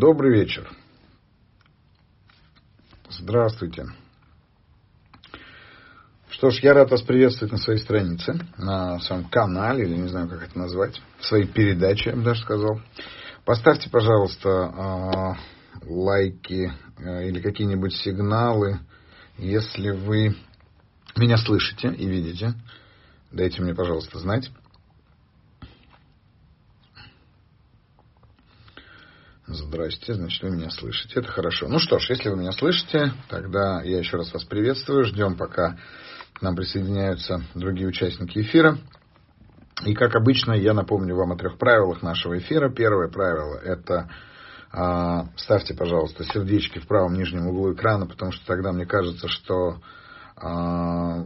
Добрый 0.00 0.32
вечер. 0.32 0.66
Здравствуйте. 3.10 3.84
Что 6.30 6.48
ж, 6.48 6.60
я 6.60 6.72
рад 6.72 6.90
вас 6.90 7.02
приветствовать 7.02 7.52
на 7.52 7.58
своей 7.58 7.80
странице, 7.80 8.32
на 8.56 8.98
своем 9.00 9.24
канале, 9.24 9.84
или 9.84 9.96
не 9.96 10.08
знаю, 10.08 10.26
как 10.26 10.42
это 10.42 10.58
назвать, 10.58 11.02
в 11.18 11.26
своей 11.26 11.46
передаче, 11.46 12.10
я 12.10 12.16
бы 12.16 12.22
даже 12.22 12.40
сказал. 12.40 12.80
Поставьте, 13.44 13.90
пожалуйста, 13.90 14.48
э, 14.48 15.90
лайки 15.92 16.72
э, 16.96 17.28
или 17.28 17.38
какие-нибудь 17.42 17.94
сигналы, 17.94 18.80
если 19.36 19.90
вы 19.90 20.34
меня 21.14 21.36
слышите 21.36 21.88
и 21.88 22.06
видите. 22.06 22.54
Дайте 23.32 23.60
мне, 23.60 23.74
пожалуйста, 23.74 24.18
знать. 24.18 24.50
Здрасте, 29.70 30.14
значит, 30.14 30.42
вы 30.42 30.50
меня 30.50 30.68
слышите. 30.68 31.20
Это 31.20 31.30
хорошо. 31.30 31.68
Ну 31.68 31.78
что 31.78 32.00
ж, 32.00 32.10
если 32.10 32.28
вы 32.28 32.36
меня 32.36 32.50
слышите, 32.50 33.12
тогда 33.28 33.80
я 33.82 33.98
еще 33.98 34.16
раз 34.16 34.34
вас 34.34 34.42
приветствую. 34.42 35.04
Ждем, 35.04 35.36
пока 35.36 35.76
нам 36.40 36.56
присоединяются 36.56 37.44
другие 37.54 37.86
участники 37.86 38.40
эфира. 38.40 38.78
И, 39.86 39.94
как 39.94 40.16
обычно, 40.16 40.54
я 40.54 40.74
напомню 40.74 41.14
вам 41.14 41.30
о 41.30 41.36
трех 41.36 41.56
правилах 41.56 42.02
нашего 42.02 42.36
эфира. 42.36 42.68
Первое 42.68 43.08
правило– 43.08 43.58
это 43.64 44.10
э, 44.72 45.36
ставьте, 45.36 45.74
пожалуйста, 45.74 46.24
сердечки 46.24 46.80
в 46.80 46.88
правом 46.88 47.14
нижнем 47.14 47.46
углу 47.46 47.72
экрана, 47.72 48.08
потому 48.08 48.32
что 48.32 48.44
тогда 48.46 48.72
мне 48.72 48.86
кажется, 48.86 49.28
что 49.28 49.76
э, 50.42 51.24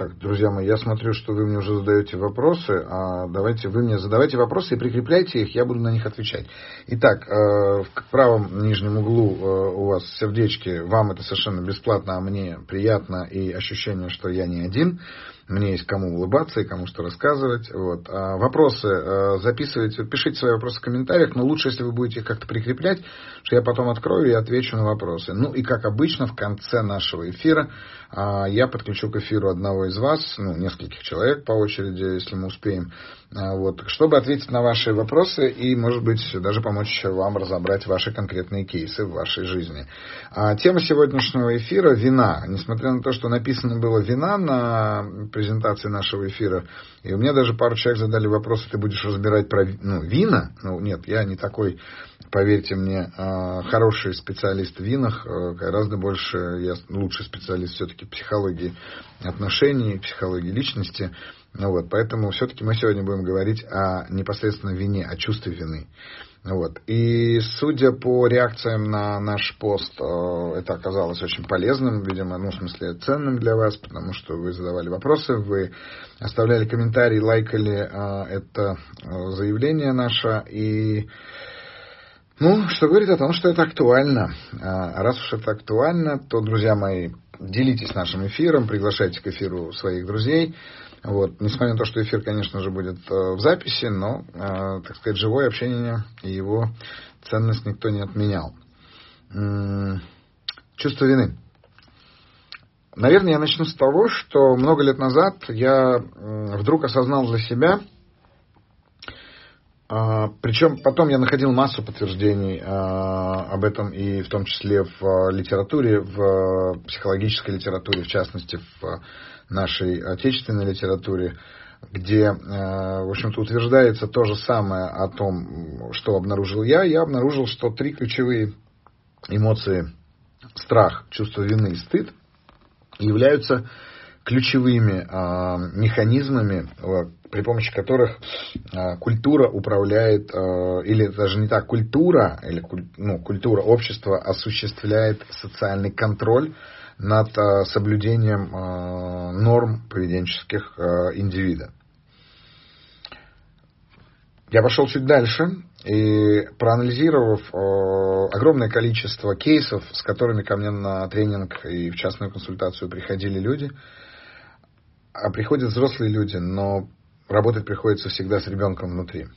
так, 0.00 0.16
друзья 0.16 0.50
мои, 0.50 0.66
я 0.66 0.78
смотрю, 0.78 1.12
что 1.12 1.34
вы 1.34 1.44
мне 1.46 1.58
уже 1.58 1.74
задаете 1.74 2.16
вопросы. 2.16 2.72
А 2.88 3.26
давайте 3.28 3.68
вы 3.68 3.82
мне 3.82 3.98
задавайте 3.98 4.38
вопросы 4.38 4.74
и 4.74 4.78
прикрепляйте 4.78 5.42
их, 5.42 5.54
я 5.54 5.66
буду 5.66 5.80
на 5.80 5.92
них 5.92 6.06
отвечать. 6.06 6.46
Итак, 6.86 7.28
э, 7.28 7.82
в 7.82 8.10
правом 8.10 8.62
нижнем 8.62 8.96
углу 8.96 9.36
э, 9.36 9.74
у 9.74 9.84
вас 9.88 10.06
сердечки. 10.18 10.78
Вам 10.78 11.10
это 11.10 11.22
совершенно 11.22 11.60
бесплатно, 11.60 12.16
а 12.16 12.20
мне 12.22 12.58
приятно 12.66 13.28
и 13.30 13.52
ощущение, 13.52 14.08
что 14.08 14.30
я 14.30 14.46
не 14.46 14.62
один. 14.62 15.00
Мне 15.50 15.72
есть 15.72 15.84
кому 15.84 16.14
улыбаться 16.14 16.60
и 16.60 16.64
кому 16.64 16.86
что 16.86 17.02
рассказывать. 17.02 17.68
Вот. 17.74 18.08
А 18.08 18.36
вопросы 18.36 18.86
э, 18.86 19.38
записывайте, 19.42 20.04
пишите 20.04 20.38
свои 20.38 20.52
вопросы 20.52 20.78
в 20.78 20.82
комментариях, 20.82 21.34
но 21.34 21.44
лучше, 21.44 21.68
если 21.68 21.82
вы 21.82 21.90
будете 21.90 22.20
их 22.20 22.26
как-то 22.26 22.46
прикреплять, 22.46 23.00
что 23.42 23.56
я 23.56 23.62
потом 23.62 23.88
открою 23.88 24.30
и 24.30 24.32
отвечу 24.32 24.76
на 24.76 24.84
вопросы. 24.84 25.34
Ну 25.34 25.52
и 25.52 25.62
как 25.64 25.84
обычно, 25.84 26.28
в 26.28 26.36
конце 26.36 26.82
нашего 26.82 27.28
эфира 27.28 27.68
а, 28.10 28.48
я 28.48 28.68
подключу 28.68 29.10
к 29.10 29.16
эфиру 29.16 29.50
одного 29.50 29.86
из 29.86 29.98
вас, 29.98 30.36
ну, 30.38 30.56
нескольких 30.56 31.00
человек 31.00 31.44
по 31.44 31.52
очереди, 31.52 32.14
если 32.14 32.36
мы 32.36 32.46
успеем, 32.46 32.92
вот, 33.32 33.84
чтобы 33.86 34.16
ответить 34.16 34.50
на 34.50 34.60
ваши 34.60 34.92
вопросы 34.92 35.48
и, 35.50 35.76
может 35.76 36.02
быть, 36.02 36.20
даже 36.40 36.60
помочь 36.60 37.04
вам 37.04 37.36
разобрать 37.36 37.86
ваши 37.86 38.12
конкретные 38.12 38.64
кейсы 38.64 39.04
в 39.04 39.12
вашей 39.12 39.44
жизни. 39.44 39.86
А 40.32 40.56
тема 40.56 40.80
сегодняшнего 40.80 41.56
эфира– 41.56 41.94
вина. 41.94 42.44
Несмотря 42.48 42.90
на 42.90 43.02
то, 43.02 43.12
что 43.12 43.28
написано 43.28 43.78
было 43.78 44.00
«вина» 44.00 44.36
на 44.36 45.28
презентации 45.32 45.88
нашего 45.88 46.26
эфира, 46.26 46.64
и 47.04 47.12
у 47.12 47.18
меня 47.18 47.32
даже 47.32 47.54
пару 47.54 47.76
человек 47.76 48.00
задали 48.00 48.26
вопрос, 48.26 48.66
ты 48.70 48.78
будешь 48.78 49.04
разбирать 49.04 49.48
про 49.48 49.64
ну, 49.80 50.02
вина? 50.02 50.50
Ну, 50.62 50.80
нет, 50.80 51.06
я 51.06 51.22
не 51.22 51.36
такой 51.36 51.78
поверьте 52.30 52.74
мне, 52.74 53.12
а, 53.16 53.62
хороший 53.62 54.14
специалист 54.14 54.76
в 54.76 54.82
винах, 54.82 55.26
а, 55.26 55.52
гораздо 55.52 55.96
больше, 55.96 56.38
я 56.60 56.74
лучший 56.88 57.26
специалист 57.26 57.74
все-таки 57.74 58.06
психологии 58.06 58.74
отношений, 59.20 59.98
психологии 59.98 60.50
личности. 60.50 61.10
Ну 61.52 61.70
вот, 61.70 61.90
поэтому 61.90 62.30
все-таки 62.30 62.64
мы 62.64 62.74
сегодня 62.74 63.02
будем 63.02 63.24
говорить 63.24 63.64
о 63.64 64.06
непосредственно 64.08 64.70
вине, 64.70 65.04
о 65.04 65.16
чувстве 65.16 65.52
вины. 65.52 65.88
Вот. 66.42 66.80
И 66.86 67.38
судя 67.40 67.92
по 67.92 68.26
реакциям 68.26 68.84
на 68.84 69.20
наш 69.20 69.58
пост, 69.58 69.92
а, 70.00 70.54
это 70.56 70.74
оказалось 70.74 71.20
очень 71.22 71.44
полезным, 71.44 72.02
видимо, 72.02 72.38
ну, 72.38 72.50
в 72.50 72.54
смысле, 72.54 72.94
ценным 72.94 73.38
для 73.38 73.56
вас, 73.56 73.76
потому 73.76 74.14
что 74.14 74.36
вы 74.36 74.52
задавали 74.52 74.88
вопросы, 74.88 75.34
вы 75.34 75.72
оставляли 76.18 76.66
комментарии, 76.66 77.18
лайкали 77.18 77.76
это 78.30 78.78
заявление 79.02 79.92
наше, 79.92 80.44
и 80.48 81.08
ну, 82.40 82.68
что 82.68 82.88
говорит 82.88 83.10
о 83.10 83.18
том, 83.18 83.34
что 83.34 83.50
это 83.50 83.64
актуально. 83.64 84.32
А 84.62 85.02
раз 85.02 85.18
уж 85.18 85.34
это 85.34 85.50
актуально, 85.50 86.18
то, 86.18 86.40
друзья 86.40 86.74
мои, 86.74 87.10
делитесь 87.38 87.94
нашим 87.94 88.26
эфиром, 88.26 88.66
приглашайте 88.66 89.20
к 89.20 89.26
эфиру 89.26 89.72
своих 89.72 90.06
друзей. 90.06 90.54
Вот. 91.02 91.40
Несмотря 91.40 91.72
на 91.72 91.78
то, 91.78 91.84
что 91.84 92.02
эфир, 92.02 92.22
конечно 92.22 92.60
же, 92.60 92.70
будет 92.70 92.98
э, 93.10 93.34
в 93.34 93.40
записи, 93.40 93.86
но, 93.86 94.24
э, 94.34 94.82
так 94.86 94.96
сказать, 94.96 95.18
живое 95.18 95.46
общение 95.46 96.04
и 96.22 96.30
его 96.30 96.68
ценность 97.22 97.64
никто 97.66 97.88
не 97.88 98.00
отменял. 98.00 98.54
Чувство 100.76 101.04
вины. 101.04 101.36
Наверное, 102.96 103.32
я 103.32 103.38
начну 103.38 103.64
с 103.64 103.74
того, 103.74 104.08
что 104.08 104.56
много 104.56 104.82
лет 104.82 104.98
назад 104.98 105.44
я 105.48 105.98
вдруг 105.98 106.84
осознал 106.84 107.28
для 107.28 107.38
себя, 107.38 107.80
а, 109.92 110.28
Причем 110.40 110.78
потом 110.78 111.08
я 111.08 111.18
находил 111.18 111.50
массу 111.52 111.82
подтверждений 111.82 112.62
а, 112.64 113.52
об 113.52 113.64
этом, 113.64 113.90
и 113.90 114.22
в 114.22 114.28
том 114.28 114.44
числе 114.44 114.84
в 114.84 115.02
а, 115.02 115.32
литературе, 115.32 115.98
в 115.98 116.78
психологической 116.86 117.56
литературе, 117.56 118.04
в 118.04 118.06
частности, 118.06 118.60
в 118.80 119.00
нашей 119.50 120.00
отечественной 120.00 120.64
литературе, 120.66 121.36
где, 121.92 122.30
в 122.30 123.10
общем-то, 123.10 123.40
утверждается 123.40 124.06
то 124.06 124.24
же 124.24 124.36
самое 124.36 124.84
о 124.84 125.08
том, 125.08 125.92
что 125.92 126.16
обнаружил 126.16 126.62
я. 126.62 126.82
Я 126.82 127.02
обнаружил, 127.02 127.46
что 127.46 127.70
три 127.70 127.94
ключевые 127.94 128.52
эмоции 129.28 129.90
страх, 130.56 131.06
чувство 131.10 131.42
вины 131.42 131.68
и 131.68 131.76
стыд 131.76 132.12
являются 132.98 133.66
ключевыми 134.24 135.06
механизмами 135.74 136.68
при 137.30 137.42
помощи 137.42 137.72
которых 137.72 138.18
э, 138.72 138.96
культура 138.98 139.48
управляет, 139.48 140.30
э, 140.34 140.38
или 140.84 141.06
даже 141.06 141.38
не 141.38 141.48
так, 141.48 141.66
культура, 141.66 142.40
или 142.42 142.62
ну, 142.96 143.18
культура 143.18 143.62
общества 143.62 144.18
осуществляет 144.18 145.22
социальный 145.30 145.90
контроль 145.90 146.54
над 147.00 147.36
э, 147.36 147.64
соблюдением 147.64 148.54
э, 148.54 149.32
норм 149.32 149.88
поведенческих 149.88 150.74
э, 150.76 150.82
индивида. 151.14 151.72
Я 154.50 154.62
пошел 154.62 154.86
чуть 154.86 155.06
дальше 155.06 155.62
и 155.84 156.42
проанализировав 156.58 157.40
огромное 158.34 158.68
количество 158.68 159.36
кейсов, 159.36 159.84
с 159.92 160.02
которыми 160.02 160.42
ко 160.42 160.56
мне 160.56 160.70
на 160.70 161.06
тренинг 161.08 161.64
и 161.64 161.90
в 161.90 161.94
частную 161.94 162.32
консультацию 162.32 162.90
приходили 162.90 163.38
люди, 163.38 163.70
а 165.14 165.30
приходят 165.30 165.70
взрослые 165.70 166.10
люди, 166.10 166.36
но 166.36 166.88
работать 167.28 167.64
приходится 167.64 168.08
всегда 168.08 168.40
с 168.40 168.48
ребенком 168.48 168.90
внутри. 168.90 169.28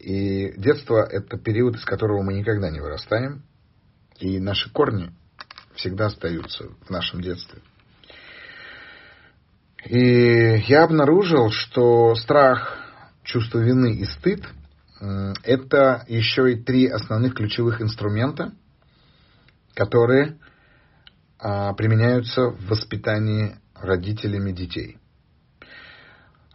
И 0.00 0.52
детство– 0.58 1.06
это 1.10 1.38
период, 1.38 1.76
из 1.76 1.84
которого 1.84 2.22
мы 2.22 2.34
никогда 2.34 2.70
не 2.70 2.80
вырастаем, 2.80 3.44
и 4.18 4.40
наши 4.40 4.70
корни 4.70 5.12
всегда 5.74 6.06
остаются 6.06 6.68
в 6.86 6.90
нашем 6.90 7.20
детстве. 7.20 7.60
И 9.86 10.62
я 10.66 10.84
обнаружил, 10.84 11.50
что 11.50 12.14
страх, 12.14 12.78
чувство 13.22 13.58
вины 13.58 13.94
и 13.96 14.04
стыд– 14.04 14.44
это 15.42 16.04
еще 16.08 16.52
и 16.52 16.62
три 16.62 16.86
основных 16.86 17.34
ключевых 17.34 17.82
инструмента, 17.82 18.52
которые 19.74 20.38
а, 21.38 21.74
применяются 21.74 22.50
в 22.50 22.68
воспитании 22.68 23.56
родителями 23.74 24.52
детей– 24.52 24.98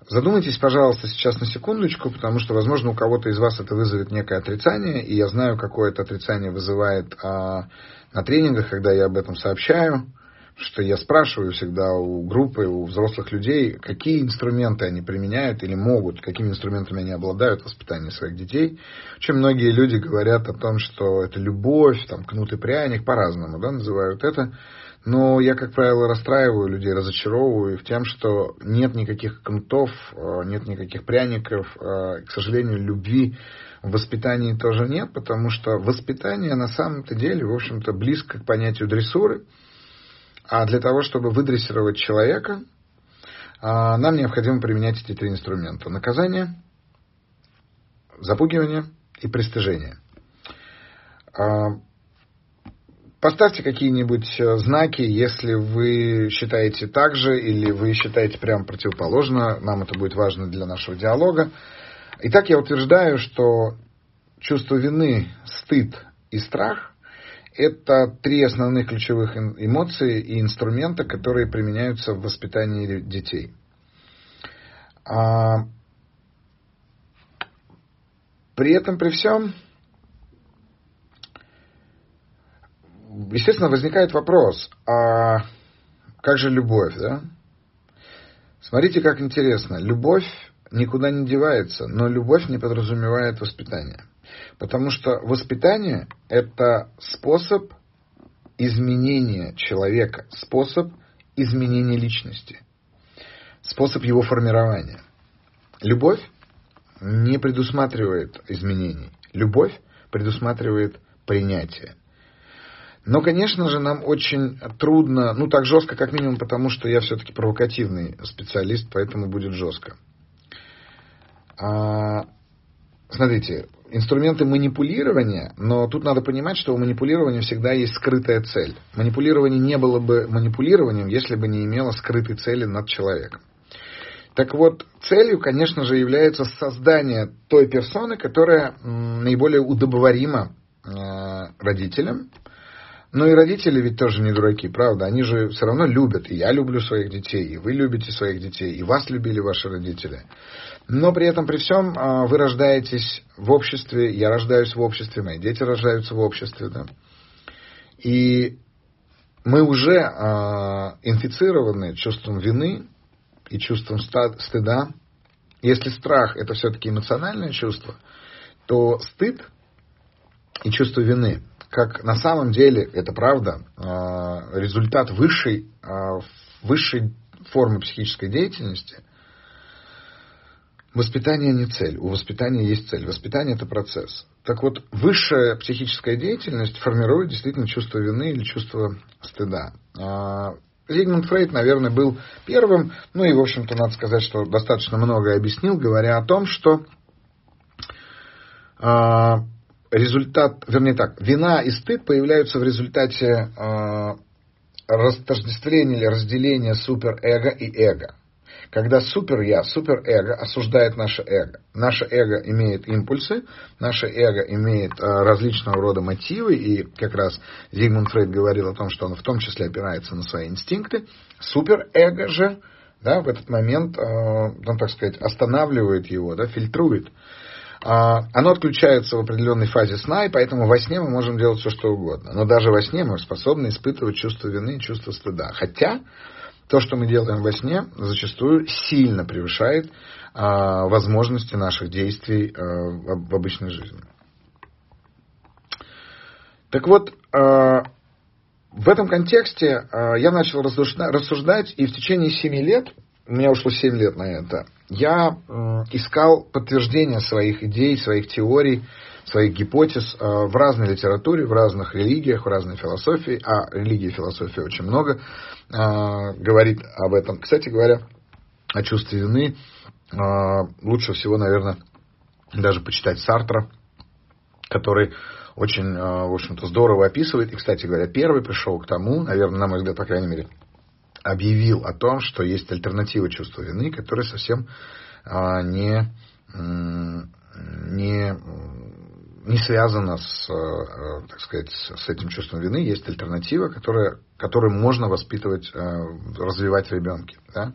Задумайтесь, 0.09 0.57
пожалуйста, 0.57 1.07
сейчас 1.07 1.39
на 1.39 1.45
секундочку, 1.45 2.09
потому 2.09 2.39
что, 2.39 2.55
возможно, 2.55 2.89
у 2.89 2.95
кого-то 2.95 3.29
из 3.29 3.37
вас 3.37 3.59
это 3.59 3.75
вызовет 3.75 4.11
некое 4.11 4.39
отрицание, 4.39 5.05
и 5.05 5.15
я 5.15 5.27
знаю, 5.27 5.55
какое 5.55 5.91
это 5.91 6.01
отрицание 6.01 6.49
вызывает 6.49 7.15
а, 7.23 7.67
на 8.11 8.23
тренингах, 8.23 8.69
когда 8.69 8.91
я 8.91 9.05
об 9.05 9.17
этом 9.17 9.35
сообщаю, 9.35 10.07
что 10.55 10.81
я 10.81 10.97
спрашиваю 10.97 11.51
всегда 11.51 11.93
у 11.93 12.23
группы, 12.23 12.65
у 12.65 12.85
взрослых 12.85 13.31
людей, 13.31 13.73
какие 13.73 14.23
инструменты 14.23 14.85
они 14.85 15.03
применяют 15.03 15.61
или 15.61 15.75
могут, 15.75 16.21
какими 16.21 16.49
инструментами 16.49 17.01
они 17.01 17.11
обладают 17.11 17.61
в 17.61 17.65
воспитании 17.65 18.09
своих 18.09 18.35
детей. 18.35 18.79
Очень 19.17 19.35
многие 19.35 19.71
люди 19.71 19.97
говорят 19.97 20.49
о 20.49 20.53
том, 20.53 20.79
что 20.79 21.23
это 21.23 21.39
любовь, 21.39 22.03
там, 22.07 22.23
кнут 22.23 22.51
и 22.51 22.57
пряник, 22.57 23.05
по-разному 23.05 23.59
да, 23.59 23.71
называют 23.71 24.23
это. 24.23 24.53
Но 25.05 25.39
я, 25.39 25.55
как 25.55 25.73
правило, 25.73 26.09
расстраиваю 26.09 26.67
людей, 26.67 26.93
разочаровываю 26.93 27.75
их 27.75 27.85
тем, 27.85 28.03
что 28.03 28.55
нет 28.61 28.95
никаких 28.95 29.41
кнутов, 29.41 29.89
э, 30.13 30.41
нет 30.45 30.67
никаких 30.67 31.05
пряников. 31.05 31.67
Э, 31.77 32.21
к 32.25 32.31
сожалению, 32.31 32.83
любви 32.83 33.37
в 33.81 33.91
воспитании 33.91 34.57
тоже 34.57 34.89
нет, 34.89 35.13
потому 35.13 35.49
что 35.51 35.77
воспитание 35.77 36.53
на 36.55 36.67
самом-то 36.67 37.15
деле, 37.15 37.45
в 37.45 37.53
общем-то, 37.53 37.93
близко 37.93 38.39
к 38.39 38.45
понятию 38.45 38.89
дрессуры. 38.89 39.45
А 40.45 40.65
для 40.65 40.79
того, 40.79 41.01
чтобы 41.01 41.29
выдрессировать 41.29 41.95
человека, 41.95 42.59
э, 42.59 42.65
нам 43.61 44.15
необходимо 44.17 44.59
применять 44.59 45.01
эти 45.01 45.17
три 45.17 45.29
инструмента. 45.29 45.89
Наказание, 45.89 46.61
запугивание 48.19 48.83
и 49.21 49.27
пристыжение– 49.27 49.95
Поставьте 53.21 53.63
какие-нибудь 53.63 54.39
э, 54.39 54.57
знаки, 54.59 55.01
если 55.01 55.53
вы 55.53 56.29
считаете 56.29 56.87
так 56.87 57.15
же 57.15 57.37
или 57.37 57.69
вы 57.71 57.93
считаете 57.93 58.37
прямо 58.37 58.63
противоположно. 58.63 59.59
Нам 59.59 59.81
это 59.83 59.97
будет 59.99 60.15
важно 60.15 60.47
для 60.47 60.65
нашего 60.65 60.95
диалога. 60.95 61.51
Итак, 62.21 62.49
я 62.49 62.57
утверждаю, 62.57 63.17
что 63.17 63.75
чувство 64.39 64.77
вины, 64.77 65.27
стыд 65.43 65.95
и 66.31 66.39
страх– 66.39 66.93
это 67.55 68.07
три 68.21 68.41
основных 68.41 68.87
ключевых 68.87 69.35
эмоции 69.35 70.21
и 70.21 70.39
инструмента, 70.39 71.03
которые 71.03 71.45
применяются 71.45 72.13
в 72.13 72.21
воспитании 72.21 73.01
детей. 73.01 73.51
А, 75.03 75.65
при 78.55 78.73
этом, 78.73 78.97
при 78.97 79.09
всем, 79.09 79.53
естественно, 83.31 83.69
возникает 83.69 84.13
вопрос, 84.13 84.69
а 84.87 85.45
как 86.21 86.37
же 86.37 86.49
любовь, 86.49 86.95
да? 86.95 87.21
Смотрите, 88.61 89.01
как 89.01 89.21
интересно. 89.21 89.77
Любовь 89.77 90.25
никуда 90.71 91.11
не 91.11 91.25
девается, 91.25 91.87
но 91.87 92.07
любовь 92.07 92.49
не 92.49 92.57
подразумевает 92.57 93.39
воспитание. 93.39 94.03
Потому 94.57 94.91
что 94.91 95.19
воспитание– 95.23 96.07
это 96.29 96.91
способ 96.99 97.73
изменения 98.57 99.53
человека, 99.55 100.25
способ 100.29 100.91
изменения 101.35 101.97
личности, 101.97 102.59
способ 103.61 104.03
его 104.03 104.21
формирования. 104.21 105.01
Любовь 105.81 106.19
не 107.01 107.37
предусматривает 107.37 108.41
изменений. 108.49 109.11
Любовь 109.31 109.73
предусматривает 110.11 110.99
принятие. 111.25 111.95
Но, 113.09 113.23
конечно 113.23 113.67
же, 113.69 113.79
нам 113.79 114.03
очень 114.05 114.59
трудно, 114.77 115.33
ну 115.33 115.47
так 115.47 115.65
жестко, 115.65 115.95
как 115.95 116.13
минимум, 116.13 116.37
потому 116.37 116.69
что 116.69 116.87
я 116.87 116.99
все-таки 116.99 117.33
провокативный 117.33 118.15
специалист, 118.23 118.87
поэтому 118.93 119.27
будет 119.27 119.53
жестко. 119.53 119.95
А, 121.59 122.25
смотрите, 123.09 123.65
инструменты 123.89 124.45
манипулирования, 124.45 125.53
но 125.57 125.87
тут 125.87 126.03
надо 126.03 126.21
понимать, 126.21 126.57
что 126.57 126.75
у 126.75 126.77
манипулирования 126.77 127.41
всегда 127.41 127.71
есть 127.71 127.95
скрытая 127.95 128.43
цель. 128.43 128.75
Манипулирование 128.95 129.59
не 129.59 129.79
было 129.79 129.99
бы 129.99 130.27
манипулированием, 130.27 131.07
если 131.07 131.35
бы 131.35 131.47
не 131.47 131.65
имело 131.65 131.89
скрытой 131.89 132.35
цели 132.35 132.65
над 132.65 132.87
человеком. 132.87 133.41
Так 134.35 134.53
вот, 134.53 134.85
целью, 135.01 135.39
конечно 135.39 135.83
же, 135.83 135.97
является 135.97 136.45
создание 136.45 137.31
той 137.47 137.67
персоны, 137.67 138.17
которая 138.17 138.75
наиболее 138.83 139.61
удобоварима 139.61 140.51
э, 140.85 140.91
родителям, 141.57 142.29
но 143.11 143.25
и 143.25 143.33
родители 143.33 143.81
ведь 143.81 143.97
тоже 143.97 144.21
не 144.21 144.31
дураки, 144.31 144.67
правда? 144.67 145.05
Они 145.05 145.23
же 145.23 145.49
все 145.49 145.65
равно 145.65 145.85
любят. 145.85 146.29
И 146.29 146.35
я 146.35 146.51
люблю 146.51 146.79
своих 146.79 147.09
детей, 147.09 147.43
и 147.43 147.57
вы 147.57 147.73
любите 147.73 148.11
своих 148.11 148.39
детей, 148.39 148.73
и 148.73 148.83
вас 148.83 149.09
любили 149.09 149.39
ваши 149.39 149.67
родители. 149.67 150.21
Но 150.87 151.11
при 151.11 151.25
этом, 151.25 151.47
при 151.47 151.57
всем, 151.57 151.95
а, 151.97 152.27
вы 152.27 152.37
рождаетесь 152.37 153.23
в 153.35 153.51
обществе, 153.51 154.13
я 154.13 154.29
рождаюсь 154.29 154.75
в 154.75 154.81
обществе, 154.81 155.23
мои 155.23 155.39
дети 155.39 155.63
рождаются 155.63 156.13
в 156.13 156.19
обществе, 156.19 156.69
да. 156.69 156.85
И 157.97 158.59
мы 159.43 159.63
уже 159.63 159.95
э, 159.95 160.91
инфицированы 161.03 161.95
чувством 161.95 162.39
вины 162.39 162.87
и 163.49 163.57
чувством 163.57 163.99
стыда. 163.99 164.89
Если 165.61 165.89
страх 165.89 166.37
это 166.37 166.53
все-таки 166.53 166.89
эмоциональное 166.89 167.51
чувство, 167.51 167.95
то 168.67 168.99
стыд 168.99 169.41
и 170.63 170.71
чувство 170.71 171.01
вины 171.01 171.41
как 171.69 172.03
на 172.03 172.15
самом 172.15 172.51
деле, 172.51 172.83
это 172.93 173.13
правда, 173.13 173.61
а, 173.77 174.49
результат 174.53 175.11
высшей, 175.11 175.69
а, 175.83 176.19
высшей 176.63 177.13
формы 177.51 177.79
психической 177.79 178.29
деятельности, 178.29 179.03
воспитание 180.93 181.53
не 181.53 181.67
цель. 181.67 181.97
У 181.97 182.09
воспитания 182.09 182.67
есть 182.67 182.89
цель. 182.89 183.05
Воспитание– 183.05 183.55
это 183.57 183.65
процесс. 183.65 184.25
Так 184.43 184.63
вот, 184.63 184.83
высшая 184.91 185.55
психическая 185.57 186.15
деятельность 186.15 186.77
формирует 186.79 187.29
действительно 187.29 187.67
чувство 187.67 187.99
вины 187.99 188.31
или 188.31 188.43
чувство 188.43 188.95
стыда. 189.21 189.73
А, 189.97 190.55
Зигмунд 190.87 191.27
Фрейд, 191.27 191.51
наверное, 191.51 191.91
был 191.91 192.17
первым, 192.47 192.93
ну 193.13 193.23
и, 193.23 193.33
в 193.33 193.39
общем-то, 193.39 193.75
надо 193.75 193.93
сказать, 193.93 194.23
что 194.23 194.43
достаточно 194.45 194.97
многое 194.97 195.37
объяснил, 195.37 195.77
говоря 195.77 196.17
о 196.17 196.25
том, 196.25 196.47
что 196.47 196.83
результат, 199.91 200.63
вернее 200.67 200.93
так, 200.93 201.19
вина 201.21 201.61
и 201.61 201.71
стыд 201.71 202.05
появляются 202.05 202.59
в 202.59 202.63
результате 202.63 203.51
э, 203.57 204.15
растождествления 204.87 205.97
или 205.97 206.05
разделения 206.05 206.75
суперэго 206.75 207.49
и 207.49 207.71
эго. 207.81 208.15
Когда 208.71 209.01
супер-я, 209.01 209.63
супер-эго 209.63 210.35
осуждает 210.35 210.95
наше 210.95 211.23
эго. 211.23 211.59
Наше 211.73 212.05
эго 212.05 212.39
имеет 212.51 212.87
импульсы, 212.87 213.43
наше 213.79 214.05
эго 214.05 214.41
имеет 214.41 214.91
э, 214.99 215.03
различного 215.03 215.81
рода 215.81 216.01
мотивы, 216.01 216.55
и 216.55 216.83
как 216.83 217.15
раз 217.15 217.39
Зигмунд 217.71 218.09
Фрейд 218.09 218.29
говорил 218.29 218.69
о 218.69 218.75
том, 218.75 218.89
что 218.89 219.07
он 219.07 219.15
в 219.15 219.23
том 219.23 219.39
числе 219.39 219.67
опирается 219.67 220.15
на 220.15 220.21
свои 220.21 220.47
инстинкты. 220.47 221.07
Супер-эго 221.39 222.27
же 222.27 222.59
да, 223.01 223.21
в 223.21 223.29
этот 223.29 223.49
момент, 223.49 223.97
э, 223.97 224.01
он, 224.01 224.77
так 224.77 224.89
сказать, 224.89 225.17
останавливает 225.17 226.07
его, 226.07 226.35
да, 226.35 226.47
фильтрует 226.47 227.07
оно 227.81 228.51
отключается 228.51 229.15
в 229.15 229.21
определенной 229.21 229.67
фазе 229.67 229.97
сна, 229.97 230.25
и 230.25 230.29
поэтому 230.29 230.67
во 230.67 230.77
сне 230.79 230.99
мы 230.99 231.09
можем 231.09 231.37
делать 231.37 231.59
все, 231.59 231.69
что 231.69 231.89
угодно. 231.89 232.33
Но 232.33 232.45
даже 232.45 232.71
во 232.71 232.81
сне 232.81 233.05
мы 233.05 233.17
способны 233.17 233.67
испытывать 233.69 234.17
чувство 234.17 234.49
вины 234.49 234.79
чувство 234.79 235.11
стыда. 235.11 235.51
Хотя 235.53 236.01
то, 236.67 236.79
что 236.81 236.97
мы 236.97 237.07
делаем 237.07 237.41
во 237.41 237.51
сне, 237.51 237.85
зачастую 237.95 238.67
сильно 238.67 239.25
превышает 239.25 239.91
а, 240.33 240.87
возможности 240.87 241.55
наших 241.55 241.89
действий 241.89 242.53
а, 242.55 242.61
в 242.61 243.33
обычной 243.33 243.69
жизни. 243.69 244.01
Так 246.69 246.87
вот, 246.87 247.11
в 247.31 248.89
этом 248.89 249.07
контексте 249.07 249.87
я 249.91 250.29
начал 250.29 250.61
рассуждать, 250.61 251.73
и 251.77 251.87
в 251.87 251.95
течение 251.95 252.29
семи 252.29 252.61
лет 252.61 252.89
у 253.29 253.33
меня 253.33 253.51
ушло 253.51 253.69
7 253.69 253.95
лет 253.95 254.15
на 254.17 254.23
это, 254.23 254.65
я 254.89 255.37
искал 255.91 256.43
подтверждение 256.51 257.19
своих 257.21 257.63
идей, 257.63 257.95
своих 257.97 258.27
теорий, 258.27 258.83
своих 259.25 259.53
гипотез 259.53 260.15
э, 260.19 260.25
в 260.25 260.55
разной 260.55 260.89
литературе, 260.89 261.45
в 261.45 261.51
разных 261.51 261.93
религиях, 261.93 262.45
в 262.45 262.49
разной 262.49 262.75
философии, 262.75 263.39
а 263.43 263.69
религии 263.71 264.07
и 264.07 264.11
философии 264.11 264.61
очень 264.61 264.85
много 264.85 265.19
э, 265.19 266.33
говорит 266.39 266.81
об 266.95 267.13
этом. 267.13 267.39
Кстати 267.39 267.69
говоря, 267.69 268.01
о 268.73 268.81
чувстве 268.81 269.19
вины 269.19 269.55
э, 270.11 270.17
лучше 270.81 271.13
всего, 271.13 271.37
наверное, 271.37 271.77
даже 272.53 272.81
почитать 272.81 273.19
Сартра, 273.19 273.69
который 274.69 275.13
очень, 275.55 275.93
в 275.93 276.33
общем-то, 276.33 276.67
здорово 276.67 277.07
описывает. 277.07 277.51
И, 277.51 277.55
кстати 277.55 277.85
говоря, 277.85 278.07
первый 278.07 278.41
пришел 278.41 278.79
к 278.79 278.87
тому, 278.87 279.23
наверное, 279.23 279.59
на 279.59 279.67
мой 279.67 279.79
взгляд, 279.79 279.97
по 279.97 280.05
крайней 280.05 280.27
мере, 280.27 280.47
объявил 281.31 281.85
о 281.85 281.93
том, 281.93 282.19
что 282.19 282.43
есть 282.43 282.71
альтернатива 282.71 283.29
чувства 283.29 283.61
вины, 283.61 283.91
которая 283.91 284.25
совсем 284.25 284.67
а, 285.23 285.61
не, 285.61 286.11
не, 286.55 288.35
не 289.49 289.57
связана 289.57 290.17
с, 290.17 290.47
а, 290.49 291.21
так 291.27 291.39
сказать, 291.39 291.71
с 291.71 292.07
этим 292.07 292.29
чувством 292.29 292.61
вины. 292.61 292.77
Есть 292.77 293.07
альтернатива, 293.09 293.69
которая, 293.69 294.19
которую 294.37 294.71
можно 294.73 295.07
воспитывать, 295.09 295.71
а, 295.73 296.05
развивать 296.37 296.87
в 296.87 296.93
ребенке. 296.93 297.37
Да? 297.53 297.73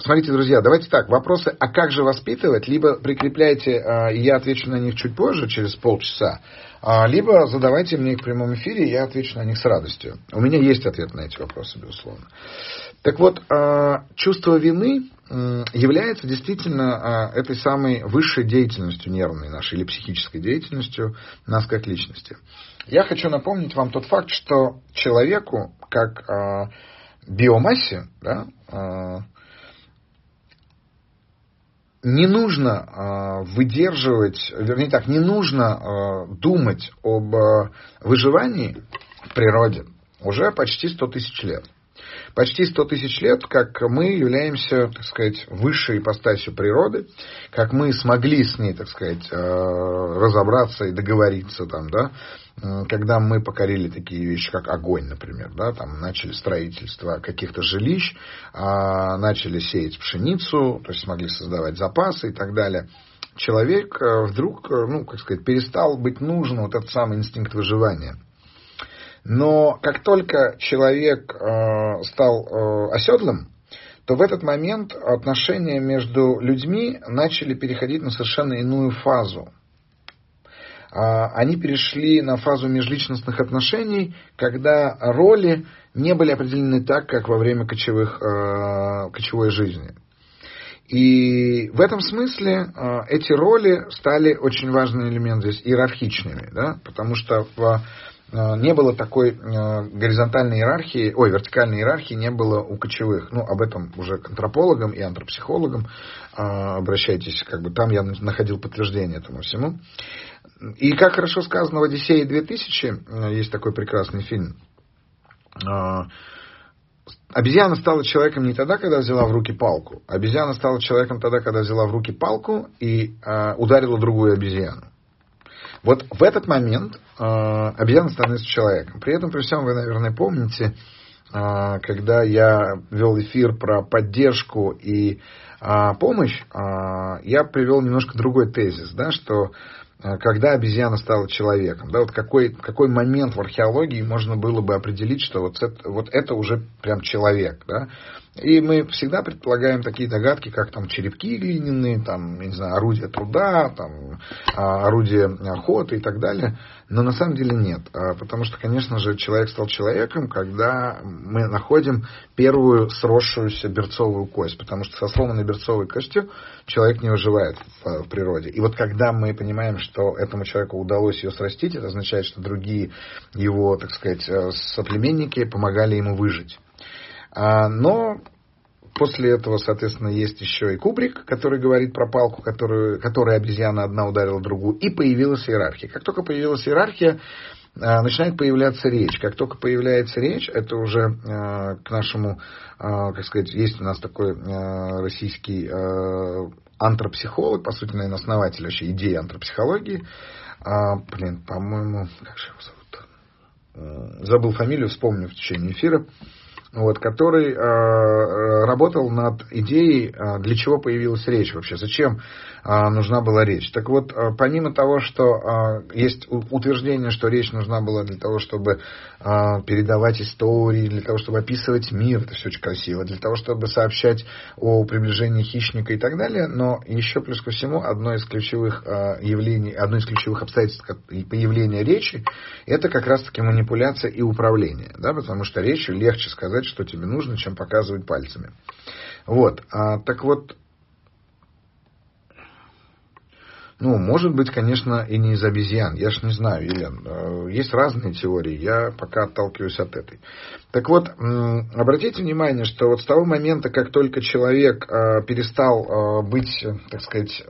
Смотрите, 0.00 0.32
друзья, 0.32 0.60
давайте 0.60 0.90
так, 0.90 1.08
вопросы, 1.08 1.56
а 1.58 1.68
как 1.68 1.92
же 1.92 2.02
воспитывать, 2.02 2.68
либо 2.68 3.00
прикрепляйте, 3.00 3.82
и 4.12 4.20
я 4.20 4.36
отвечу 4.36 4.68
на 4.70 4.78
них 4.78 4.96
чуть 4.96 5.16
позже, 5.16 5.48
через 5.48 5.74
полчаса, 5.76 6.42
а, 6.82 7.06
либо 7.08 7.46
задавайте 7.46 7.96
мне 7.96 8.12
их 8.12 8.20
в 8.20 8.24
прямом 8.24 8.52
эфире, 8.52 8.86
и 8.86 8.90
я 8.90 9.04
отвечу 9.04 9.38
на 9.38 9.44
них 9.44 9.56
с 9.56 9.64
радостью. 9.64 10.18
У 10.32 10.42
меня 10.42 10.58
есть 10.58 10.84
ответ 10.84 11.14
на 11.14 11.22
эти 11.22 11.40
вопросы, 11.40 11.78
безусловно. 11.78 12.26
Так 13.02 13.18
вот, 13.18 13.40
чувство 14.16 14.56
вины 14.56 15.08
является 15.30 16.26
действительно 16.26 17.30
этой 17.34 17.56
самой 17.56 18.02
высшей 18.04 18.44
деятельностью 18.44 19.12
нервной 19.12 19.50
нашей 19.50 19.78
или 19.78 19.84
психической 19.84 20.40
деятельностью 20.40 21.16
нас 21.46 21.66
как 21.66 21.86
личности. 21.86 22.36
Я 22.86 23.04
хочу 23.04 23.28
напомнить 23.28 23.74
вам 23.74 23.90
тот 23.90 24.06
факт, 24.06 24.30
что 24.30 24.80
человеку, 24.94 25.74
как 25.90 26.70
биомассе, 27.26 28.08
да, 28.22 28.46
не 32.02 32.26
нужно 32.26 33.44
выдерживать, 33.54 34.52
вернее 34.56 34.88
так, 34.88 35.08
не 35.08 35.18
нужно 35.18 36.26
думать 36.40 36.90
об 37.02 37.34
выживании 38.00 38.82
в 39.26 39.34
природе 39.34 39.84
уже 40.20 40.52
почти 40.52 40.88
100 40.88 41.06
тысяч 41.08 41.42
лет. 41.42 41.64
Почти 42.34 42.64
100 42.64 42.84
тысяч 42.84 43.20
лет, 43.20 43.44
как 43.46 43.80
мы 43.82 44.12
являемся, 44.12 44.88
так 44.88 45.04
сказать, 45.04 45.46
высшей 45.48 45.98
ипостасью 45.98 46.54
природы, 46.54 47.06
как 47.50 47.72
мы 47.72 47.92
смогли 47.92 48.44
с 48.44 48.58
ней, 48.58 48.74
так 48.74 48.88
сказать, 48.88 49.26
э, 49.30 49.36
разобраться 49.36 50.84
и 50.84 50.92
договориться 50.92 51.66
там, 51.66 51.90
да, 51.90 52.12
когда 52.88 53.20
мы 53.20 53.42
покорили 53.42 53.88
такие 53.88 54.24
вещи, 54.26 54.50
как 54.50 54.68
огонь, 54.68 55.04
например, 55.04 55.52
да, 55.54 55.72
там 55.72 56.00
начали 56.00 56.32
строительство 56.32 57.18
каких-то 57.20 57.62
жилищ, 57.62 58.16
а, 58.52 59.16
начали 59.16 59.60
сеять 59.60 59.98
пшеницу, 59.98 60.80
то 60.84 60.92
есть 60.92 61.04
смогли 61.04 61.28
создавать 61.28 61.76
запасы 61.76 62.30
и 62.30 62.32
так 62.32 62.54
далее. 62.54 62.88
Человек 63.36 63.96
э, 64.02 64.26
вдруг, 64.26 64.68
э, 64.70 64.86
ну, 64.88 65.04
как 65.04 65.20
сказать, 65.20 65.44
перестал 65.44 65.96
быть 65.96 66.20
нужен 66.20 66.60
вот 66.60 66.74
этот 66.74 66.90
самый 66.90 67.18
инстинкт 67.18 67.54
выживания. 67.54 68.16
Но 69.28 69.78
как 69.80 70.02
только 70.02 70.56
человек 70.58 71.32
э, 71.32 72.02
стал 72.02 72.90
оседлым, 72.92 73.48
то 74.06 74.16
в 74.16 74.22
этот 74.22 74.42
момент 74.42 74.94
отношения 74.94 75.80
между 75.80 76.40
людьми 76.40 76.98
начали 77.06 77.52
переходить 77.52 78.02
на 78.02 78.10
совершенно 78.10 78.54
иную 78.54 78.90
фазу. 78.90 79.52
А, 80.90 81.26
они 81.34 81.56
перешли 81.56 82.22
на 82.22 82.38
фазу 82.38 82.68
межличностных 82.68 83.38
отношений, 83.38 84.14
когда 84.36 84.96
роли 84.98 85.66
не 85.94 86.14
были 86.14 86.32
определены 86.32 86.82
так, 86.82 87.06
как 87.06 87.28
во 87.28 87.36
время 87.36 87.66
кочевых, 87.66 88.22
э, 88.22 89.10
кочевой 89.12 89.50
жизни. 89.50 89.90
И 90.88 91.68
в 91.74 91.82
этом 91.82 92.00
смысле 92.00 92.72
э, 92.74 93.00
эти 93.08 93.32
роли 93.32 93.90
стали 93.90 94.34
очень 94.34 94.70
важным 94.70 95.06
элементом 95.10 95.52
здесь, 95.52 95.62
иерархичными, 95.66 96.48
да, 96.54 96.80
потому 96.82 97.14
что 97.14 97.46
в 97.54 97.62
э, 97.62 97.78
не 98.32 98.74
было 98.74 98.94
такой 98.94 99.32
горизонтальной 99.32 100.58
иерархии, 100.58 101.12
ой, 101.14 101.30
вертикальной 101.30 101.78
иерархии 101.78 102.14
не 102.14 102.30
было 102.30 102.60
у 102.60 102.76
кочевых. 102.76 103.32
Ну, 103.32 103.40
об 103.40 103.62
этом 103.62 103.92
уже 103.96 104.18
к 104.18 104.28
антропологам 104.28 104.90
и 104.90 105.00
антропсихологам 105.00 105.86
обращайтесь, 106.34 107.42
как 107.44 107.62
бы 107.62 107.70
там 107.70 107.90
я 107.90 108.02
находил 108.02 108.60
подтверждение 108.60 109.18
этому 109.18 109.40
всему. 109.40 109.78
И 110.76 110.92
как 110.92 111.14
хорошо 111.14 111.40
сказано 111.40 111.80
в 111.80 111.84
«Одиссее 111.84 112.26
2000», 112.26 113.32
есть 113.32 113.50
такой 113.50 113.72
прекрасный 113.72 114.22
фильм, 114.22 114.56
Обезьяна 117.32 117.76
стала 117.76 118.04
человеком 118.04 118.44
не 118.44 118.54
тогда, 118.54 118.78
когда 118.78 118.98
взяла 118.98 119.26
в 119.26 119.32
руки 119.32 119.52
палку. 119.52 120.02
Обезьяна 120.06 120.54
стала 120.54 120.80
человеком 120.80 121.20
тогда, 121.20 121.40
когда 121.40 121.60
взяла 121.60 121.86
в 121.86 121.92
руки 121.92 122.10
палку 122.10 122.68
и 122.80 123.16
э, 123.22 123.54
ударила 123.56 123.98
другую 123.98 124.32
обезьяну. 124.32 124.84
Вот 125.82 126.04
в 126.10 126.22
этот 126.22 126.46
момент 126.46 126.96
э, 127.18 127.22
обезьяна 127.22 128.10
становится 128.10 128.46
человеком. 128.46 129.00
При 129.00 129.14
этом, 129.14 129.30
при 129.30 129.42
всем, 129.42 129.64
вы, 129.64 129.74
наверное, 129.74 130.12
помните, 130.12 130.74
э, 131.32 131.78
когда 131.82 132.22
я 132.22 132.80
вел 132.90 133.18
эфир 133.18 133.56
про 133.56 133.82
поддержку 133.82 134.70
и 134.70 135.20
э, 135.60 135.94
помощь, 136.00 136.40
э, 136.42 136.58
я 137.24 137.44
привел 137.44 137.80
немножко 137.80 138.18
другой 138.18 138.50
тезис, 138.50 138.92
да, 138.92 139.10
что 139.10 139.52
когда 140.00 140.52
обезьяна 140.52 140.96
стала 140.96 141.28
человеком. 141.28 141.90
Да, 141.90 142.00
вот 142.00 142.12
какой, 142.12 142.50
какой 142.50 142.88
момент 142.88 143.34
в 143.34 143.40
археологии 143.40 144.02
можно 144.02 144.36
было 144.36 144.60
бы 144.60 144.74
определить, 144.74 145.22
что 145.22 145.40
вот 145.40 145.60
это, 145.60 145.90
вот 145.90 146.08
это 146.12 146.34
уже 146.34 146.62
прям 146.82 147.00
человек. 147.00 147.64
Да? 147.66 147.88
И 148.42 148.60
мы 148.60 148.86
всегда 148.86 149.22
предполагаем 149.22 149.82
такие 149.82 150.08
догадки, 150.08 150.50
как 150.50 150.70
там 150.70 150.86
черепки 150.86 151.36
глиняные, 151.36 152.00
там, 152.00 152.40
не 152.40 152.52
знаю, 152.52 152.76
орудия 152.76 153.08
труда, 153.08 153.70
там, 153.70 154.20
а, 154.54 154.86
орудия 154.86 155.26
охоты 155.26 155.96
и 155.96 156.00
так 156.00 156.20
далее. 156.20 156.56
Но 156.88 157.02
на 157.02 157.12
самом 157.12 157.34
деле 157.34 157.56
нет. 157.56 157.80
А, 157.92 158.14
потому 158.14 158.44
что, 158.44 158.58
конечно 158.58 158.98
же, 158.98 159.16
человек 159.16 159.48
стал 159.48 159.66
человеком, 159.66 160.28
когда 160.28 161.00
мы 161.02 161.48
находим 161.48 162.06
первую 162.36 162.88
сросшуюся 162.90 163.68
берцовую 163.68 164.26
кость. 164.26 164.58
Потому 164.58 164.84
что 164.84 164.96
со 164.96 165.08
сломанной 165.08 165.44
берцовой 165.44 165.88
костью 165.88 166.30
человек 166.68 167.02
не 167.02 167.10
выживает 167.10 167.56
в, 167.82 168.04
в 168.04 168.08
природе. 168.08 168.50
И 168.50 168.60
вот 168.60 168.76
когда 168.76 169.12
мы 169.12 169.34
понимаем, 169.34 169.78
что 169.78 170.16
этому 170.16 170.44
человеку 170.44 170.78
удалось 170.78 171.22
ее 171.24 171.32
срастить, 171.32 171.74
это 171.74 171.86
означает, 171.86 172.26
что 172.26 172.40
другие 172.40 172.92
его, 173.34 173.76
так 173.76 173.90
сказать, 173.90 174.28
э, 174.28 174.50
соплеменники 174.52 175.44
помогали 175.44 175.96
ему 175.96 176.14
выжить. 176.14 176.58
А, 177.32 177.68
но 177.68 178.20
после 178.94 179.30
этого, 179.30 179.56
соответственно, 179.56 180.08
есть 180.08 180.40
еще 180.40 180.74
и 180.74 180.76
Кубрик, 180.76 181.24
который 181.24 181.58
говорит 181.58 181.94
про 181.94 182.08
палку, 182.08 182.42
которую, 182.42 183.00
которой 183.00 183.36
обезьяна 183.36 183.84
одна 183.84 184.06
ударила 184.06 184.40
другую, 184.40 184.76
и 184.76 184.90
появилась 184.90 185.48
иерархия. 185.48 185.88
Как 185.88 186.04
только 186.04 186.22
появилась 186.22 186.66
иерархия, 186.68 187.18
начинает 187.74 188.36
появляться 188.36 188.88
речь. 188.88 189.18
Как 189.20 189.36
только 189.36 189.56
появляется 189.56 190.20
речь, 190.20 190.48
это 190.48 190.76
уже 190.76 191.16
а, 191.26 191.76
к 191.76 191.90
нашему, 191.90 192.40
как 192.78 193.24
сказать, 193.24 193.52
есть 193.54 193.80
у 193.80 193.84
нас 193.84 193.98
такой 193.98 194.34
российский 195.00 195.68
антропсихолог, 196.78 197.62
по 197.64 197.72
сути, 197.72 197.92
наверное, 197.92 198.18
основатель 198.18 198.64
вообще 198.64 198.90
идеи 198.90 199.14
антропсихологии. 199.14 200.04
Блин, 201.12 201.42
по-моему, 201.46 202.08
как 202.22 202.38
же 202.38 202.48
его 202.48 202.60
зовут? 202.60 204.26
Забыл 204.26 204.52
фамилию, 204.52 204.88
вспомню 204.88 205.28
в 205.28 205.34
течение 205.34 205.72
эфира 205.72 206.06
вот, 206.72 206.98
который 206.98 207.52
э, 207.52 207.56
э, 207.56 208.64
работал 208.66 209.08
над 209.10 209.42
идеей, 209.50 210.10
э, 210.10 210.38
для 210.40 210.54
чего 210.54 210.78
появилась 210.78 211.26
речь 211.26 211.54
вообще, 211.54 211.76
зачем 211.76 212.20
э, 212.64 212.88
нужна 212.90 213.22
была 213.22 213.44
речь. 213.44 213.70
Так 213.72 213.88
вот, 213.88 214.12
э, 214.12 214.32
помимо 214.36 214.74
того, 214.74 215.00
что 215.00 215.24
э, 215.24 215.98
есть 215.98 216.26
утверждение, 216.28 217.10
что 217.10 217.28
речь 217.28 217.52
нужна 217.52 217.80
была 217.80 218.04
для 218.04 218.18
того, 218.18 218.38
чтобы 218.38 218.80
э, 219.20 219.62
передавать 219.66 220.20
истории, 220.20 220.88
для 220.88 221.00
того, 221.00 221.16
чтобы 221.16 221.38
описывать 221.38 221.90
мир, 221.90 222.22
это 222.22 222.34
все 222.34 222.48
очень 222.48 222.60
красиво, 222.60 223.04
для 223.04 223.16
того, 223.16 223.36
чтобы 223.36 223.66
сообщать 223.66 224.26
о 224.56 224.84
приближении 224.84 225.44
хищника 225.44 225.94
и 225.94 225.98
так 225.98 226.18
далее, 226.18 226.48
но 226.48 226.80
еще 226.86 227.20
плюс 227.20 227.40
ко 227.40 227.50
всему 227.50 227.82
одно 227.82 228.14
из 228.14 228.24
ключевых 228.26 228.82
э, 228.84 229.22
явлений, 229.22 229.72
одно 229.72 229.96
из 229.96 230.04
ключевых 230.04 230.42
обстоятельств 230.42 230.84
появления 231.30 231.82
речи, 231.82 232.22
это 232.66 232.90
как 232.90 233.06
раз-таки 233.06 233.40
манипуляция 233.40 234.10
и 234.10 234.20
управление, 234.20 234.90
да, 234.98 235.14
потому 235.14 235.44
что 235.44 235.62
речью 235.62 235.96
легче 235.96 236.28
сказать 236.28 236.57
сказать, 236.58 236.66
что 236.66 236.84
тебе 236.84 237.06
нужно, 237.06 237.36
чем 237.36 237.54
показывать 237.56 238.06
пальцами. 238.06 238.50
Вот. 239.26 239.62
А, 239.70 239.98
так 239.98 240.24
вот, 240.24 240.56
ну, 243.80 243.96
может 243.96 244.34
быть, 244.34 244.50
конечно, 244.50 245.06
и 245.08 245.18
не 245.18 245.34
из 245.34 245.44
обезьян. 245.44 245.94
Я 245.94 246.10
ж 246.10 246.22
не 246.22 246.32
знаю, 246.32 246.64
Елен. 246.64 247.02
Э, 247.04 247.48
есть 247.50 247.72
разные 247.72 248.12
теории. 248.12 248.56
Я 248.56 248.90
пока 248.90 249.24
отталкиваюсь 249.24 249.78
от 249.78 249.94
этой. 249.96 250.18
Так 250.72 250.88
вот, 250.88 251.08
обратите 251.74 252.22
внимание, 252.22 252.64
что 252.64 252.88
вот 252.88 253.00
с 253.00 253.04
того 253.04 253.24
момента, 253.24 253.70
как 253.70 253.92
только 253.92 254.20
человек 254.20 254.84
э, 254.84 255.22
перестал 255.26 255.84
э, 255.84 256.28
быть, 256.28 256.66
так 256.90 257.00
сказать, 257.02 257.44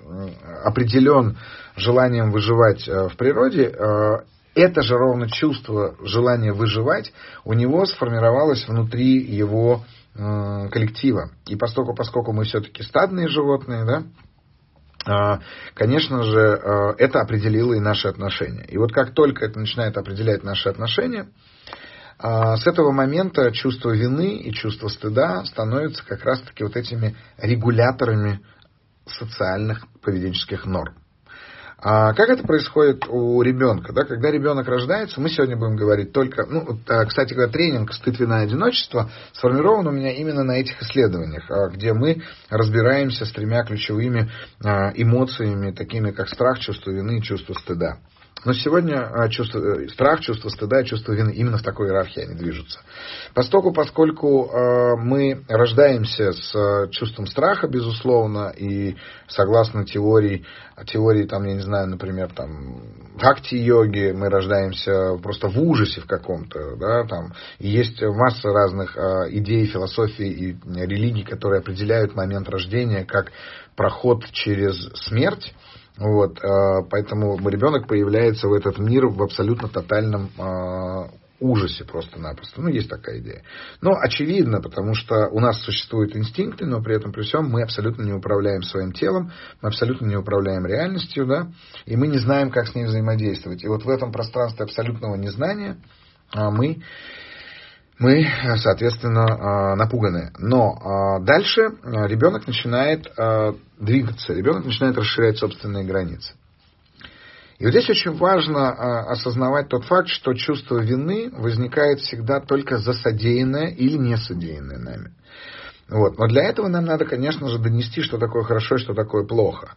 определен 0.64 1.38
желанием 1.76 2.30
выживать 2.30 2.86
в 2.86 3.16
природе, 3.16 3.74
это 4.58 4.82
же 4.82 4.96
ровно 4.96 5.30
чувство 5.30 5.94
желания 6.02 6.52
выживать 6.52 7.12
у 7.44 7.52
него 7.52 7.86
сформировалось 7.86 8.66
внутри 8.66 9.18
его 9.18 9.84
э, 10.14 10.68
коллектива. 10.70 11.30
И 11.46 11.54
поскольку, 11.54 11.94
поскольку 11.94 12.32
мы 12.32 12.44
все-таки 12.44 12.82
стадные 12.82 13.28
животные, 13.28 13.84
да, 15.06 15.38
э, 15.38 15.40
конечно 15.74 16.24
же, 16.24 16.40
э, 16.40 16.94
это 16.98 17.20
определило 17.20 17.74
и 17.74 17.80
наши 17.80 18.08
отношения. 18.08 18.64
И 18.64 18.76
вот 18.78 18.92
как 18.92 19.14
только 19.14 19.44
это 19.44 19.60
начинает 19.60 19.96
определять 19.96 20.42
наши 20.42 20.68
отношения, 20.68 21.28
э, 22.18 22.56
с 22.56 22.66
этого 22.66 22.90
момента 22.90 23.52
чувство 23.52 23.90
вины 23.90 24.38
и 24.38 24.52
чувство 24.52 24.88
стыда 24.88 25.44
становятся 25.44 26.04
как 26.04 26.24
раз-таки 26.24 26.64
вот 26.64 26.76
этими 26.76 27.16
регуляторами 27.36 28.40
социальных 29.06 29.86
поведенческих 30.02 30.66
норм. 30.66 30.97
А 31.80 32.12
как 32.12 32.28
это 32.28 32.42
происходит 32.42 33.06
у 33.08 33.40
ребенка? 33.40 33.92
Да? 33.92 34.02
Когда 34.02 34.32
ребенок 34.32 34.66
рождается, 34.66 35.20
мы 35.20 35.28
сегодня 35.28 35.56
будем 35.56 35.76
говорить 35.76 36.12
только... 36.12 36.44
Ну, 36.44 36.80
а, 36.88 37.04
кстати 37.04 37.34
говоря, 37.34 37.52
тренинг 37.52 37.92
«Стыд, 37.92 38.20
одиночество» 38.20 39.10
сформирован 39.32 39.86
у 39.86 39.92
меня 39.92 40.10
именно 40.12 40.42
на 40.42 40.58
этих 40.58 40.82
исследованиях, 40.82 41.48
а, 41.48 41.68
где 41.68 41.92
мы 41.92 42.22
разбираемся 42.50 43.24
с 43.24 43.32
тремя 43.32 43.62
ключевыми 43.62 44.28
а, 44.64 44.90
эмоциями, 44.96 45.70
такими 45.70 46.10
как 46.10 46.28
страх, 46.28 46.58
чувство 46.58 46.90
вины 46.90 47.18
и 47.18 47.22
чувство 47.22 47.54
стыда. 47.54 47.98
Но 48.44 48.52
сегодня 48.52 49.00
а, 49.00 49.28
чувство, 49.28 49.58
э, 49.58 49.88
страх, 49.88 50.20
чувство 50.20 50.48
стыда 50.48 50.84
чувство 50.84 51.12
вины 51.12 51.32
именно 51.32 51.58
в 51.58 51.62
такой 51.62 51.88
иерархии 51.88 52.22
они 52.22 52.34
движутся. 52.34 52.80
Поскольку, 53.34 53.72
поскольку 53.72 54.46
э, 54.46 54.96
мы 54.96 55.42
рождаемся 55.48 56.32
с 56.32 56.54
э, 56.54 56.88
чувством 56.90 57.26
страха, 57.26 57.66
безусловно, 57.66 58.52
и 58.56 58.96
согласно 59.26 59.84
теории, 59.84 60.44
теории 60.86 61.24
там, 61.24 61.44
я 61.46 61.54
не 61.54 61.62
знаю, 61.62 61.88
например, 61.88 62.32
там, 62.32 62.80
бхакти-йоги, 63.16 64.12
мы 64.12 64.28
рождаемся 64.28 65.16
просто 65.20 65.48
в 65.48 65.60
ужасе 65.60 66.00
в 66.00 66.06
каком-то, 66.06 66.76
да, 66.76 67.04
там, 67.04 67.32
и 67.58 67.68
есть 67.68 68.00
масса 68.00 68.50
разных 68.50 68.96
идей, 69.30 69.66
философий 69.66 70.30
и 70.30 70.56
религий, 70.74 71.24
которые 71.24 71.58
определяют 71.58 72.14
момент 72.14 72.48
рождения 72.48 73.04
как 73.04 73.32
проход 73.74 74.24
через 74.30 74.76
смерть, 74.94 75.52
вот, 75.98 76.38
э, 76.38 76.84
поэтому 76.90 77.36
ребенок 77.48 77.88
появляется 77.88 78.48
в 78.48 78.52
этот 78.52 78.78
мир 78.78 79.06
в 79.06 79.22
абсолютно 79.22 79.68
тотальном 79.68 80.30
э, 80.38 81.08
ужасе 81.40 81.84
просто-напросто. 81.84 82.60
Ну, 82.60 82.68
есть 82.68 82.88
такая 82.88 83.18
идея. 83.18 83.42
Но 83.80 83.92
очевидно, 84.00 84.60
потому 84.60 84.94
что 84.94 85.28
у 85.28 85.40
нас 85.40 85.60
существуют 85.62 86.16
инстинкты, 86.16 86.66
но 86.66 86.82
при 86.82 86.96
этом 86.96 87.12
при 87.12 87.22
всем 87.22 87.48
мы 87.48 87.62
абсолютно 87.62 88.02
не 88.02 88.12
управляем 88.12 88.62
своим 88.62 88.92
телом, 88.92 89.32
мы 89.60 89.68
абсолютно 89.68 90.06
не 90.06 90.16
управляем 90.16 90.66
реальностью, 90.66 91.26
да, 91.26 91.50
и 91.84 91.96
мы 91.96 92.08
не 92.08 92.18
знаем, 92.18 92.50
как 92.50 92.68
с 92.68 92.74
ней 92.74 92.84
взаимодействовать. 92.84 93.64
И 93.64 93.68
вот 93.68 93.84
в 93.84 93.88
этом 93.88 94.12
пространстве 94.12 94.64
абсолютного 94.64 95.16
незнания 95.16 95.78
а, 96.32 96.50
мы 96.50 96.82
мы, 97.98 98.26
соответственно, 98.58 99.24
а, 99.24 99.76
напуганы. 99.76 100.32
Но 100.38 100.72
а, 100.72 101.20
дальше 101.20 101.62
ребенок 101.82 102.46
начинает 102.46 103.06
двигаться, 103.78 104.32
ребенок 104.32 104.64
начинает 104.64 104.96
расширять 104.96 105.38
собственные 105.38 105.84
границы. 105.84 106.34
И 107.58 107.64
вот 107.64 107.70
здесь 107.70 107.90
очень 107.90 108.16
важно 108.16 109.10
осознавать 109.10 109.68
тот 109.68 109.84
факт, 109.84 110.08
что 110.08 110.32
чувство 110.34 110.78
вины 110.78 111.28
возникает 111.32 111.98
всегда 111.98 112.38
только 112.38 112.78
за 112.78 112.92
содеянное 112.92 113.68
или 113.68 113.96
не 113.96 114.16
содеянное 114.16 114.78
нами. 114.78 115.12
Вот. 115.88 116.18
Но 116.18 116.28
для 116.28 116.44
этого 116.44 116.68
нам 116.68 116.84
надо, 116.84 117.04
конечно 117.04 117.48
же, 117.48 117.58
донести, 117.58 118.02
что 118.02 118.18
такое 118.18 118.44
хорошо 118.44 118.76
и 118.76 118.78
что 118.78 118.94
такое 118.94 119.24
плохо 119.24 119.74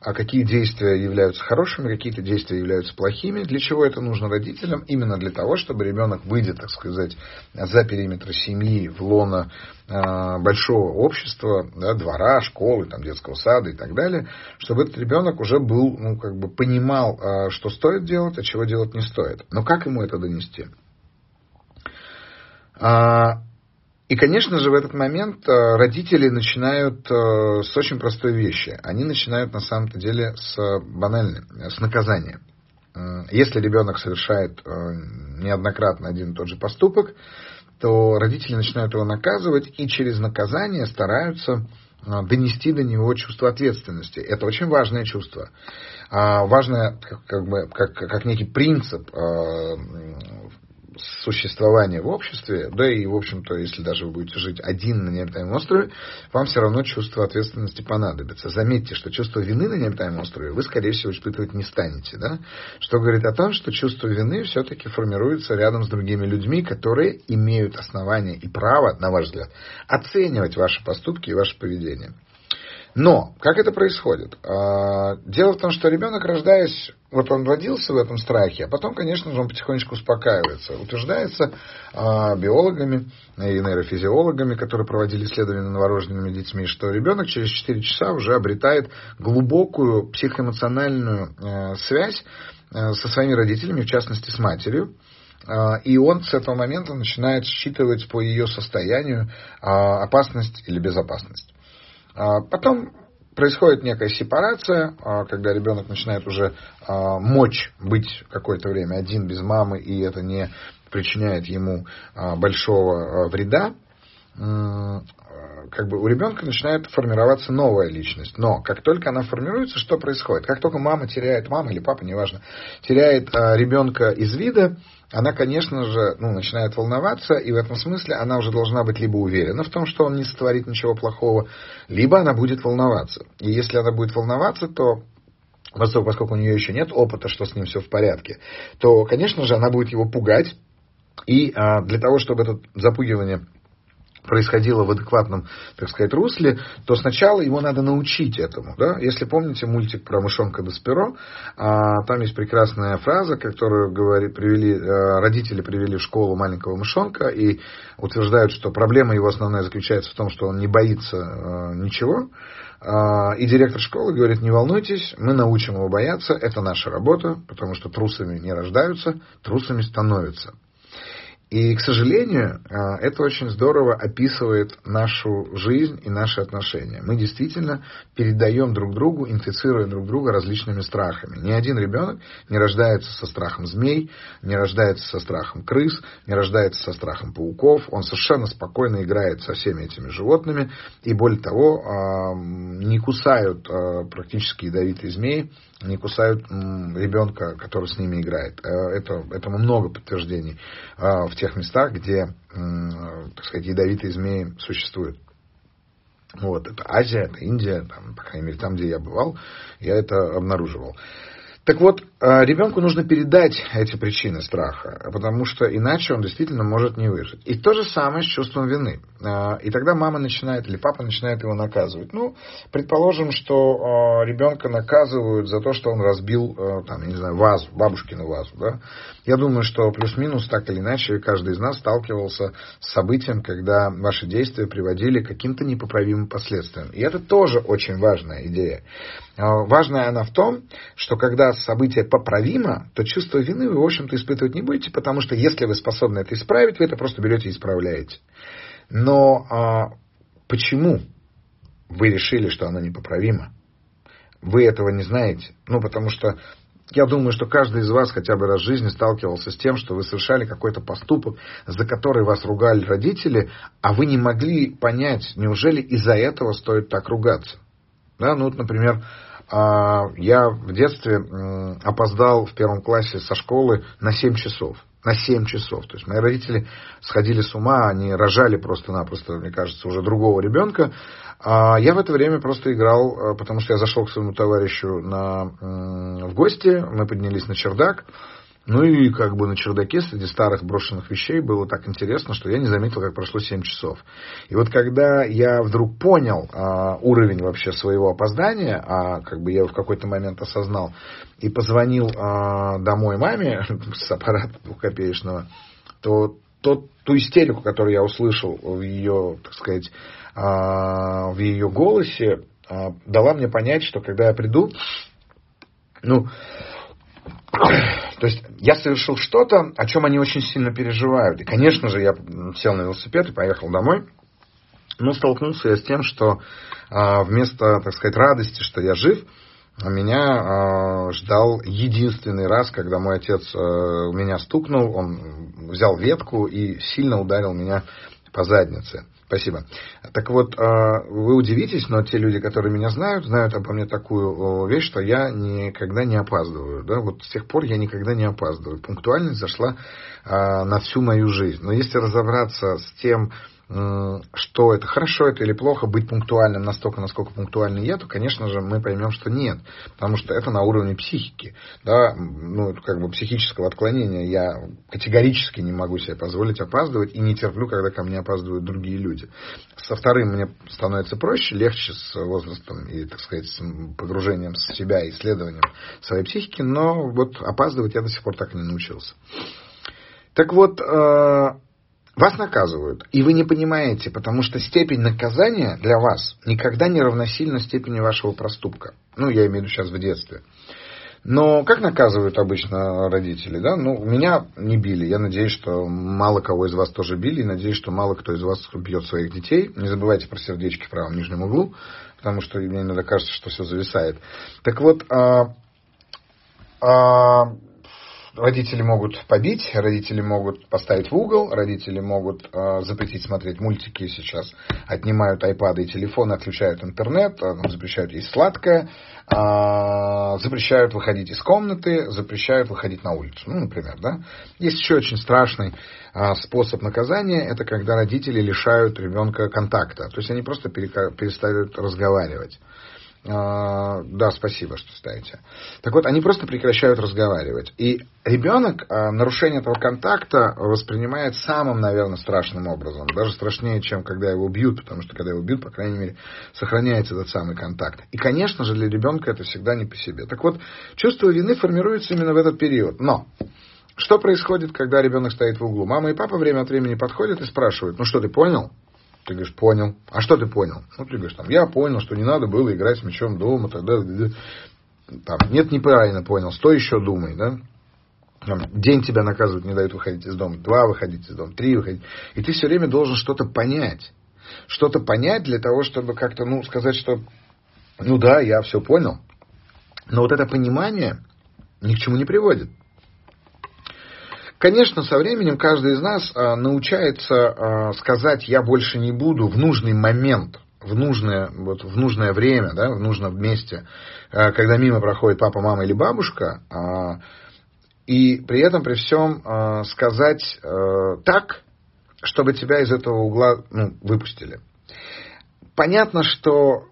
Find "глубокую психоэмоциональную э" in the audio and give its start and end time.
89.18-91.74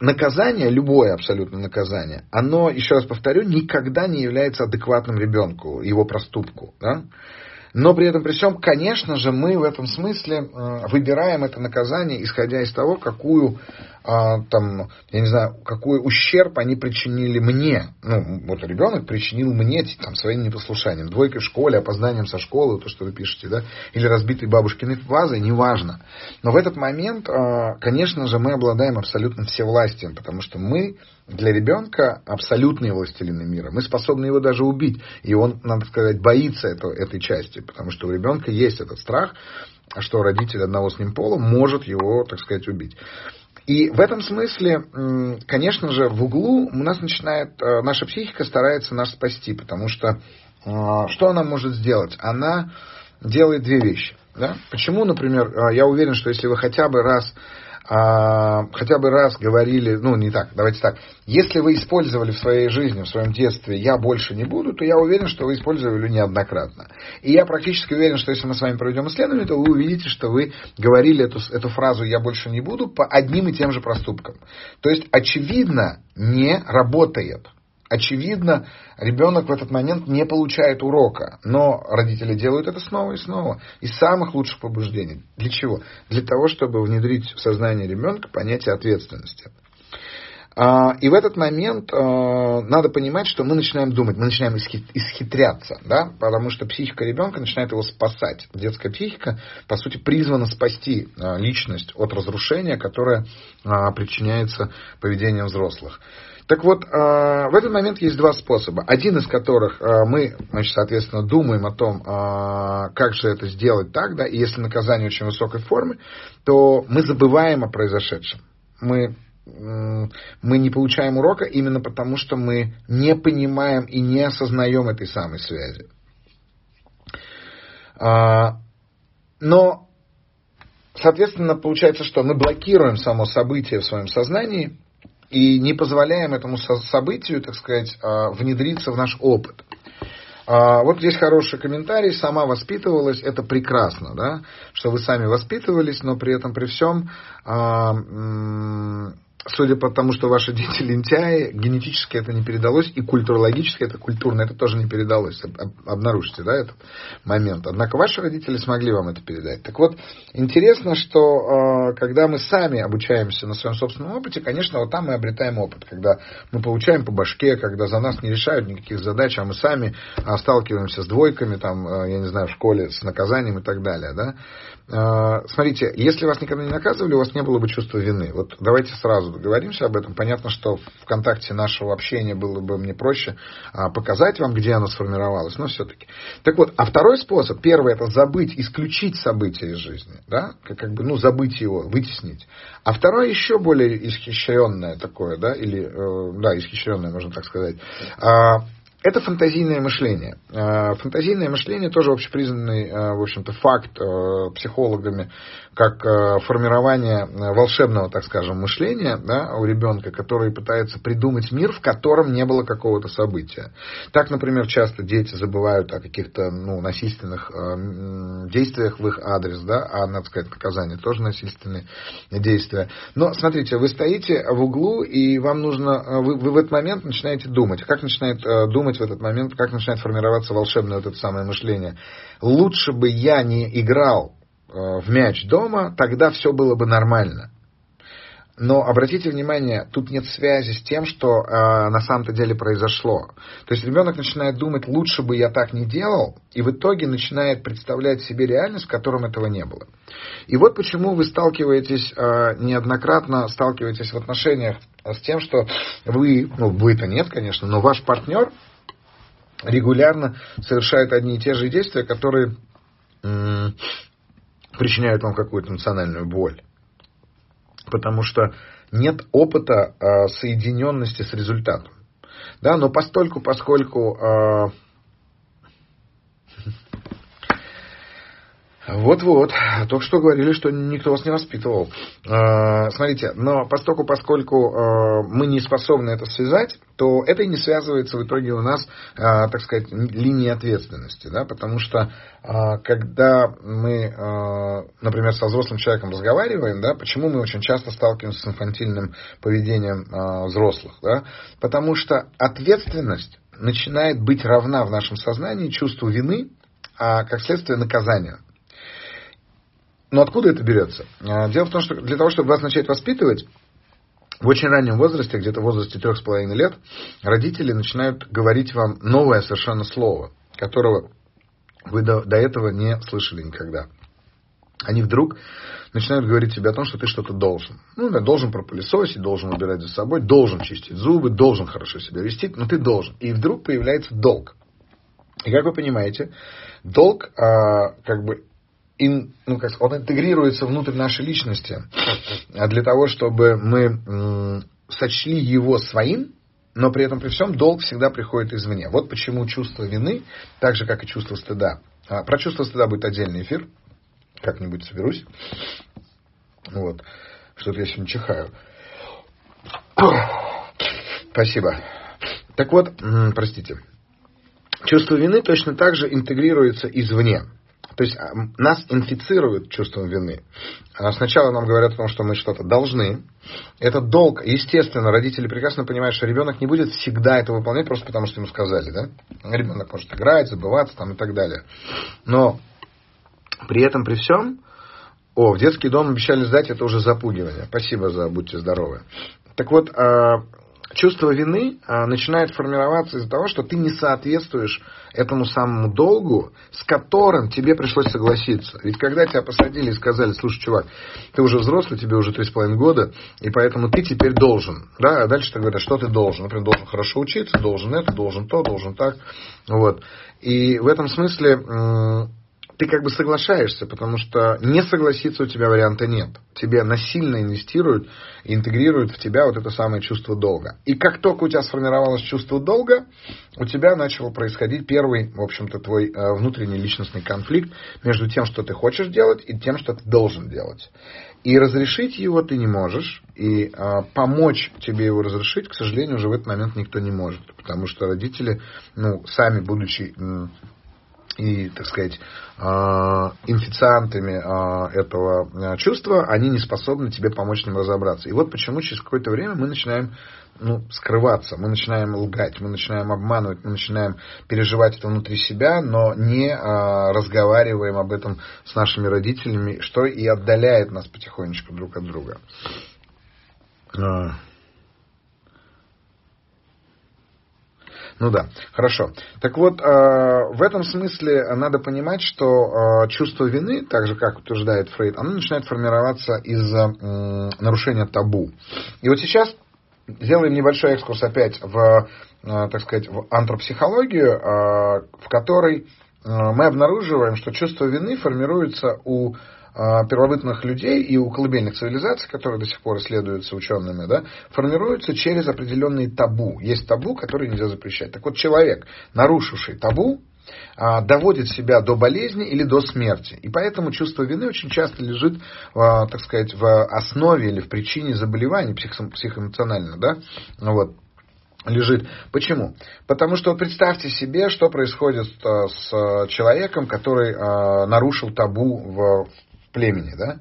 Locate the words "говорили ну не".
59.36-60.30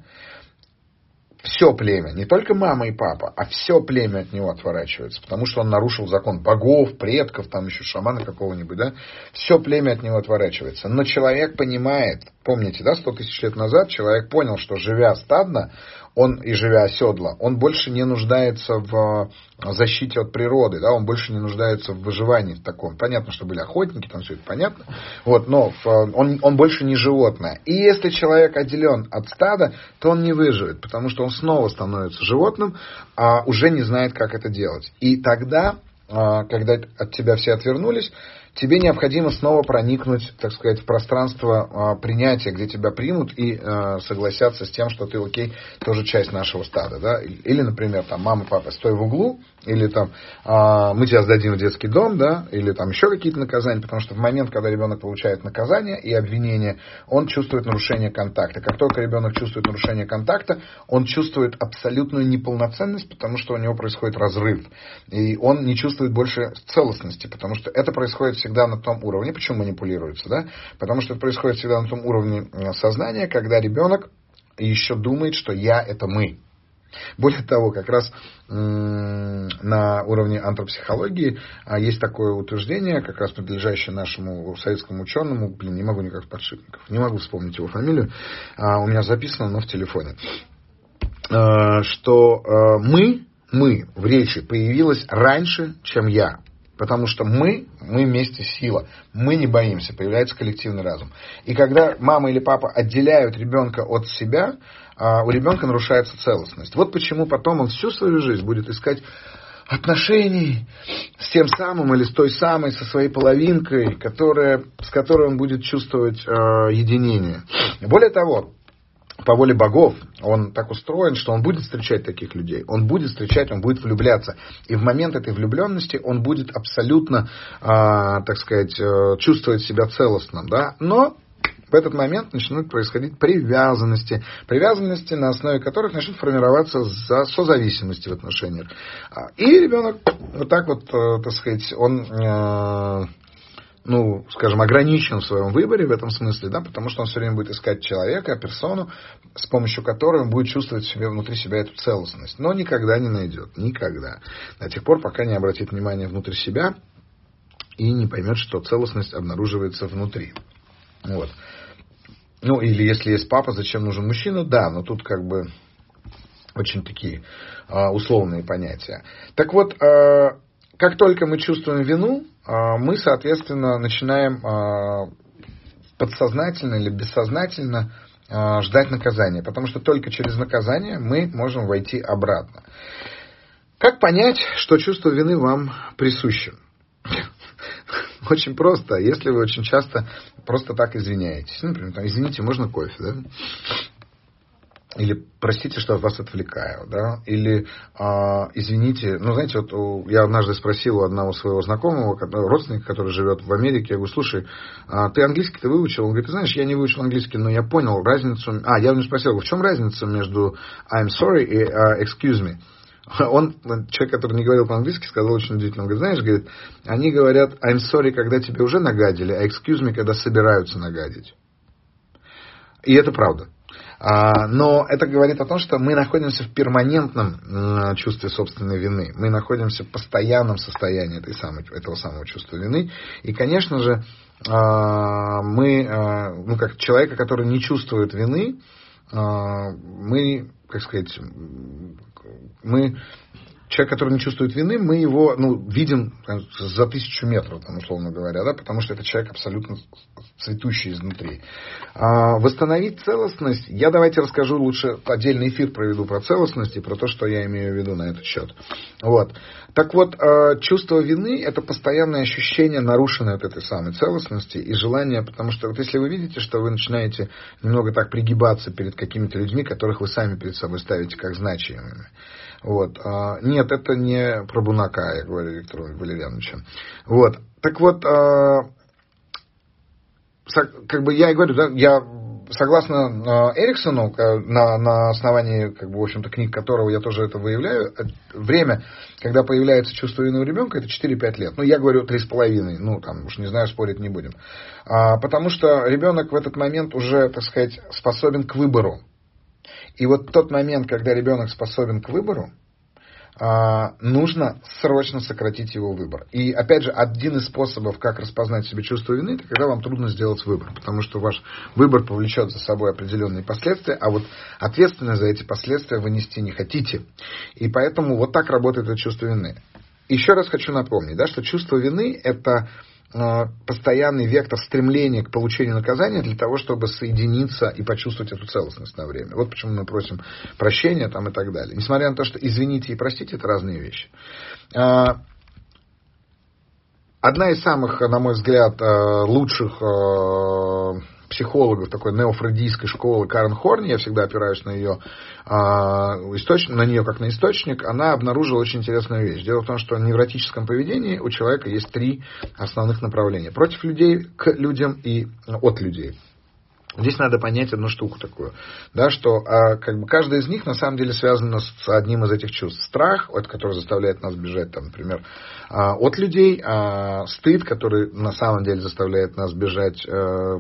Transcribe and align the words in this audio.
все 1.41 1.73
племя, 1.73 2.11
не 2.11 2.25
только 2.25 2.53
мама 2.53 2.87
и 2.87 2.91
папа, 2.91 3.33
а 3.35 3.45
все 3.45 3.81
племя 3.81 4.19
от 4.19 4.33
него 4.33 4.49
отворачивается, 4.49 5.21
потому 5.21 5.45
что 5.45 5.61
он 5.61 5.69
нарушил 5.69 6.05
закон 6.07 6.41
богов, 6.41 6.97
предков, 6.97 7.47
там 7.47 7.67
еще 7.67 7.83
шамана 7.83 8.25
какого-нибудь, 8.25 8.77
да, 8.77 8.93
все 9.31 9.57
племя 9.59 9.93
от 9.93 10.03
него 10.03 10.17
отворачивается. 10.17 10.89
Но 10.89 11.03
человек 11.05 11.55
понимает, 11.55 12.23
помните, 12.43 12.83
да, 12.83 12.95
сто 12.95 13.11
тысяч 13.13 13.41
лет 13.41 13.55
назад 13.55 13.87
человек 13.87 14.29
понял, 14.29 14.57
что 14.57 14.75
живя 14.75 15.15
стадно, 15.15 15.71
он 16.19 16.35
и 16.41 16.51
живя 16.51 16.83
оседло, 16.83 17.37
он 17.39 17.59
больше 17.59 17.91
не 17.91 18.03
нуждается 18.03 18.73
в 18.73 19.29
э, 19.63 19.71
защите 19.71 20.19
от 20.19 20.33
природы, 20.33 20.81
да, 20.81 20.91
он 20.91 21.05
больше 21.05 21.31
не 21.31 21.39
нуждается 21.39 21.93
в 21.93 22.01
выживании 22.01 22.55
в 22.55 22.61
таком. 22.61 22.97
Понятно, 22.97 23.31
что 23.31 23.45
были 23.45 23.59
охотники, 23.59 24.09
там 24.09 24.19
все 24.19 24.33
это 24.33 24.43
понятно, 24.45 24.83
вот, 25.23 25.47
но 25.47 25.69
в, 25.69 25.87
он, 25.87 26.39
он 26.41 26.57
больше 26.57 26.83
не 26.83 26.97
животное. 26.97 27.61
И 27.63 27.73
если 27.73 28.09
человек 28.09 28.57
отделен 28.57 29.07
от 29.11 29.29
стада, 29.29 29.71
то 29.99 30.09
он 30.09 30.21
не 30.21 30.33
выживет, 30.33 30.81
потому 30.81 31.07
что 31.07 31.23
он 31.23 31.29
снова 31.29 31.69
становится 31.69 32.21
животным, 32.25 32.75
а 33.15 33.45
уже 33.45 33.69
не 33.69 33.83
знает, 33.83 34.11
как 34.11 34.35
это 34.35 34.49
делать. 34.49 34.91
И 34.99 35.21
тогда, 35.21 35.75
э, 36.09 36.43
когда 36.49 36.81
от 36.97 37.11
тебя 37.11 37.37
все 37.37 37.53
отвернулись, 37.53 38.11
тебе 38.59 38.79
необходимо 38.79 39.31
снова 39.31 39.63
проникнуть, 39.63 40.33
так 40.39 40.51
сказать, 40.51 40.81
в 40.81 40.85
пространство 40.85 41.95
э, 41.97 42.01
принятия, 42.01 42.51
где 42.51 42.67
тебя 42.67 42.91
примут 42.91 43.31
и 43.37 43.53
э, 43.53 43.99
согласятся 44.01 44.65
с 44.65 44.71
тем, 44.71 44.89
что 44.89 45.05
ты, 45.05 45.17
окей, 45.17 45.53
тоже 45.79 46.03
часть 46.03 46.31
нашего 46.31 46.63
стада. 46.63 46.99
Да? 46.99 47.21
Или, 47.21 47.61
например, 47.61 48.03
там, 48.03 48.21
мама, 48.21 48.45
папа, 48.49 48.71
стой 48.71 48.93
в 48.93 49.01
углу, 49.01 49.39
или 49.65 49.87
там, 49.87 50.11
э, 50.45 50.93
мы 50.93 51.07
тебя 51.07 51.23
сдадим 51.23 51.53
в 51.53 51.57
детский 51.57 51.87
дом, 51.87 52.17
да, 52.17 52.47
или 52.51 52.71
там 52.71 52.89
еще 52.89 53.09
какие-то 53.09 53.39
наказания, 53.39 53.81
потому 53.81 54.01
что 54.01 54.13
в 54.13 54.17
момент, 54.17 54.51
когда 54.51 54.69
ребенок 54.69 54.99
получает 54.99 55.43
наказание 55.43 55.99
и 55.99 56.13
обвинение, 56.13 56.77
он 57.07 57.27
чувствует 57.27 57.65
нарушение 57.65 58.11
контакта. 58.11 58.61
Как 58.61 58.77
только 58.77 59.01
ребенок 59.01 59.33
чувствует 59.35 59.65
нарушение 59.65 60.05
контакта, 60.05 60.59
он 60.87 61.05
чувствует 61.05 61.55
абсолютную 61.59 62.27
неполноценность, 62.27 63.09
потому 63.09 63.37
что 63.37 63.53
у 63.53 63.57
него 63.57 63.73
происходит 63.75 64.17
разрыв. 64.17 64.65
И 65.09 65.37
он 65.37 65.65
не 65.65 65.75
чувствует 65.75 66.11
больше 66.11 66.53
целостности, 66.67 67.27
потому 67.27 67.55
что 67.55 67.71
это 67.71 67.91
происходит 67.91 68.35
всегда 68.35 68.48
на 68.67 68.77
том 68.77 69.03
уровне. 69.03 69.33
Почему 69.33 69.59
манипулируется? 69.59 70.29
Да? 70.29 70.45
Потому 70.77 71.01
что 71.01 71.13
это 71.13 71.21
происходит 71.21 71.57
всегда 71.57 71.81
на 71.81 71.87
том 71.87 72.05
уровне 72.05 72.47
сознания, 72.73 73.27
когда 73.27 73.59
ребенок 73.59 74.09
еще 74.57 74.95
думает, 74.95 75.35
что 75.35 75.53
я 75.53 75.81
это 75.81 76.07
мы. 76.07 76.39
Более 77.17 77.43
того, 77.43 77.71
как 77.71 77.87
раз 77.87 78.11
на 78.47 80.03
уровне 80.03 80.39
антропсихологии 80.39 81.37
а, 81.65 81.79
есть 81.79 81.99
такое 81.99 82.33
утверждение, 82.33 83.01
как 83.01 83.17
раз 83.19 83.31
принадлежащее 83.31 83.95
нашему 83.95 84.55
советскому 84.55 85.03
ученому, 85.03 85.55
блин, 85.55 85.75
не 85.75 85.83
могу 85.83 86.01
никак 86.01 86.27
подшипников, 86.27 86.81
не 86.89 86.97
могу 86.97 87.17
вспомнить 87.17 87.57
его 87.57 87.67
фамилию, 87.67 88.11
а, 88.57 88.79
у 88.79 88.87
меня 88.87 89.03
записано, 89.03 89.49
но 89.49 89.59
в 89.59 89.67
телефоне, 89.67 90.15
а, 91.29 91.83
что 91.83 92.41
мы, 92.79 93.27
мы 93.51 93.87
в 93.95 94.05
речи 94.05 94.41
появилось 94.41 95.05
раньше, 95.09 95.75
чем 95.83 96.07
я. 96.07 96.39
Потому 96.79 97.07
что 97.07 97.25
мы, 97.25 97.67
мы 97.81 98.05
вместе 98.05 98.41
сила. 98.41 98.87
Мы 99.13 99.35
не 99.35 99.47
боимся, 99.47 99.93
появляется 99.93 100.33
коллективный 100.33 100.81
разум. 100.81 101.11
И 101.43 101.53
когда 101.53 101.95
мама 101.99 102.31
или 102.31 102.39
папа 102.39 102.71
отделяют 102.71 103.35
ребенка 103.37 103.81
от 103.81 104.07
себя, 104.07 104.55
а, 104.95 105.25
у 105.25 105.29
ребенка 105.29 105.67
нарушается 105.67 106.17
целостность. 106.17 106.75
Вот 106.75 106.93
почему 106.93 107.25
потом 107.25 107.59
он 107.59 107.67
всю 107.67 107.91
свою 107.91 108.19
жизнь 108.19 108.45
будет 108.45 108.69
искать 108.69 109.03
отношений 109.67 110.67
с 111.19 111.29
тем 111.31 111.49
самым 111.49 111.93
или 111.93 112.05
с 112.05 112.13
той 112.13 112.31
самой, 112.31 112.71
со 112.71 112.85
своей 112.85 113.09
половинкой, 113.09 113.97
которая, 113.97 114.63
с 114.81 114.89
которой 114.89 115.27
он 115.27 115.35
будет 115.35 115.63
чувствовать 115.63 116.25
э, 116.25 116.31
единение. 116.71 117.41
Более 117.81 118.09
того, 118.09 118.53
по 119.25 119.35
воле 119.35 119.53
богов, 119.53 119.95
он 120.21 120.51
так 120.51 120.71
устроен, 120.71 121.15
что 121.15 121.31
он 121.31 121.41
будет 121.41 121.61
встречать 121.61 122.05
таких 122.05 122.35
людей, 122.35 122.63
он 122.67 122.87
будет 122.87 123.09
встречать, 123.09 123.51
он 123.51 123.61
будет 123.61 123.83
влюбляться. 123.83 124.35
И 124.67 124.75
в 124.75 124.81
момент 124.81 125.15
этой 125.15 125.33
влюбленности 125.33 125.99
он 126.03 126.23
будет 126.23 126.55
абсолютно, 126.55 127.29
э, 127.61 127.65
так 127.65 128.37
сказать, 128.37 128.79
э, 128.79 129.17
чувствовать 129.19 129.61
себя 129.61 129.87
целостным. 129.87 130.47
Да? 130.47 130.75
Но 130.79 131.17
в 131.69 131.75
этот 131.75 131.93
момент 131.93 132.33
начнут 132.33 132.69
происходить 132.69 133.19
привязанности. 133.19 134.23
Привязанности, 134.47 135.13
на 135.13 135.29
основе 135.29 135.59
которых 135.59 135.93
начнут 135.93 136.17
формироваться 136.17 136.83
за 136.83 137.25
созависимости 137.25 138.09
в 138.09 138.13
отношениях. 138.13 138.67
А, 139.11 139.29
и 139.37 139.59
ребенок 139.59 139.97
вот 140.33 140.49
так 140.49 140.67
вот, 140.67 140.83
э, 140.93 141.21
так 141.23 141.33
сказать, 141.33 141.73
он 141.77 142.01
э, 142.01 143.05
ну, 143.85 144.25
скажем, 144.29 144.61
ограничен 144.61 145.19
в 145.19 145.25
своем 145.25 145.51
выборе 145.51 145.87
в 145.87 145.91
этом 145.91 146.09
смысле, 146.09 146.49
да, 146.49 146.61
потому 146.61 146.89
что 146.89 147.01
он 147.01 147.07
все 147.07 147.19
время 147.19 147.35
будет 147.35 147.49
искать 147.49 147.81
человека, 147.81 148.35
персону, 148.35 148.89
с 149.35 149.47
помощью 149.47 149.83
которой 149.83 150.21
он 150.21 150.29
будет 150.29 150.47
чувствовать 150.47 150.85
в 150.85 150.91
себе, 150.91 151.09
внутри 151.09 151.35
себя 151.35 151.59
эту 151.59 151.75
целостность, 151.75 152.39
но 152.39 152.53
никогда 152.53 152.99
не 152.99 153.09
найдет, 153.09 153.57
никогда. 153.57 154.19
До 154.59 154.69
тех 154.69 154.83
пор, 154.83 155.01
пока 155.01 155.25
не 155.25 155.35
обратит 155.35 155.71
внимание 155.71 156.07
внутрь 156.07 156.33
себя 156.33 156.75
и 157.77 157.91
не 157.91 158.07
поймет, 158.07 158.37
что 158.37 158.59
целостность 158.59 159.13
обнаруживается 159.13 159.87
внутри. 159.87 160.33
Вот. 161.03 161.29
Ну, 162.41 162.61
или 162.61 162.83
если 162.83 163.11
есть 163.11 163.27
папа, 163.29 163.51
зачем 163.51 163.85
нужен 163.85 164.05
мужчина? 164.05 164.43
Да, 164.43 164.69
но 164.69 164.83
тут 164.83 165.03
как 165.03 165.25
бы 165.25 165.49
очень 166.55 166.83
такие 166.83 167.23
а, 167.67 167.91
условные 167.91 168.43
понятия. 168.43 169.03
Так 169.35 169.53
вот, 169.53 169.81
а, 169.81 170.39
как 170.79 170.97
только 170.97 171.27
мы 171.27 171.37
чувствуем 171.37 171.83
вину, 171.83 172.23
а, 172.45 172.77
мы, 172.77 172.95
соответственно, 172.95 173.77
начинаем 173.77 174.43
а, 174.45 175.09
подсознательно 175.97 176.75
или 176.75 176.89
бессознательно 176.89 177.91
а, 178.29 178.61
ждать 178.61 178.89
наказания, 178.89 179.43
потому 179.43 179.67
что 179.67 179.81
только 179.81 180.09
через 180.09 180.37
наказание 180.37 180.97
мы 180.97 181.27
можем 181.27 181.67
войти 181.67 181.99
обратно. 181.99 182.63
Как 183.77 183.99
понять, 183.99 184.39
что 184.55 184.77
чувство 184.77 185.09
вины 185.09 185.37
вам 185.37 185.73
присуще? 185.97 186.53
Очень 188.29 188.55
просто. 188.55 188.95
Если 188.95 189.29
вы 189.31 189.41
очень 189.41 189.63
часто 189.63 190.07
просто 190.45 190.73
так 190.73 190.95
извиняетесь. 190.95 191.61
Например, 191.61 191.93
там, 191.93 192.05
извините, 192.05 192.41
можно 192.41 192.69
кофе, 192.69 192.93
да? 192.99 193.15
Или 194.97 195.23
простите, 195.39 195.79
что 195.79 195.97
вас 195.97 196.19
отвлекаю, 196.19 196.87
да? 196.89 197.19
Или 197.27 197.67
а, 197.93 198.49
извините, 198.55 199.19
ну 199.19 199.33
знаете, 199.33 199.59
вот 199.59 200.09
я 200.09 200.23
однажды 200.23 200.55
спросил 200.55 200.97
у 200.97 201.03
одного 201.03 201.31
своего 201.31 201.61
знакомого, 201.61 202.17
родственника, 202.19 202.87
который 202.87 203.11
живет 203.11 203.43
в 203.43 203.53
Америке, 203.53 203.89
я 203.91 203.95
говорю, 203.97 204.11
слушай, 204.11 204.47
а, 204.87 205.11
ты 205.11 205.21
английский 205.21 205.59
ты 205.61 205.69
выучил? 205.69 206.05
Он 206.05 206.09
говорит, 206.09 206.25
ты 206.25 206.31
знаешь, 206.31 206.55
я 206.55 206.65
не 206.65 206.73
выучил 206.73 207.03
английский, 207.03 207.37
но 207.37 207.51
я 207.51 207.61
понял 207.61 208.01
разницу. 208.01 208.61
А, 208.65 208.79
я 208.79 208.91
у 208.91 208.95
него 208.95 209.03
спросил, 209.03 209.37
в 209.37 209.43
чем 209.43 209.61
разница 209.61 210.07
между 210.07 210.55
I'm 210.91 211.09
sorry 211.09 211.43
и 211.43 211.63
uh, 211.63 212.01
excuse 212.01 212.41
me? 212.41 212.55
Он, 213.29 213.53
человек, 213.91 214.15
который 214.15 214.37
не 214.37 214.43
говорил 214.43 214.65
по-английски, 214.65 215.05
сказал 215.05 215.33
очень 215.33 215.55
удивительно. 215.55 215.83
Он 215.83 215.89
говорит, 215.89 215.99
знаешь, 215.99 216.23
говорит, 216.23 216.47
они 216.87 217.11
говорят 217.11 217.53
I'm 217.63 217.77
sorry, 217.77 218.11
когда 218.11 218.39
тебе 218.39 218.63
уже 218.63 218.79
нагадили, 218.79 219.33
а 219.33 219.45
excuse 219.45 219.83
me, 219.83 219.93
когда 219.93 220.15
собираются 220.15 220.79
нагадить. 220.79 221.35
И 222.83 222.95
это 222.95 223.11
правда. 223.11 223.49
А, 223.99 224.47
но 224.47 224.85
это 224.87 225.05
говорит 225.07 225.41
о 225.41 225.45
том, 225.45 225.59
что 225.59 225.77
мы 225.77 225.93
находимся 225.93 226.43
в 226.43 226.53
перманентном 226.53 227.95
чувстве 227.95 228.29
собственной 228.29 228.79
вины. 228.79 229.11
Мы 229.15 229.29
находимся 229.29 229.83
в 229.83 229.91
постоянном 229.91 230.57
состоянии 230.57 231.19
этой 231.19 231.33
самой, 231.33 231.65
этого 231.71 231.95
самого 231.95 232.25
чувства 232.25 232.55
вины. 232.55 232.89
И, 233.23 233.33
конечно 233.33 233.79
же, 233.79 234.03
а, 234.47 235.41
мы, 235.41 235.85
а, 235.85 236.33
ну, 236.33 236.55
как 236.55 236.77
человека, 236.77 237.17
который 237.17 237.45
не 237.45 237.59
чувствует 237.59 238.13
вины, 238.13 238.59
мы, 239.11 240.51
как 240.67 240.83
сказать, 240.83 241.19
мы 242.61 242.95
человек, 243.69 243.91
который 243.91 244.13
не 244.13 244.19
чувствует 244.19 244.55
вины, 244.55 244.79
мы 244.79 244.97
его 244.97 245.35
ну, 245.37 245.69
видим 245.69 246.13
за 246.59 246.87
тысячу 246.87 247.27
метров, 247.27 247.63
там, 247.63 247.77
условно 247.77 248.11
говоря, 248.11 248.43
да, 248.43 248.53
потому 248.53 248.81
что 248.81 248.95
это 248.95 249.03
человек 249.03 249.31
абсолютно 249.31 249.77
цветущий 250.39 250.91
изнутри. 250.91 251.41
А, 251.93 252.39
восстановить 252.39 252.99
целостность, 253.01 253.65
я 253.67 253.91
давайте 253.91 254.21
расскажу 254.21 254.57
лучше, 254.57 254.97
отдельный 255.05 255.49
эфир 255.49 255.71
проведу 255.71 256.05
про 256.05 256.19
целостность 256.19 256.75
и 256.77 256.81
про 256.81 256.95
то, 256.95 257.05
что 257.05 257.27
я 257.27 257.45
имею 257.45 257.73
в 257.73 257.77
виду 257.77 257.95
на 257.95 258.09
этот 258.09 258.23
счет. 258.23 258.49
Вот. 259.03 259.33
Так 259.75 259.93
вот, 259.93 260.15
а, 260.19 260.55
чувство 260.55 260.99
вины– 260.99 261.43
это 261.45 261.61
постоянное 261.61 262.21
ощущение 262.21 262.79
нарушенной 262.79 263.33
вот 263.33 263.43
этой 263.43 263.61
самой 263.61 263.93
целостности 263.93 264.57
и 264.57 264.73
желание, 264.73 265.21
потому 265.21 265.51
что 265.51 265.67
вот 265.67 265.77
если 265.77 265.99
вы 265.99 266.09
видите, 266.09 266.39
что 266.39 266.59
вы 266.59 266.71
начинаете 266.71 267.29
немного 267.61 267.93
так 267.93 268.09
пригибаться 268.09 268.71
перед 268.71 268.95
какими-то 268.95 269.37
людьми, 269.37 269.63
которых 269.63 270.01
вы 270.01 270.07
сами 270.07 270.39
перед 270.39 270.55
собой 270.55 270.79
ставите 270.79 271.15
как 271.15 271.35
значимыми, 271.35 272.07
вот. 272.63 272.99
А, 273.03 273.39
нет, 273.41 273.71
это 273.71 273.95
не 273.95 274.43
про 274.45 274.61
Бунака, 274.61 275.15
я 275.15 275.23
говорю 275.23 275.51
Виктору 275.51 275.97
Валерьяновичу. 275.97 276.57
Вот. 277.05 277.37
Так 277.61 277.79
вот, 277.79 278.05
а, 278.05 278.69
как 280.87 281.03
бы 281.03 281.13
я 281.13 281.31
и 281.31 281.35
говорю, 281.35 281.53
да, 281.53 281.67
я 281.67 282.01
согласно 282.51 283.53
э, 283.55 283.61
Эриксону, 283.61 284.13
на, 284.17 284.77
на 284.77 285.09
основании, 285.09 285.69
как 285.69 285.89
бы, 285.89 285.99
в 285.99 286.03
общем-то, 286.03 286.29
книг 286.29 286.53
которого 286.53 286.89
я 286.89 286.99
тоже 286.99 287.25
это 287.25 287.37
выявляю, 287.37 287.93
э, 287.93 288.03
время, 288.33 288.83
когда 289.21 289.43
появляется 289.43 289.93
чувство 289.93 290.23
вины 290.23 290.43
ребенка, 290.43 290.79
это 290.79 290.87
4-5 290.87 291.37
лет. 291.37 291.53
Ну, 291.57 291.63
я 291.63 291.77
говорю 291.77 292.05
3,5, 292.05 292.77
ну, 292.79 292.99
там, 293.01 293.25
уж 293.25 293.37
не 293.37 293.47
знаю, 293.47 293.67
спорить 293.67 293.99
не 293.99 294.09
будем. 294.09 294.31
А, 294.85 295.17
потому 295.17 295.49
что 295.49 295.85
ребенок 295.85 296.31
в 296.31 296.35
этот 296.35 296.55
момент 296.55 296.95
уже, 296.95 297.29
так 297.29 297.43
сказать, 297.43 297.79
способен 297.91 298.43
к 298.43 298.55
выбору. 298.55 298.99
И 299.99 300.05
вот 300.05 300.31
тот 300.31 300.49
момент, 300.49 300.87
когда 300.87 301.13
ребенок 301.13 301.49
способен 301.49 302.01
к 302.01 302.09
выбору, 302.09 302.51
а, 303.37 303.95
нужно 304.01 304.61
срочно 304.81 305.19
сократить 305.19 305.75
его 305.75 305.93
выбор. 305.93 306.25
И 306.31 306.51
опять 306.51 306.83
же, 306.83 306.91
один 306.91 307.37
из 307.37 307.45
способов, 307.45 307.99
как 307.99 308.19
распознать 308.19 308.65
себе 308.65 308.81
чувство 308.81 309.13
вины, 309.13 309.35
это 309.35 309.47
когда 309.47 309.67
вам 309.67 309.81
трудно 309.81 310.07
сделать 310.09 310.45
выбор, 310.45 310.73
потому 310.73 311.01
что 311.01 311.19
ваш 311.19 311.41
выбор 311.75 312.05
повлечет 312.05 312.49
за 312.49 312.59
собой 312.59 312.91
определенные 312.91 313.43
последствия, 313.43 313.95
а 313.95 314.09
вот 314.09 314.23
ответственность 314.59 315.19
за 315.19 315.27
эти 315.27 315.43
последствия 315.43 315.99
вы 315.99 316.09
нести 316.11 316.41
не 316.41 316.51
хотите. 316.51 317.03
И 317.55 317.67
поэтому 317.67 318.17
вот 318.17 318.31
так 318.31 318.49
работает 318.49 318.87
это 318.87 318.97
чувство 318.97 319.27
вины. 319.27 319.55
Еще 320.07 320.33
раз 320.33 320.47
хочу 320.47 320.71
напомнить, 320.71 321.17
да, 321.17 321.27
что 321.27 321.43
чувство 321.43 321.77
вины 321.77 322.19
это 322.23 322.69
постоянный 323.11 324.27
вектор 324.27 324.59
стремления 324.59 325.23
к 325.23 325.31
получению 325.31 325.75
наказания 325.75 326.21
для 326.21 326.35
того, 326.35 326.57
чтобы 326.57 326.87
соединиться 326.87 327.69
и 327.69 327.81
почувствовать 327.81 328.31
эту 328.31 328.45
целостность 328.45 328.95
на 328.97 329.07
время. 329.07 329.35
Вот 329.35 329.49
почему 329.49 329.73
мы 329.73 329.85
просим 329.85 330.21
прощения 330.57 331.07
там 331.09 331.27
и 331.27 331.31
так 331.31 331.51
далее. 331.51 331.75
Несмотря 331.75 332.11
на 332.11 332.15
то, 332.15 332.23
что 332.23 332.37
извините 332.37 332.93
и 332.93 332.95
простите, 332.95 333.37
это 333.37 333.47
разные 333.47 333.79
вещи. 333.79 334.09
Э, 334.75 335.15
одна 337.19 337.49
из 337.49 337.63
самых, 337.63 337.99
на 337.99 338.19
мой 338.19 338.33
взгляд, 338.33 338.79
э, 338.79 338.85
лучших 339.23 339.81
психологов 341.29 341.89
такой 341.89 342.13
неофрейдийской 342.13 342.87
школы 342.87 343.27
Карен 343.27 343.53
Хорни, 343.53 343.89
я 343.89 343.97
всегда 343.97 344.23
опираюсь 344.23 344.63
на 344.65 344.71
ее, 344.71 344.99
а, 345.45 346.15
источник, 346.35 346.75
на 346.75 346.85
нее 346.85 347.03
как 347.03 347.19
на 347.19 347.29
источник, 347.29 347.83
она 347.83 348.13
обнаружила 348.13 348.59
очень 348.59 348.79
интересную 348.79 349.25
вещь. 349.25 349.43
Дело 349.43 349.61
в 349.61 349.65
том, 349.65 349.77
что 349.77 349.95
в 349.95 349.99
невротическом 349.99 350.65
поведении 350.65 351.19
у 351.19 351.29
человека 351.29 351.69
есть 351.69 351.91
три 351.91 352.23
основных 352.57 353.01
направления. 353.01 353.51
Против 353.51 353.83
людей, 353.83 354.25
к 354.35 354.51
людям 354.53 354.99
и 355.03 355.27
от 355.47 355.81
людей. 355.81 356.17
Здесь 356.97 357.19
надо 357.19 357.37
понять 357.37 357.71
одну 357.71 357.87
штуку 357.87 358.17
такую, 358.19 358.53
да, 358.95 359.11
что 359.11 359.37
а, 359.37 359.77
как 359.77 359.99
бы 359.99 360.07
каждая 360.07 360.39
из 360.39 360.47
них 360.47 360.65
на 360.65 360.73
самом 360.73 360.97
деле 360.97 361.13
связана 361.13 361.59
с 361.59 361.87
одним 361.87 362.25
из 362.25 362.31
этих 362.31 362.49
чувств. 362.51 362.83
Страх, 362.83 363.29
от 363.29 363.47
который 363.47 363.73
заставляет 363.73 364.21
нас 364.23 364.33
бежать, 364.33 364.71
там, 364.71 364.85
например, 364.85 365.23
а, 365.69 365.95
от 365.95 366.17
людей, 366.17 366.59
а, 366.65 367.27
стыд, 367.27 367.63
который 367.63 368.11
на 368.11 368.31
самом 368.31 368.63
деле 368.63 368.81
заставляет 368.81 369.37
нас 369.37 369.53
бежать 369.53 370.03
а, 370.09 370.59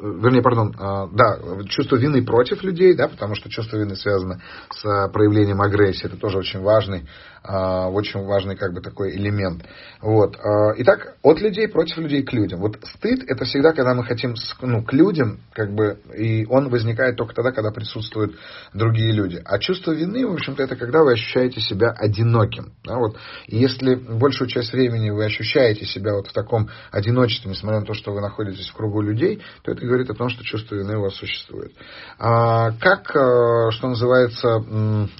вернее, 0.00 0.42
пардон, 0.42 0.74
а, 0.78 1.08
да, 1.12 1.38
чувство 1.68 1.96
вины 1.96 2.24
против 2.24 2.62
людей, 2.62 2.94
да, 2.94 3.08
потому 3.08 3.34
что 3.34 3.50
чувство 3.50 3.76
вины 3.76 3.94
связано 3.96 4.40
с 4.72 5.08
проявлением 5.12 5.60
агрессии, 5.60 6.06
это 6.06 6.16
тоже 6.16 6.38
очень 6.38 6.60
важный 6.60 7.06
а, 7.39 7.39
очень 7.42 8.22
важный 8.24 8.56
как 8.56 8.74
бы 8.74 8.80
такой 8.80 9.16
элемент. 9.16 9.64
Вот. 10.02 10.36
А, 10.36 10.74
итак, 10.76 11.16
от 11.22 11.40
людей 11.40 11.68
против 11.68 11.98
людей 11.98 12.22
к 12.22 12.32
людям. 12.32 12.60
Вот 12.60 12.78
стыд 12.82 13.24
это 13.26 13.44
всегда, 13.44 13.72
когда 13.72 13.94
мы 13.94 14.04
хотим 14.04 14.34
ну, 14.60 14.82
к 14.82 14.92
людям, 14.92 15.40
как 15.52 15.74
бы, 15.74 15.98
и 16.16 16.46
он 16.46 16.68
возникает 16.68 17.16
только 17.16 17.34
тогда, 17.34 17.52
когда 17.52 17.70
присутствуют 17.70 18.36
другие 18.74 19.12
люди. 19.12 19.40
А 19.44 19.58
чувство 19.58 19.92
вины, 19.92 20.26
в 20.26 20.34
общем-то, 20.34 20.62
это 20.62 20.76
когда 20.76 21.02
вы 21.02 21.12
ощущаете 21.12 21.60
себя 21.60 21.90
одиноким. 21.90 22.72
Да, 22.84 22.96
вот. 22.98 23.16
И 23.46 23.58
если 23.58 23.94
большую 23.94 24.48
часть 24.48 24.72
времени 24.72 25.10
вы 25.10 25.24
ощущаете 25.24 25.86
себя 25.86 26.14
вот 26.14 26.28
в 26.28 26.32
таком 26.32 26.68
одиночестве, 26.90 27.50
несмотря 27.50 27.80
на 27.80 27.86
то, 27.86 27.94
что 27.94 28.12
вы 28.12 28.20
находитесь 28.20 28.68
в 28.68 28.74
кругу 28.74 29.00
людей, 29.00 29.42
то 29.62 29.72
это 29.72 29.84
говорит 29.84 30.10
о 30.10 30.14
том, 30.14 30.28
что 30.28 30.44
чувство 30.44 30.74
вины 30.74 30.98
у 30.98 31.02
вас 31.02 31.14
существует. 31.14 31.72
А, 32.18 32.72
как, 32.72 33.14
э, 33.14 33.70
что 33.70 33.88
называется, 33.88 34.62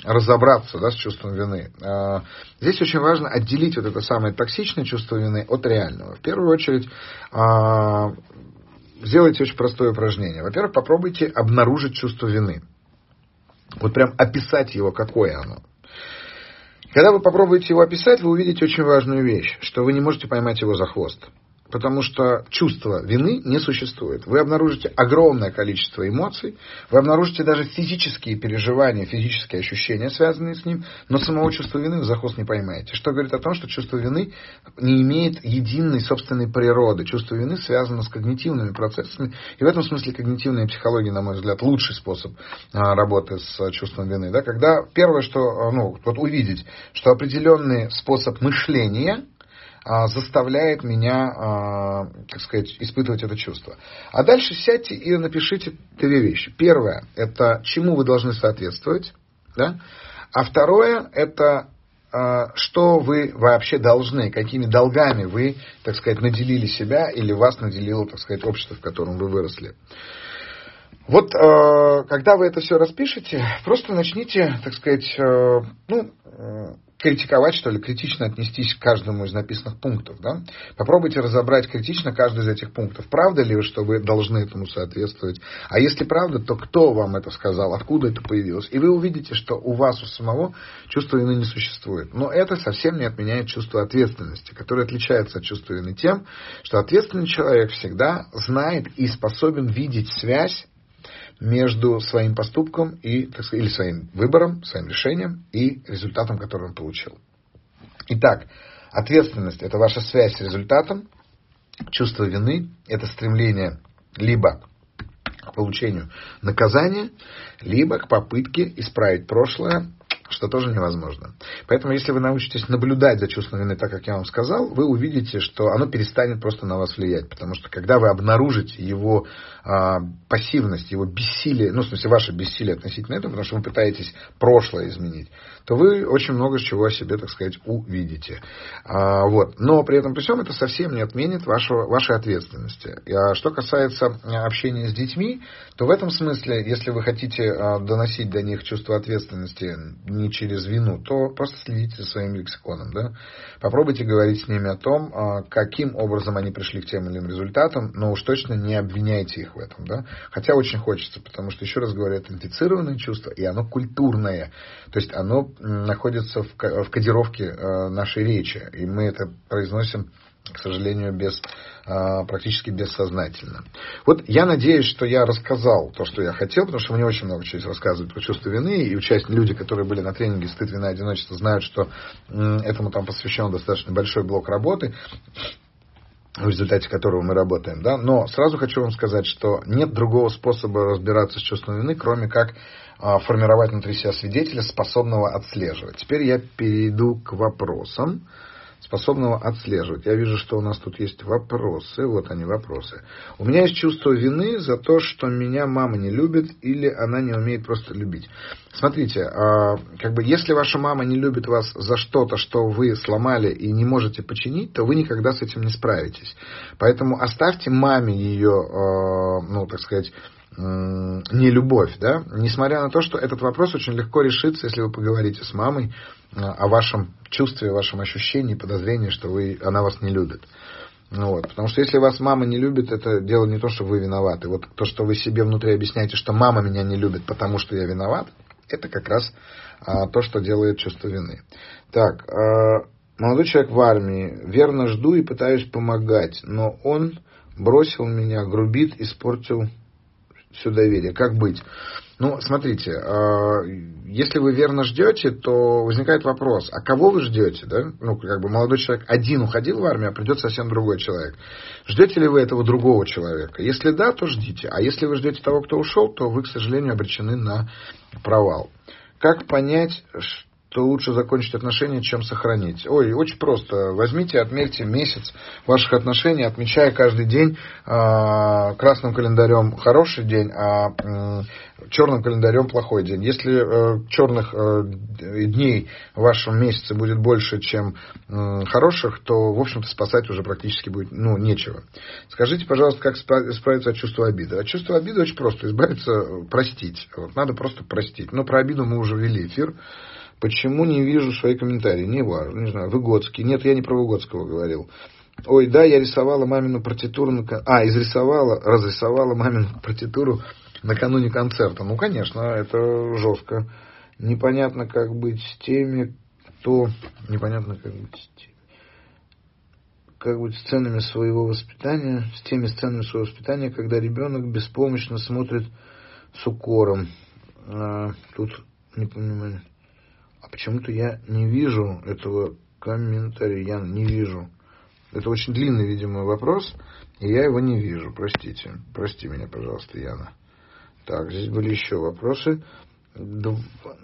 разобраться 0.04 0.78
да, 0.78 0.90
с 0.90 0.94
чувством 0.94 1.34
вины? 1.34 1.70
А, 2.10 2.24
здесь 2.60 2.80
очень 2.80 2.98
важно 2.98 3.28
отделить 3.28 3.76
вот 3.76 3.86
это 3.86 4.00
самое 4.00 4.34
токсичное 4.34 4.84
чувство 4.84 5.16
вины 5.16 5.44
от 5.48 5.64
реального. 5.66 6.16
В 6.16 6.20
первую 6.20 6.50
очередь, 6.50 6.88
а, 7.32 8.12
сделайте 9.02 9.44
очень 9.44 9.56
простое 9.56 9.92
упражнение. 9.92 10.42
Во-первых, 10.42 10.72
попробуйте 10.72 11.26
обнаружить 11.26 11.94
чувство 11.94 12.26
вины. 12.26 12.62
Вот 13.80 13.94
прям 13.94 14.14
описать 14.18 14.74
его, 14.74 14.90
какое 14.92 15.38
оно. 15.38 15.58
Когда 16.92 17.12
вы 17.12 17.20
попробуете 17.20 17.68
его 17.68 17.82
описать, 17.82 18.20
вы 18.20 18.30
увидите 18.30 18.64
очень 18.64 18.82
важную 18.82 19.24
вещь, 19.24 19.58
что 19.60 19.84
вы 19.84 19.92
не 19.92 20.00
можете 20.00 20.26
поймать 20.26 20.60
его 20.60 20.74
за 20.74 20.86
хвост 20.86 21.30
потому 21.70 22.02
что 22.02 22.44
чувства 22.50 23.04
вины 23.04 23.40
не 23.44 23.58
существует. 23.58 24.26
Вы 24.26 24.40
обнаружите 24.40 24.92
огромное 24.96 25.50
количество 25.50 26.06
эмоций, 26.08 26.56
вы 26.90 26.98
обнаружите 26.98 27.44
даже 27.44 27.64
физические 27.64 28.36
переживания, 28.36 29.06
физические 29.06 29.60
ощущения, 29.60 30.10
связанные 30.10 30.54
с 30.54 30.64
ним, 30.64 30.84
но 31.08 31.18
самого 31.18 31.50
чувства 31.52 31.78
вины 31.78 31.98
вы 31.98 32.04
за 32.04 32.16
хвост 32.16 32.36
не 32.38 32.44
поймаете. 32.44 32.94
Что 32.94 33.12
говорит 33.12 33.32
о 33.32 33.38
том, 33.38 33.54
что 33.54 33.68
чувство 33.68 33.96
вины 33.96 34.32
не 34.78 35.02
имеет 35.02 35.44
единой 35.44 36.00
собственной 36.00 36.50
природы. 36.50 37.04
Чувство 37.04 37.36
вины 37.36 37.56
связано 37.56 38.02
с 38.02 38.08
когнитивными 38.08 38.72
процессами, 38.72 39.32
и 39.58 39.64
в 39.64 39.66
этом 39.66 39.82
смысле 39.82 40.12
когнитивная 40.12 40.66
психология, 40.66 41.12
на 41.12 41.22
мой 41.22 41.34
взгляд, 41.34 41.62
лучший 41.62 41.94
способ 41.94 42.32
а, 42.72 42.94
работы 42.94 43.38
с 43.38 43.70
чувством 43.72 44.08
вины. 44.08 44.30
Да? 44.30 44.42
Когда 44.42 44.82
первое, 44.94 45.22
что 45.22 45.40
а, 45.40 45.72
ну, 45.72 45.96
вот 46.04 46.18
увидеть, 46.18 46.64
что 46.92 47.10
определенный 47.10 47.90
способ 47.90 48.40
мышления– 48.40 49.24
а, 49.39 49.39
заставляет 50.08 50.84
меня, 50.84 51.32
а, 51.34 52.06
так 52.28 52.40
сказать, 52.40 52.76
испытывать 52.80 53.22
это 53.22 53.34
чувство. 53.36 53.76
А 54.12 54.22
дальше 54.22 54.54
сядьте 54.54 54.94
и 54.94 55.16
напишите 55.16 55.72
две 55.96 56.20
вещи. 56.20 56.52
Первое– 56.56 57.06
это 57.16 57.62
чему 57.64 57.96
вы 57.96 58.04
должны 58.04 58.34
соответствовать. 58.34 59.14
Да? 59.56 59.80
А 60.32 60.44
второе– 60.44 61.08
это 61.14 61.68
а, 62.12 62.50
что 62.54 62.98
вы 62.98 63.32
вообще 63.34 63.78
должны, 63.78 64.30
какими 64.30 64.66
долгами 64.66 65.24
вы, 65.24 65.56
так 65.82 65.96
сказать, 65.96 66.20
наделили 66.20 66.66
себя 66.66 67.08
или 67.10 67.32
вас 67.32 67.58
наделило, 67.60 68.06
так 68.06 68.18
сказать, 68.18 68.44
общество, 68.44 68.76
в 68.76 68.80
котором 68.80 69.16
вы 69.16 69.28
выросли. 69.28 69.74
Вот 71.08 71.32
когда 71.32 72.36
вы 72.36 72.46
это 72.46 72.60
все 72.60 72.76
распишете, 72.76 73.44
просто 73.64 73.92
начните, 73.94 74.60
так 74.62 74.74
сказать, 74.74 75.12
ну, 75.88 76.12
критиковать, 77.00 77.54
что 77.54 77.70
ли, 77.70 77.78
критично 77.78 78.26
отнестись 78.26 78.74
к 78.74 78.78
каждому 78.78 79.24
из 79.24 79.32
написанных 79.32 79.80
пунктов. 79.80 80.20
Да? 80.20 80.42
Попробуйте 80.76 81.20
разобрать 81.20 81.68
критично 81.68 82.12
каждый 82.12 82.40
из 82.40 82.48
этих 82.48 82.72
пунктов. 82.72 83.06
Правда 83.08 83.42
ли, 83.42 83.60
что 83.62 83.84
вы 83.84 84.00
должны 84.00 84.38
этому 84.38 84.66
соответствовать? 84.66 85.40
А 85.68 85.78
если 85.78 86.04
правда, 86.04 86.38
то 86.38 86.56
кто 86.56 86.92
вам 86.92 87.16
это 87.16 87.30
сказал, 87.30 87.74
откуда 87.74 88.08
это 88.08 88.20
появилось? 88.20 88.68
И 88.70 88.78
вы 88.78 88.90
увидите, 88.90 89.34
что 89.34 89.54
у 89.54 89.72
вас 89.72 90.02
у 90.02 90.06
самого 90.06 90.54
чувства 90.88 91.16
вины 91.16 91.36
не 91.36 91.44
существует. 91.44 92.12
Но 92.12 92.30
это 92.30 92.56
совсем 92.56 92.98
не 92.98 93.04
отменяет 93.04 93.46
чувство 93.46 93.82
ответственности, 93.82 94.54
которое 94.54 94.82
отличается 94.82 95.38
от 95.38 95.44
чувства 95.44 95.74
вины 95.74 95.94
тем, 95.94 96.26
что 96.62 96.78
ответственный 96.78 97.26
человек 97.26 97.70
всегда 97.70 98.26
знает 98.32 98.88
и 98.96 99.06
способен 99.06 99.66
видеть 99.66 100.12
связь 100.18 100.66
между 101.40 102.00
своим 102.00 102.34
поступком 102.34 102.96
и, 103.02 103.26
так 103.26 103.44
сказать, 103.44 103.64
или 103.64 103.72
своим 103.72 104.10
выбором, 104.12 104.62
своим 104.62 104.88
решением 104.88 105.46
и 105.52 105.82
результатом, 105.88 106.38
который 106.38 106.68
он 106.68 106.74
получил. 106.74 107.18
Итак, 108.08 108.46
ответственность– 108.90 109.62
это 109.62 109.78
ваша 109.78 110.00
связь 110.00 110.36
с 110.36 110.40
результатом, 110.40 111.08
чувство 111.90 112.24
вины– 112.24 112.68
это 112.88 113.06
стремление 113.06 113.80
либо 114.16 114.62
к 115.40 115.54
получению 115.54 116.10
наказания, 116.42 117.10
либо 117.62 117.98
к 117.98 118.08
попытке 118.08 118.72
исправить 118.76 119.26
прошлое 119.26 119.90
что 120.30 120.48
тоже 120.48 120.70
невозможно. 120.70 121.34
Поэтому, 121.66 121.92
если 121.92 122.12
вы 122.12 122.20
научитесь 122.20 122.68
наблюдать 122.68 123.18
за 123.18 123.28
чувством 123.28 123.60
вины 123.60 123.76
так, 123.76 123.90
как 123.90 124.06
я 124.06 124.14
вам 124.14 124.24
сказал, 124.24 124.68
вы 124.68 124.84
увидите, 124.86 125.40
что 125.40 125.68
оно 125.68 125.86
перестанет 125.86 126.40
просто 126.40 126.66
на 126.66 126.78
вас 126.78 126.96
влиять. 126.96 127.28
Потому 127.28 127.54
что, 127.54 127.68
когда 127.68 127.98
вы 127.98 128.08
обнаружите 128.08 128.82
его 128.82 129.26
а, 129.64 129.98
пассивность, 130.28 130.90
его 130.90 131.04
бессилие, 131.04 131.72
ну, 131.72 131.82
в 131.82 131.86
смысле, 131.86 132.10
ваше 132.10 132.32
бессилие 132.32 132.74
относительно 132.74 133.16
этого, 133.16 133.32
потому 133.32 133.44
что 133.44 133.56
вы 133.56 133.62
пытаетесь 133.62 134.14
прошлое 134.38 134.88
изменить, 134.88 135.28
то 135.64 135.76
вы 135.76 136.06
очень 136.06 136.34
много 136.34 136.58
чего 136.58 136.84
о 136.84 136.90
себе, 136.90 137.16
так 137.16 137.30
сказать, 137.30 137.58
увидите. 137.64 138.40
А, 138.84 139.26
вот. 139.26 139.58
Но 139.58 139.82
при 139.84 139.98
этом 139.98 140.14
при 140.14 140.22
всем 140.22 140.40
это 140.40 140.52
совсем 140.52 140.94
не 140.94 141.02
отменит 141.02 141.46
вашего, 141.46 141.86
вашей 141.86 142.16
ответственности. 142.16 142.96
А 143.12 143.34
что 143.34 143.50
касается 143.50 144.06
общения 144.24 144.88
с 144.88 144.92
детьми, 144.92 145.42
то 145.76 145.86
в 145.86 145.90
этом 145.90 146.10
смысле, 146.10 146.62
если 146.68 146.90
вы 146.90 147.02
хотите 147.02 147.52
а, 147.52 147.78
доносить 147.78 148.30
до 148.30 148.42
них 148.42 148.64
чувство 148.64 148.96
ответственности 148.96 149.76
не 150.04 150.30
через 150.30 150.66
вину, 150.66 151.02
то 151.02 151.30
просто 151.30 151.56
следите 151.64 152.02
за 152.02 152.08
своим 152.08 152.34
лексиконом. 152.34 152.92
Да? 152.92 153.12
Попробуйте 153.60 154.04
говорить 154.04 154.44
с 154.44 154.48
ними 154.48 154.68
о 154.68 154.76
том, 154.76 155.12
а, 155.14 155.42
каким 155.42 155.96
образом 155.96 156.36
они 156.36 156.50
пришли 156.50 156.80
к 156.80 156.86
тем 156.86 157.08
или 157.08 157.18
иным 157.18 157.28
результатам, 157.28 157.92
но 157.94 158.12
уж 158.12 158.22
точно 158.22 158.54
не 158.54 158.74
обвиняйте 158.74 159.42
их 159.42 159.54
в 159.54 159.58
этом. 159.58 159.84
Да? 159.86 160.04
Хотя 160.30 160.54
очень 160.54 160.78
хочется, 160.78 161.20
потому 161.20 161.50
что, 161.50 161.64
еще 161.64 161.80
раз 161.80 161.92
говорю, 161.92 162.16
это 162.16 162.32
инфицированное 162.32 162.96
чувство, 162.96 163.30
и 163.30 163.44
оно 163.44 163.66
культурное. 163.66 164.52
То 164.90 164.98
есть 164.98 165.14
оно 165.14 165.49
находится 165.58 166.42
в 166.42 166.90
кодировке 166.90 167.50
а, 167.50 167.88
нашей 167.88 168.24
речи, 168.24 168.62
и 168.72 168.86
мы 168.86 169.04
это 169.04 169.30
произносим 169.48 170.10
к 170.52 170.58
сожалению, 170.58 171.12
без, 171.12 171.40
а, 171.86 172.24
практически 172.24 172.70
бессознательно. 172.70 173.62
Вот 174.06 174.28
я 174.28 174.46
надеюсь, 174.46 174.86
что 174.86 175.06
я 175.06 175.24
рассказал 175.24 175.92
то, 175.96 176.04
что 176.04 176.22
я 176.22 176.32
хотел, 176.32 176.64
потому 176.64 176.80
что 176.80 176.94
мне 176.94 177.04
очень 177.04 177.26
много 177.26 177.44
чего 177.44 177.68
рассказывать 177.68 178.12
про 178.12 178.20
чувство 178.20 178.50
вины, 178.50 178.82
и 178.82 178.96
участники, 178.96 179.36
люди, 179.36 179.54
которые 179.54 179.86
были 179.86 180.00
на 180.00 180.12
тренинге 180.12 180.48
«Стыд, 180.48 180.70
вина, 180.70 180.88
одиночество», 180.88 181.36
знают, 181.36 181.62
что 181.62 181.88
этому 182.28 182.90
там 182.90 183.06
посвящен 183.06 183.50
достаточно 183.50 183.92
большой 183.92 184.24
блок 184.24 184.48
работы 184.48 184.94
в 186.36 186.46
результате 186.46 186.88
которого 186.88 187.22
мы 187.22 187.34
работаем. 187.34 187.82
Да? 187.82 187.96
Но 187.96 188.26
сразу 188.28 188.56
хочу 188.56 188.82
вам 188.82 188.92
сказать, 188.92 189.26
что 189.26 189.62
нет 189.66 189.92
другого 189.92 190.28
способа 190.28 190.90
разбираться 190.90 191.38
с 191.38 191.42
чувством 191.42 191.80
вины, 191.80 191.94
кроме 191.94 192.28
как 192.28 192.54
а, 192.98 193.18
формировать 193.18 193.72
внутри 193.72 193.94
себя 193.94 194.12
свидетеля, 194.12 194.62
способного 194.62 195.30
отслеживать. 195.30 195.96
Теперь 195.96 196.22
я 196.24 196.38
перейду 196.38 197.16
к 197.16 197.32
вопросам 197.32 198.28
способного 198.90 199.38
отслеживать. 199.38 200.04
Я 200.04 200.16
вижу, 200.16 200.36
что 200.36 200.58
у 200.58 200.60
нас 200.60 200.76
тут 200.78 200.98
есть 200.98 201.22
вопросы. 201.22 202.04
Вот 202.04 202.28
они, 202.28 202.44
вопросы. 202.44 203.02
У 203.38 203.44
меня 203.44 203.62
есть 203.62 203.76
чувство 203.76 204.10
вины 204.10 204.58
за 204.58 204.76
то, 204.76 204.98
что 204.98 205.28
меня 205.28 205.66
мама 205.66 205.96
не 205.96 206.10
любит 206.10 206.50
или 206.60 206.88
она 206.88 207.20
не 207.20 207.32
умеет 207.32 207.64
просто 207.64 207.94
любить. 207.94 208.28
Смотрите, 208.72 209.22
а, 209.22 209.76
как 210.00 210.14
бы 210.14 210.24
если 210.24 210.52
ваша 210.54 210.78
мама 210.78 211.04
не 211.04 211.16
любит 211.16 211.46
вас 211.46 211.72
за 211.72 211.96
что-то, 211.96 212.36
что 212.36 212.66
вы 212.66 212.96
сломали 212.96 213.52
и 213.52 213.70
не 213.70 213.84
можете 213.84 214.24
починить, 214.24 214.72
то 214.72 214.84
вы 214.84 214.96
никогда 214.96 215.32
с 215.32 215.40
этим 215.40 215.62
не 215.62 215.70
справитесь. 215.70 216.36
Поэтому 216.78 217.20
оставьте 217.20 217.70
маме 217.70 218.16
ее, 218.16 218.50
а, 218.50 219.40
ну, 219.40 219.66
так 219.68 219.78
сказать, 219.78 220.12
не 220.58 221.48
любовь, 221.48 221.96
да, 222.00 222.24
несмотря 222.32 222.82
на 222.82 222.90
то, 222.90 223.00
что 223.00 223.16
этот 223.16 223.40
вопрос 223.40 223.72
очень 223.76 223.92
легко 223.92 224.20
решится, 224.20 224.66
если 224.66 224.82
вы 224.82 224.90
поговорите 224.90 225.44
с 225.44 225.54
мамой 225.54 225.92
о 226.34 226.68
вашем 226.68 227.14
чувстве, 227.28 227.70
о 227.70 227.74
вашем 227.74 228.00
ощущении, 228.00 228.54
подозрении, 228.54 229.10
что 229.10 229.28
вы, 229.28 229.58
она 229.62 229.82
вас 229.82 230.00
не 230.00 230.10
любит. 230.10 230.42
Ну 231.10 231.30
вот, 231.30 231.48
потому 231.48 231.66
что 231.66 231.80
если 231.80 231.98
вас 231.98 232.20
мама 232.20 232.46
не 232.46 232.56
любит, 232.56 232.92
это 232.92 233.20
дело 233.20 233.44
не 233.44 233.58
то, 233.58 233.68
что 233.68 233.84
вы 233.84 233.98
виноваты. 233.98 234.48
Вот 234.48 234.66
то, 234.76 234.84
что 234.84 235.04
вы 235.04 235.16
себе 235.16 235.42
внутри 235.42 235.74
объясняете, 235.74 236.16
что 236.16 236.32
мама 236.32 236.62
меня 236.62 236.84
не 236.84 236.96
любит, 236.96 237.24
потому 237.24 237.58
что 237.58 237.74
я 237.74 237.84
виноват, 237.84 238.28
это 238.68 238.88
как 238.88 239.08
раз 239.08 239.32
а, 239.80 240.06
то, 240.06 240.22
что 240.22 240.38
делает 240.38 240.78
чувство 240.78 241.08
вины. 241.08 241.42
Так, 241.90 242.24
а, 242.28 242.86
молодой 243.18 243.44
человек 243.44 243.72
в 243.72 243.80
армии, 243.80 244.38
верно 244.44 244.86
жду 244.86 245.14
и 245.14 245.22
пытаюсь 245.22 245.68
помогать, 245.68 246.40
но 246.44 246.78
он 246.84 247.18
бросил 247.58 248.06
меня, 248.06 248.44
грубит, 248.44 249.00
испортил 249.00 249.68
все 250.52 250.70
доверие. 250.70 251.12
Как 251.12 251.36
быть? 251.36 251.60
Ну, 252.20 252.38
смотрите, 252.42 252.92
а, 252.92 253.62
если 254.04 254.40
вы 254.40 254.54
верно 254.54 254.84
ждете, 254.84 255.30
то 255.30 255.84
возникает 255.84 256.22
вопрос, 256.22 256.68
а 256.70 256.82
кого 256.82 257.08
вы 257.08 257.22
ждете, 257.22 257.64
да? 257.64 257.92
Ну, 257.98 258.18
как 258.18 258.42
бы 258.42 258.50
молодой 258.50 258.76
человек 258.76 259.06
один 259.08 259.40
уходил 259.40 259.80
в 259.80 259.86
армию, 259.86 260.10
а 260.10 260.12
придет 260.12 260.38
совсем 260.38 260.68
другой 260.68 260.98
человек. 260.98 261.34
Ждете 261.86 262.20
ли 262.20 262.28
вы 262.28 262.42
этого 262.42 262.62
другого 262.62 263.06
человека? 263.06 263.62
Если 263.62 263.92
да, 263.92 264.12
то 264.12 264.26
ждите. 264.26 264.68
А 264.70 264.82
если 264.82 265.06
вы 265.06 265.16
ждете 265.16 265.40
того, 265.42 265.62
кто 265.62 265.78
ушел, 265.78 266.12
то 266.12 266.28
вы, 266.28 266.42
к 266.42 266.48
сожалению, 266.48 266.92
обречены 266.92 267.36
на 267.36 267.70
провал. 268.22 268.68
Как 269.18 269.46
понять, 269.46 270.04
то 270.70 270.84
лучше 270.84 271.12
закончить 271.12 271.54
отношения, 271.54 272.00
чем 272.00 272.22
сохранить. 272.22 272.86
Ой, 272.88 273.12
очень 273.12 273.38
просто. 273.38 273.92
Возьмите, 273.92 274.40
отмерьте 274.40 274.84
месяц 274.84 275.32
ваших 275.66 275.92
отношений, 275.92 276.44
отмечая 276.44 276.92
каждый 276.92 277.26
день 277.26 277.58
э, 277.86 278.74
красным 278.76 279.12
календарем 279.12 279.76
хороший 279.76 280.24
день, 280.24 280.50
а 280.52 280.90
э, 280.90 281.42
черным 281.90 282.22
календарем 282.22 282.68
плохой 282.68 283.02
день. 283.02 283.24
Если 283.24 283.52
э, 283.52 284.00
черных 284.08 284.54
э, 284.54 284.82
дней 285.46 285.88
в 286.14 286.20
вашем 286.20 286.60
месяце 286.60 286.94
будет 286.94 287.18
больше, 287.18 287.58
чем 287.58 287.96
э, 288.28 288.64
хороших, 288.66 289.24
то, 289.24 289.52
в 289.52 289.60
общем-то, 289.60 289.88
спасать 289.88 290.30
уже 290.30 290.44
практически 290.44 290.88
будет 290.88 291.10
ну, 291.10 291.36
нечего. 291.36 291.82
Скажите, 292.28 292.64
пожалуйста, 292.64 293.00
как 293.02 293.16
справиться 293.16 293.90
от 293.90 293.96
чувства 293.96 294.28
обиды? 294.28 294.56
От 294.56 294.66
чувства 294.66 294.96
обиды 294.96 295.22
очень 295.22 295.36
просто. 295.36 295.66
Избавиться, 295.66 296.44
простить. 296.48 297.08
Вот, 297.16 297.34
надо 297.34 297.54
просто 297.54 297.82
простить. 297.82 298.32
Но 298.32 298.44
про 298.44 298.60
обиду 298.60 298.84
мы 298.84 298.98
уже 298.98 299.16
вели 299.16 299.48
эфир. 299.48 299.74
Почему 300.40 300.84
не 300.84 301.02
вижу 301.02 301.32
свои 301.32 301.56
комментарии? 301.56 302.06
Не 302.06 302.22
важно, 302.22 302.60
не 302.60 302.70
знаю. 302.70 302.90
Выгодский. 302.90 303.44
Нет, 303.44 303.64
я 303.64 303.74
не 303.74 303.82
про 303.82 303.96
Выгодского 303.96 304.46
говорил. 304.46 304.88
Ой, 305.46 305.66
да, 305.66 305.84
я 305.84 306.00
рисовала 306.00 306.46
мамину 306.46 306.82
партитуру. 306.82 307.30
На... 307.30 307.44
А, 307.66 307.86
изрисовала, 307.86 308.60
разрисовала 308.60 309.34
мамину 309.34 309.68
партитуру 309.82 310.40
накануне 310.82 311.30
концерта. 311.30 311.84
Ну, 311.84 311.96
конечно, 311.96 312.40
это 312.40 313.16
жестко. 313.16 313.66
Непонятно, 314.18 314.86
как 314.86 315.14
быть 315.14 315.40
с 315.40 315.58
теми, 315.58 316.14
кто... 316.60 316.88
Непонятно, 317.28 317.76
как 317.76 317.92
быть 317.92 318.16
с 318.16 318.28
теми 318.36 318.50
как 320.20 320.38
быть 320.38 320.54
сценами 320.54 320.98
своего 320.98 321.46
воспитания, 321.46 322.26
с 322.36 322.42
теми 322.42 322.66
сценами 322.66 323.00
своего 323.00 323.26
воспитания, 323.26 323.70
когда 323.70 323.98
ребенок 323.98 324.52
беспомощно 324.52 325.16
смотрит 325.16 325.66
с 326.34 326.46
укором. 326.46 327.08
А, 327.66 328.10
тут 328.36 328.50
не 328.96 329.06
понимаю. 329.06 329.62
А 330.40 330.48
почему-то 330.48 330.90
я 330.90 331.20
не 331.28 331.48
вижу 331.48 332.02
этого 332.06 332.56
комментария, 332.78 333.62
я 333.62 333.80
не 333.80 334.04
вижу. 334.04 334.48
Это 335.12 335.28
очень 335.28 335.52
длинный, 335.52 335.86
видимо, 335.86 336.24
вопрос, 336.24 336.74
и 337.18 337.28
я 337.28 337.44
его 337.44 337.60
не 337.60 337.80
вижу. 337.80 338.12
Простите. 338.14 338.72
Прости 338.94 339.28
меня, 339.28 339.48
пожалуйста, 339.48 339.98
Яна. 339.98 340.32
Так, 341.04 341.30
здесь 341.30 341.48
были 341.48 341.70
еще 341.70 341.96
вопросы. 341.96 342.62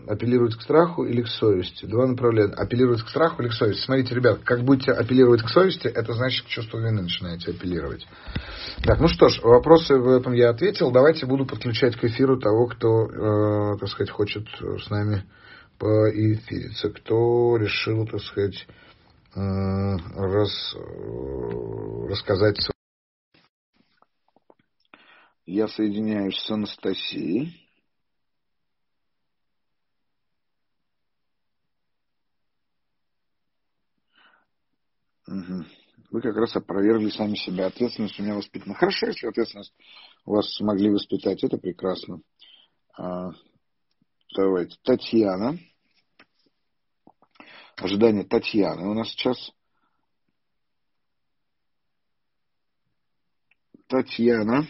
Апеллировать 0.09 0.57
к 0.57 0.63
страху 0.63 1.05
или 1.05 1.23
к 1.23 1.29
совести? 1.29 1.87
Два 1.87 2.09
направления. 2.09 2.53
Апеллировать 2.55 3.03
к 3.03 3.09
страху 3.09 3.41
или 3.41 3.49
к 3.49 3.53
совести? 3.53 3.85
Смотрите, 3.85 4.15
ребят, 4.17 4.41
как 4.43 4.65
будете 4.65 4.91
апеллировать 4.91 5.43
к 5.43 5.49
совести, 5.49 5.87
это 5.87 6.13
значит 6.13 6.45
к 6.45 6.49
чувству 6.49 6.81
вины 6.81 7.03
начинаете 7.03 7.53
апеллировать. 7.53 8.05
Так, 8.83 8.99
ну 8.99 9.07
что 9.07 9.29
ж, 9.29 9.41
вопросы 9.43 9.95
в 9.95 10.09
этом 10.09 10.33
я 10.33 10.51
ответил. 10.51 10.91
Давайте 10.91 11.25
буду 11.25 11.47
подключать 11.47 11.97
к 11.97 12.05
эфиру 12.05 12.37
того, 12.37 12.67
кто, 12.67 13.07
э, 13.07 13.79
так 13.79 13.89
сказать, 13.89 14.11
хочет 14.11 14.49
с 14.61 14.91
нами 14.91 15.25
поэфириться, 15.79 16.91
кто 16.91 17.57
решил, 17.57 18.07
так 18.07 18.21
сказать, 18.21 18.67
рас, 19.35 20.75
рассказать. 22.09 22.59
Я 25.45 25.69
соединяюсь 25.69 26.39
с 26.39 26.51
Анастасией. 26.51 27.63
Угу. 35.29 35.65
Вы 36.11 36.23
как 36.23 36.37
раз 36.37 36.55
опровергли 36.57 37.11
сами 37.11 37.35
себя. 37.35 37.67
Ответственность 37.67 38.19
у 38.19 38.23
меня 38.23 38.35
воспитана. 38.35 38.75
Хорошо, 38.75 39.07
если 39.07 39.27
ответственность 39.27 39.75
вас 40.25 40.53
смогли 40.55 40.91
воспитать, 40.91 41.43
это 41.43 41.59
прекрасно. 41.59 42.21
Давайте. 44.35 44.77
Татьяна. 44.83 45.59
Ожидание 47.77 48.25
Татьяны 48.25 48.89
у 48.89 48.95
нас 48.95 49.09
сейчас. 49.11 49.53
Татьяна. 53.87 54.67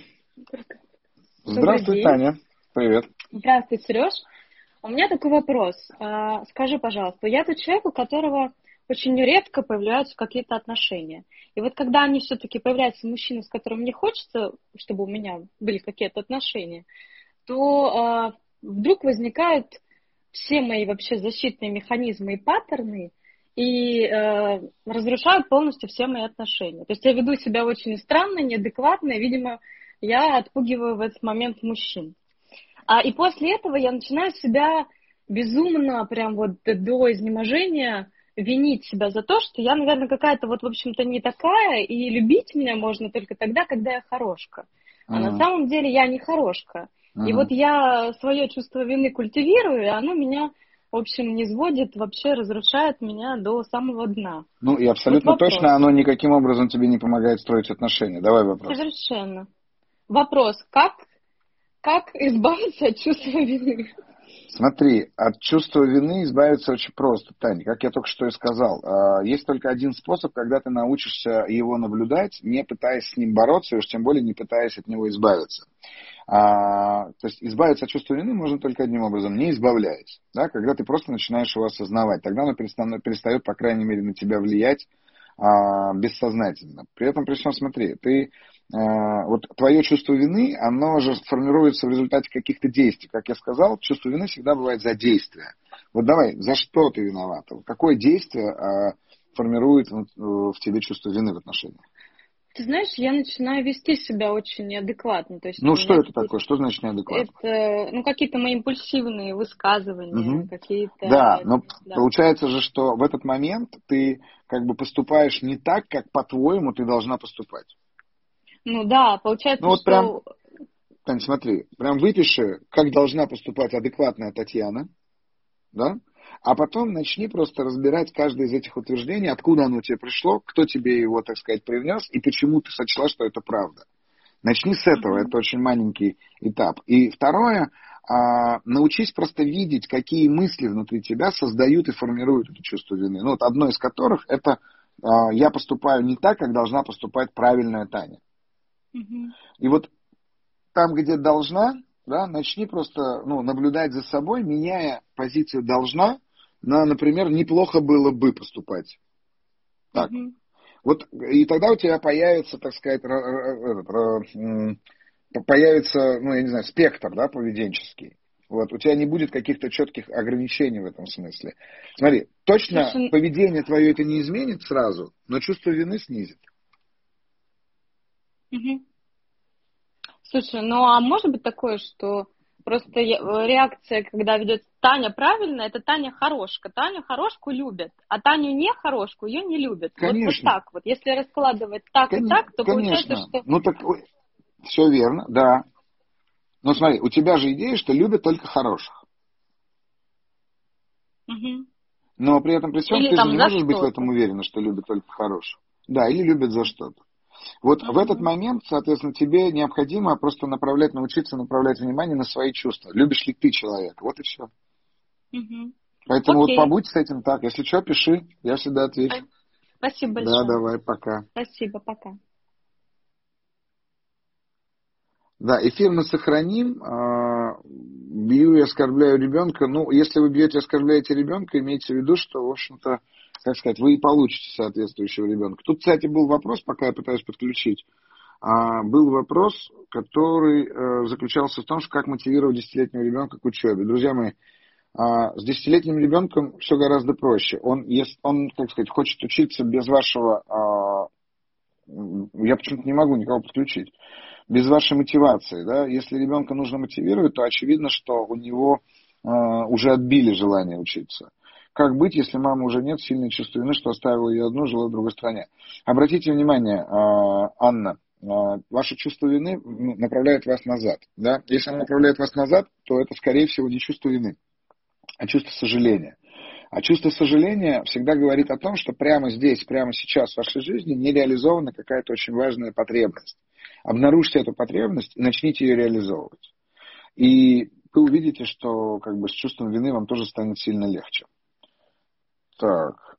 Здравствуй, 1.44 2.02
Таня. 2.02 2.38
Привет. 2.74 3.06
Здравствуй, 3.30 3.78
Сереж. 3.78 4.12
У 4.82 4.88
меня 4.88 5.08
такой 5.08 5.30
вопрос. 5.30 5.74
А, 5.98 6.44
скажи, 6.46 6.78
пожалуйста, 6.78 7.26
я 7.26 7.44
тот 7.44 7.56
человек, 7.56 7.86
у 7.86 7.92
которого 7.92 8.52
очень 8.88 9.16
редко 9.16 9.62
появляются 9.62 10.14
какие-то 10.16 10.54
отношения. 10.54 11.24
И 11.54 11.60
вот 11.60 11.74
когда 11.74 12.04
они 12.04 12.20
все-таки 12.20 12.58
появляются 12.58 13.06
мужчины, 13.06 13.42
с 13.42 13.48
которым 13.48 13.80
мне 13.80 13.92
хочется, 13.92 14.52
чтобы 14.76 15.04
у 15.04 15.08
меня 15.08 15.40
были 15.58 15.78
какие-то 15.78 16.20
отношения, 16.20 16.84
то 17.46 17.96
а, 17.96 18.32
вдруг 18.62 19.04
возникают 19.04 19.66
все 20.32 20.60
мои 20.60 20.84
вообще 20.84 21.16
защитные 21.16 21.70
механизмы 21.70 22.34
и 22.34 22.36
паттерны, 22.38 23.10
и 23.54 24.02
э, 24.02 24.60
разрушают 24.84 25.48
полностью 25.48 25.88
все 25.88 26.06
мои 26.06 26.22
отношения. 26.22 26.84
То 26.84 26.92
есть 26.92 27.04
я 27.04 27.12
веду 27.12 27.34
себя 27.36 27.64
очень 27.64 27.96
странно, 27.96 28.40
неадекватно, 28.40 29.12
и, 29.12 29.18
видимо, 29.18 29.60
я 30.00 30.36
отпугиваю 30.36 30.96
в 30.96 31.00
этот 31.00 31.22
момент 31.22 31.62
мужчин. 31.62 32.14
А, 32.86 33.00
и 33.00 33.12
после 33.12 33.54
этого 33.54 33.76
я 33.76 33.92
начинаю 33.92 34.30
себя 34.32 34.86
безумно, 35.28 36.04
прям 36.04 36.36
вот 36.36 36.58
до 36.64 37.12
изнеможения 37.12 38.10
винить 38.36 38.84
себя 38.84 39.10
за 39.10 39.22
то, 39.22 39.40
что 39.40 39.62
я, 39.62 39.74
наверное, 39.74 40.08
какая-то 40.08 40.46
вот, 40.46 40.62
в 40.62 40.66
общем-то, 40.66 41.04
не 41.04 41.20
такая, 41.20 41.82
и 41.82 42.10
любить 42.10 42.54
меня 42.54 42.76
можно 42.76 43.10
только 43.10 43.34
тогда, 43.34 43.64
когда 43.64 43.92
я 43.92 44.02
хорошка. 44.02 44.66
А 45.06 45.16
uh-huh. 45.16 45.30
на 45.30 45.38
самом 45.38 45.68
деле 45.68 45.90
я 45.90 46.06
не 46.06 46.18
хорошка. 46.18 46.88
И 47.24 47.32
вот 47.32 47.50
я 47.50 48.12
свое 48.20 48.48
чувство 48.48 48.84
вины 48.84 49.10
культивирую, 49.10 49.84
и 49.84 49.88
оно 49.88 50.12
меня, 50.12 50.50
в 50.92 50.96
общем, 50.96 51.34
не 51.34 51.46
сводит, 51.46 51.96
вообще 51.96 52.34
разрушает 52.34 53.00
меня 53.00 53.36
до 53.36 53.62
самого 53.64 54.06
дна. 54.06 54.44
Ну 54.60 54.76
и 54.76 54.86
абсолютно 54.86 55.32
вот 55.32 55.38
точно 55.38 55.74
оно 55.74 55.90
никаким 55.90 56.32
образом 56.32 56.68
тебе 56.68 56.88
не 56.88 56.98
помогает 56.98 57.40
строить 57.40 57.70
отношения. 57.70 58.20
Давай 58.20 58.44
вопрос. 58.44 58.76
Совершенно. 58.76 59.46
Вопрос, 60.08 60.56
как, 60.70 60.92
как 61.80 62.14
избавиться 62.14 62.86
от 62.86 62.96
чувства 62.96 63.30
вины? 63.30 63.88
Смотри, 64.50 65.10
от 65.16 65.38
чувства 65.40 65.84
вины 65.84 66.24
избавиться 66.24 66.72
очень 66.72 66.92
просто, 66.94 67.34
Таня. 67.38 67.64
Как 67.64 67.82
я 67.82 67.90
только 67.90 68.08
что 68.08 68.26
и 68.26 68.30
сказал, 68.30 68.80
а, 68.84 69.22
есть 69.24 69.46
только 69.46 69.68
один 69.68 69.92
способ, 69.92 70.32
когда 70.32 70.60
ты 70.60 70.70
научишься 70.70 71.44
его 71.48 71.76
наблюдать, 71.78 72.38
не 72.42 72.64
пытаясь 72.64 73.08
с 73.08 73.16
ним 73.16 73.34
бороться, 73.34 73.76
и 73.76 73.78
уж 73.78 73.86
тем 73.86 74.02
более 74.02 74.22
не 74.22 74.34
пытаясь 74.34 74.78
от 74.78 74.86
него 74.86 75.08
избавиться. 75.08 75.66
А, 76.28 77.04
то 77.12 77.28
есть 77.28 77.40
избавиться 77.40 77.84
от 77.84 77.90
чувства 77.90 78.14
вины 78.14 78.34
можно 78.34 78.58
только 78.58 78.82
одним 78.82 79.02
образом, 79.02 79.36
не 79.36 79.50
избавляясь. 79.50 80.20
Да, 80.34 80.48
когда 80.48 80.74
ты 80.74 80.84
просто 80.84 81.12
начинаешь 81.12 81.54
его 81.54 81.66
осознавать, 81.66 82.22
тогда 82.22 82.42
оно 82.42 82.54
перестает, 82.54 83.02
перестает 83.02 83.44
по 83.44 83.54
крайней 83.54 83.84
мере, 83.84 84.02
на 84.02 84.12
тебя 84.12 84.40
влиять 84.40 84.86
а, 85.38 85.94
бессознательно. 85.94 86.84
При 86.94 87.08
этом, 87.08 87.24
при 87.24 87.34
всем, 87.34 87.52
смотри, 87.52 87.94
ты 87.94 88.30
а, 88.74 89.24
вот 89.26 89.46
твое 89.56 89.84
чувство 89.84 90.14
вины, 90.14 90.56
оно 90.58 90.98
же 90.98 91.14
формируется 91.26 91.86
в 91.86 91.90
результате 91.90 92.28
каких-то 92.28 92.68
действий. 92.68 93.08
Как 93.12 93.28
я 93.28 93.36
сказал, 93.36 93.78
чувство 93.78 94.08
вины 94.08 94.26
всегда 94.26 94.56
бывает 94.56 94.82
за 94.82 94.94
действие. 94.96 95.54
Вот 95.92 96.06
давай, 96.06 96.34
за 96.36 96.56
что 96.56 96.90
ты 96.90 97.02
виноват? 97.02 97.46
Какое 97.64 97.94
действие 97.94 98.50
а, 98.50 98.94
формирует 99.36 99.88
в 99.90 100.54
тебе 100.58 100.80
чувство 100.80 101.10
вины 101.10 101.34
в 101.34 101.36
отношениях? 101.36 101.84
Ты 102.56 102.64
знаешь, 102.64 102.88
я 102.96 103.12
начинаю 103.12 103.62
вести 103.62 103.96
себя 103.96 104.32
очень 104.32 104.66
неадекватно. 104.66 105.40
То 105.40 105.48
есть 105.48 105.60
ну, 105.60 105.76
что 105.76 105.92
это 105.94 106.10
такое? 106.10 106.40
Что 106.40 106.56
значит 106.56 106.82
неадекватно? 106.82 107.30
Это, 107.42 107.94
ну, 107.94 108.02
какие-то 108.02 108.38
мои 108.38 108.54
импульсивные 108.54 109.34
высказывания, 109.34 110.38
угу. 110.38 110.48
какие-то... 110.48 111.08
Да, 111.08 111.40
но 111.44 111.60
да. 111.84 111.96
получается 111.96 112.48
же, 112.48 112.62
что 112.62 112.96
в 112.96 113.02
этот 113.02 113.24
момент 113.24 113.74
ты 113.86 114.22
как 114.46 114.64
бы 114.64 114.74
поступаешь 114.74 115.42
не 115.42 115.58
так, 115.58 115.86
как, 115.88 116.10
по-твоему, 116.10 116.72
ты 116.72 116.86
должна 116.86 117.18
поступать. 117.18 117.66
Ну 118.64 118.84
да, 118.84 119.18
получается, 119.18 119.62
ну, 119.62 119.70
вот 119.70 119.80
что... 119.80 119.84
Прям, 119.84 120.20
Тань, 121.04 121.20
смотри, 121.20 121.66
прям 121.76 121.98
выпиши, 121.98 122.60
как 122.70 122.90
должна 122.90 123.26
поступать 123.26 123.74
адекватная 123.74 124.32
Татьяна, 124.32 124.88
да? 125.72 125.96
А 126.42 126.54
потом 126.54 126.92
начни 126.92 127.28
просто 127.28 127.64
разбирать 127.64 128.12
каждое 128.12 128.46
из 128.46 128.52
этих 128.52 128.76
утверждений, 128.76 129.28
откуда 129.28 129.64
оно 129.64 129.80
тебе 129.80 129.98
пришло, 129.98 130.40
кто 130.40 130.64
тебе 130.64 131.00
его, 131.00 131.22
так 131.22 131.36
сказать, 131.36 131.64
привнес 131.64 132.08
и 132.10 132.20
почему 132.20 132.60
ты 132.60 132.70
сочла, 132.70 133.08
что 133.08 133.24
это 133.24 133.40
правда. 133.40 133.84
Начни 134.42 134.74
с 134.74 134.86
этого, 134.86 135.18
это 135.18 135.36
очень 135.38 135.58
маленький 135.58 136.18
этап. 136.40 136.80
И 136.86 137.10
второе, 137.10 137.70
а, 138.08 138.60
научись 138.64 139.12
просто 139.12 139.42
видеть, 139.42 139.88
какие 139.88 140.28
мысли 140.28 140.68
внутри 140.68 141.02
тебя 141.02 141.32
создают 141.32 141.88
и 141.88 141.92
формируют 141.92 142.50
это 142.50 142.62
чувство 142.62 142.94
вины. 142.94 143.20
Ну, 143.22 143.30
вот 143.30 143.42
одно 143.42 143.68
из 143.68 143.78
которых 143.78 144.24
это 144.28 144.60
а, 145.02 145.32
я 145.32 145.50
поступаю 145.50 146.04
не 146.04 146.16
так, 146.16 146.38
как 146.38 146.52
должна 146.52 146.82
поступать 146.82 147.34
правильная 147.34 147.86
Таня. 147.86 148.20
И 149.58 149.68
вот 149.68 149.90
там, 150.72 150.94
где 150.94 151.16
должна, 151.16 151.74
да, 152.06 152.26
начни 152.26 152.66
просто 152.66 153.22
ну, 153.26 153.42
наблюдать 153.42 153.92
за 153.92 154.02
собой, 154.02 154.42
меняя 154.42 155.02
позицию 155.16 155.64
должна 155.64 156.20
на, 156.62 156.84
например, 156.84 157.30
неплохо 157.30 157.80
было 157.80 158.10
бы 158.12 158.32
поступать. 158.32 158.98
Так. 159.92 160.12
Mm-hmm. 160.12 160.32
Вот, 160.84 161.08
и 161.12 161.44
тогда 161.46 161.72
у 161.72 161.76
тебя 161.76 161.98
появится, 161.98 162.58
так 162.58 162.72
сказать, 162.72 163.02
появится, 165.46 166.20
ну, 166.20 166.34
я 166.34 166.42
не 166.42 166.48
знаю, 166.48 166.64
спектр, 166.64 167.12
да, 167.14 167.26
поведенческий. 167.28 168.16
Вот, 168.48 168.72
у 168.72 168.78
тебя 168.78 168.94
не 168.94 169.06
будет 169.06 169.32
каких-то 169.32 169.68
четких 169.70 170.08
ограничений 170.08 170.78
в 170.78 170.86
этом 170.86 171.06
смысле. 171.06 171.54
Смотри, 171.96 172.28
точно 172.44 172.90
Слушай... 172.90 173.10
поведение 173.10 173.64
твое 173.64 173.90
это 173.90 174.04
не 174.04 174.20
изменит 174.20 174.62
сразу, 174.62 175.12
но 175.26 175.40
чувство 175.40 175.70
вины 175.70 175.98
снизит. 175.98 176.38
Угу. 178.52 178.84
Слушай, 180.22 180.62
ну 180.62 180.84
а 180.84 181.00
может 181.00 181.32
быть 181.32 181.42
такое, 181.42 181.78
что 181.78 182.26
просто 182.66 183.00
реакция, 183.00 184.02
когда 184.02 184.36
ведет 184.36 184.62
Таня 184.80 185.10
правильно, 185.10 185.62
это 185.62 185.80
Таня 185.80 186.10
хорошка. 186.10 186.68
Таню 186.68 187.02
хорошку 187.04 187.52
любят, 187.52 187.92
а 188.08 188.20
Таню 188.20 188.54
не 188.54 188.72
хорошку 188.72 189.26
ее 189.26 189.44
не 189.44 189.56
любят. 189.56 189.92
Конечно. 189.94 190.26
Вот, 190.26 190.34
вот 190.34 190.42
так 190.42 190.72
вот. 190.74 190.82
Если 190.84 191.10
раскладывать 191.10 191.84
так 191.92 192.10
Кон... 192.10 192.26
и 192.26 192.28
так, 192.28 192.50
то 192.56 192.64
Конечно. 192.64 192.96
получается, 192.96 193.28
что... 193.28 193.42
Ну 193.46 193.60
так 193.60 193.76
все 194.64 194.90
верно, 194.90 195.24
да. 195.28 195.62
Но 196.62 196.74
смотри, 196.74 197.00
у 197.00 197.08
тебя 197.08 197.36
же 197.36 197.52
идея, 197.52 197.76
что 197.76 197.92
любят 197.92 198.22
только 198.22 198.48
хороших. 198.48 199.04
Угу. 201.28 201.66
Но 202.18 202.40
при 202.40 202.54
этом 202.54 202.72
при 202.72 202.80
всем 202.80 202.98
или 202.98 203.10
ты 203.10 203.16
же 203.16 203.28
не 203.28 203.38
можешь 203.38 203.64
быть 203.64 203.78
в 203.78 203.84
этом 203.84 204.08
уверена, 204.08 204.42
что 204.42 204.60
любят 204.60 204.86
только 204.86 205.08
хороших. 205.08 205.60
Да, 205.86 206.08
или 206.08 206.24
любят 206.24 206.50
за 206.50 206.64
что-то. 206.64 207.00
Вот 207.62 207.82
в 207.82 207.98
этот 207.98 208.20
момент, 208.20 208.62
соответственно, 208.66 209.12
тебе 209.12 209.52
необходимо 209.52 210.16
просто 210.16 210.46
направлять, 210.46 210.94
научиться 210.94 211.36
направлять 211.36 211.80
внимание 211.80 212.16
на 212.16 212.24
свои 212.24 212.52
чувства. 212.52 212.90
Любишь 212.92 213.26
ли 213.26 213.34
ты 213.34 213.50
человека? 213.50 214.02
Вот 214.02 214.18
и 214.18 214.22
все. 214.22 214.48
Mm-hmm. 215.34 215.72
Поэтому 216.08 216.40
okay. 216.40 216.46
вот 216.46 216.56
побудь 216.56 216.86
с 216.86 216.96
этим 216.96 217.22
так. 217.22 217.42
Если 217.42 217.62
что, 217.64 217.82
пиши, 217.82 218.26
я 218.42 218.56
всегда 218.56 218.84
отвечу. 218.84 219.26
Спасибо 219.78 220.14
большое. 220.14 220.42
Да, 220.42 220.52
давай, 220.52 220.78
пока. 220.78 221.24
Спасибо, 221.32 221.80
пока. 221.80 222.16
Да, 225.38 225.60
эфир 225.68 225.90
мы 225.90 226.02
сохраним. 226.02 226.82
А, 226.82 227.60
бью 227.64 228.54
и 228.54 228.60
оскорбляю 228.60 229.18
ребенка. 229.18 229.66
Ну, 229.66 229.90
если 229.90 230.20
вы 230.20 230.30
бьете 230.30 230.58
и 230.58 230.60
оскорбляете 230.60 231.14
ребенка, 231.14 231.58
имейте 231.58 231.92
в 231.92 231.96
виду, 231.96 232.16
что, 232.16 232.46
в 232.46 232.50
общем-то, 232.50 233.00
как 233.46 233.56
сказать, 233.56 233.78
вы 233.78 233.94
и 233.94 234.00
получите 234.00 234.50
соответствующего 234.56 235.26
ребенка. 235.26 235.62
Тут, 235.64 235.78
кстати, 235.78 236.08
был 236.08 236.26
вопрос, 236.26 236.62
пока 236.62 236.86
я 236.86 236.92
пытаюсь 236.92 237.22
подключить. 237.22 237.84
А, 238.40 238.82
был 238.82 239.08
вопрос, 239.10 239.70
который 239.88 240.66
э, 240.66 241.06
заключался 241.06 241.62
в 241.62 241.64
том, 241.64 241.78
что 241.78 241.88
как 241.90 242.08
мотивировать 242.08 242.56
десятилетнего 242.56 243.02
ребенка 243.02 243.38
к 243.38 243.44
учебе. 243.44 243.84
Друзья 243.84 244.14
мои, 244.14 244.32
а, 244.98 245.32
с 245.38 245.44
десятилетним 245.44 245.96
ребенком 245.96 246.58
все 246.58 246.76
гораздо 246.76 247.14
проще. 247.14 247.58
Он, 247.62 247.86
он, 248.24 248.50
как 248.50 248.68
сказать, 248.72 248.90
хочет 248.90 249.22
учиться 249.22 249.62
без 249.62 249.86
вашего... 249.86 250.42
А, 250.48 251.06
я 251.86 252.56
почему-то 252.56 252.82
не 252.84 252.94
могу 252.94 253.14
никого 253.14 253.42
подключить. 253.42 253.92
Без 254.48 254.66
вашей 254.66 254.96
мотивации. 254.96 255.64
Да? 255.64 255.86
Если 255.86 256.16
ребенка 256.16 256.52
нужно 256.54 256.78
мотивировать, 256.78 257.34
то 257.34 257.44
очевидно, 257.44 257.90
что 257.90 258.24
у 258.24 258.34
него 258.34 258.80
уже 259.22 259.90
отбили 259.90 260.32
желание 260.32 260.78
учиться. 260.78 261.30
Как 261.76 261.94
быть, 261.94 262.14
если 262.14 262.38
мамы 262.38 262.64
уже 262.64 262.82
нет, 262.82 263.02
сильное 263.02 263.28
чувство 263.28 263.60
вины, 263.60 263.74
что 263.74 263.90
оставила 263.90 264.30
ее 264.30 264.46
одну, 264.46 264.64
жила 264.64 264.88
в 264.88 264.90
другой 264.90 265.10
стране? 265.10 265.48
Обратите 265.84 266.32
внимание, 266.32 266.78
а, 266.78 267.50
Анна, 267.58 267.98
а, 268.22 268.60
ваше 268.70 268.96
чувство 268.96 269.26
вины 269.26 269.60
направляет 269.62 270.46
вас 270.46 270.64
назад. 270.64 271.00
Да? 271.18 271.42
Если 271.48 271.68
оно 271.68 271.80
направляет 271.80 272.18
вас 272.18 272.34
назад, 272.34 272.66
то 272.86 272.98
это, 272.98 273.14
скорее 273.14 273.46
всего, 273.46 273.68
не 273.68 273.78
чувство 273.78 274.08
вины, 274.08 274.36
а 275.18 275.26
чувство 275.26 275.50
сожаления. 275.50 276.16
А 276.70 276.80
чувство 276.80 277.10
сожаления 277.10 277.82
всегда 277.84 278.14
говорит 278.14 278.50
о 278.50 278.56
том, 278.56 278.76
что 278.76 278.94
прямо 278.94 279.28
здесь, 279.28 279.62
прямо 279.64 279.92
сейчас 279.92 280.32
в 280.32 280.38
вашей 280.38 280.62
жизни 280.62 280.94
не 280.94 281.12
реализована 281.12 281.72
какая-то 281.72 282.14
очень 282.14 282.32
важная 282.32 282.72
потребность. 282.72 283.36
Обнаружьте 283.84 284.38
эту 284.38 284.54
потребность 284.54 285.14
и 285.14 285.20
начните 285.20 285.66
ее 285.66 285.76
реализовывать. 285.76 286.54
И 287.16 287.68
вы 287.92 288.02
увидите, 288.02 288.46
что 288.46 288.98
как 288.98 289.18
бы, 289.18 289.28
с 289.28 289.32
чувством 289.32 289.70
вины 289.72 289.92
вам 289.92 290.06
тоже 290.06 290.24
станет 290.24 290.58
сильно 290.58 290.86
легче. 290.86 291.26
Так. 292.58 293.18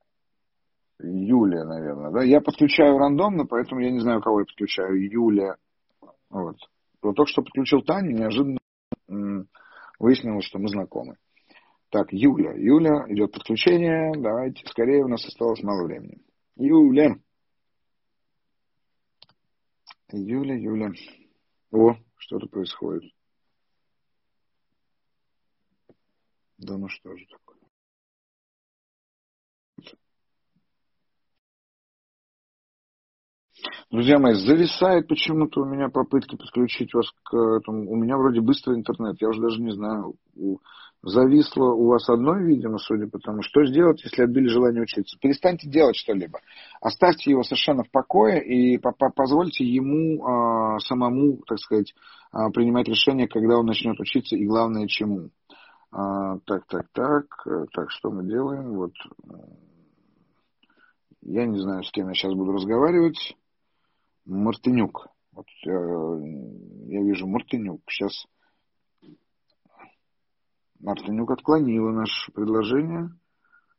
Юлия, 0.99 1.63
наверное, 1.63 2.11
да? 2.11 2.23
Я 2.23 2.41
подключаю 2.41 2.97
рандомно, 2.97 3.45
поэтому 3.45 3.81
я 3.81 3.91
не 3.91 3.99
знаю, 3.99 4.21
кого 4.21 4.39
я 4.39 4.45
подключаю. 4.45 4.99
Юлия. 4.99 5.57
Вот. 6.29 6.57
Вот 7.01 7.15
только 7.15 7.31
что 7.31 7.43
подключил 7.43 7.81
Таню, 7.81 8.17
неожиданно 8.17 8.57
выяснилось, 9.99 10.45
что 10.45 10.59
мы 10.59 10.69
знакомы. 10.69 11.17
Так, 11.89 12.11
Юля. 12.11 12.53
Юля, 12.53 13.05
идет 13.07 13.31
подключение. 13.31 14.11
Давайте, 14.17 14.65
скорее, 14.67 15.03
у 15.03 15.07
нас 15.07 15.25
осталось 15.25 15.63
мало 15.63 15.85
времени. 15.85 16.21
Юля. 16.55 17.15
Юля, 20.11 20.55
Юля. 20.55 20.91
О, 21.71 21.95
что-то 22.17 22.47
происходит. 22.47 23.13
Да 26.57 26.77
ну 26.77 26.89
что 26.89 27.15
же 27.15 27.25
такое. 27.27 27.47
Друзья 33.89 34.19
мои, 34.19 34.33
зависает 34.33 35.07
почему-то 35.07 35.61
у 35.61 35.65
меня 35.65 35.88
попытки 35.88 36.35
подключить 36.35 36.93
вас 36.93 37.09
к 37.23 37.33
этому. 37.33 37.89
У 37.89 37.95
меня 37.95 38.17
вроде 38.17 38.41
быстрый 38.41 38.77
интернет, 38.77 39.15
я 39.21 39.29
уже 39.29 39.41
даже 39.41 39.61
не 39.61 39.71
знаю. 39.71 40.15
Зависло 41.03 41.71
у 41.71 41.88
вас 41.88 42.09
одно, 42.09 42.35
видимо, 42.38 42.79
судя 42.79 43.07
по 43.07 43.17
тому, 43.17 43.43
что 43.43 43.65
сделать, 43.65 44.03
если 44.03 44.23
отбили 44.23 44.47
желание 44.49 44.81
учиться. 44.81 45.17
Перестаньте 45.21 45.69
делать 45.69 45.95
что-либо. 45.95 46.41
Оставьте 46.81 47.31
его 47.31 47.43
совершенно 47.43 47.83
в 47.83 47.91
покое 47.91 48.43
и 48.43 48.77
позвольте 49.15 49.63
ему 49.63 50.17
э, 50.17 50.79
самому, 50.79 51.38
так 51.47 51.57
сказать, 51.59 51.93
э, 52.33 52.38
принимать 52.53 52.89
решение, 52.89 53.29
когда 53.29 53.57
он 53.57 53.67
начнет 53.67 53.97
учиться 54.01 54.35
и 54.35 54.45
главное 54.45 54.88
чему. 54.88 55.29
А, 55.91 56.39
так, 56.39 56.65
так, 56.67 56.88
так, 56.91 57.25
так, 57.71 57.89
что 57.91 58.11
мы 58.11 58.25
делаем? 58.25 58.73
Вот 58.75 58.91
я 61.21 61.45
не 61.45 61.57
знаю, 61.59 61.83
с 61.83 61.91
кем 61.91 62.09
я 62.09 62.13
сейчас 62.15 62.33
буду 62.33 62.51
разговаривать. 62.51 63.38
Мартынюк. 64.28 65.07
Вот 65.32 65.45
я, 65.63 65.73
я 65.73 67.03
вижу 67.03 67.28
Мартынюк. 67.28 67.82
Сейчас 67.89 68.25
Мартынюк 70.80 71.32
отклонила 71.32 71.91
наше 71.91 72.32
предложение. 72.34 73.09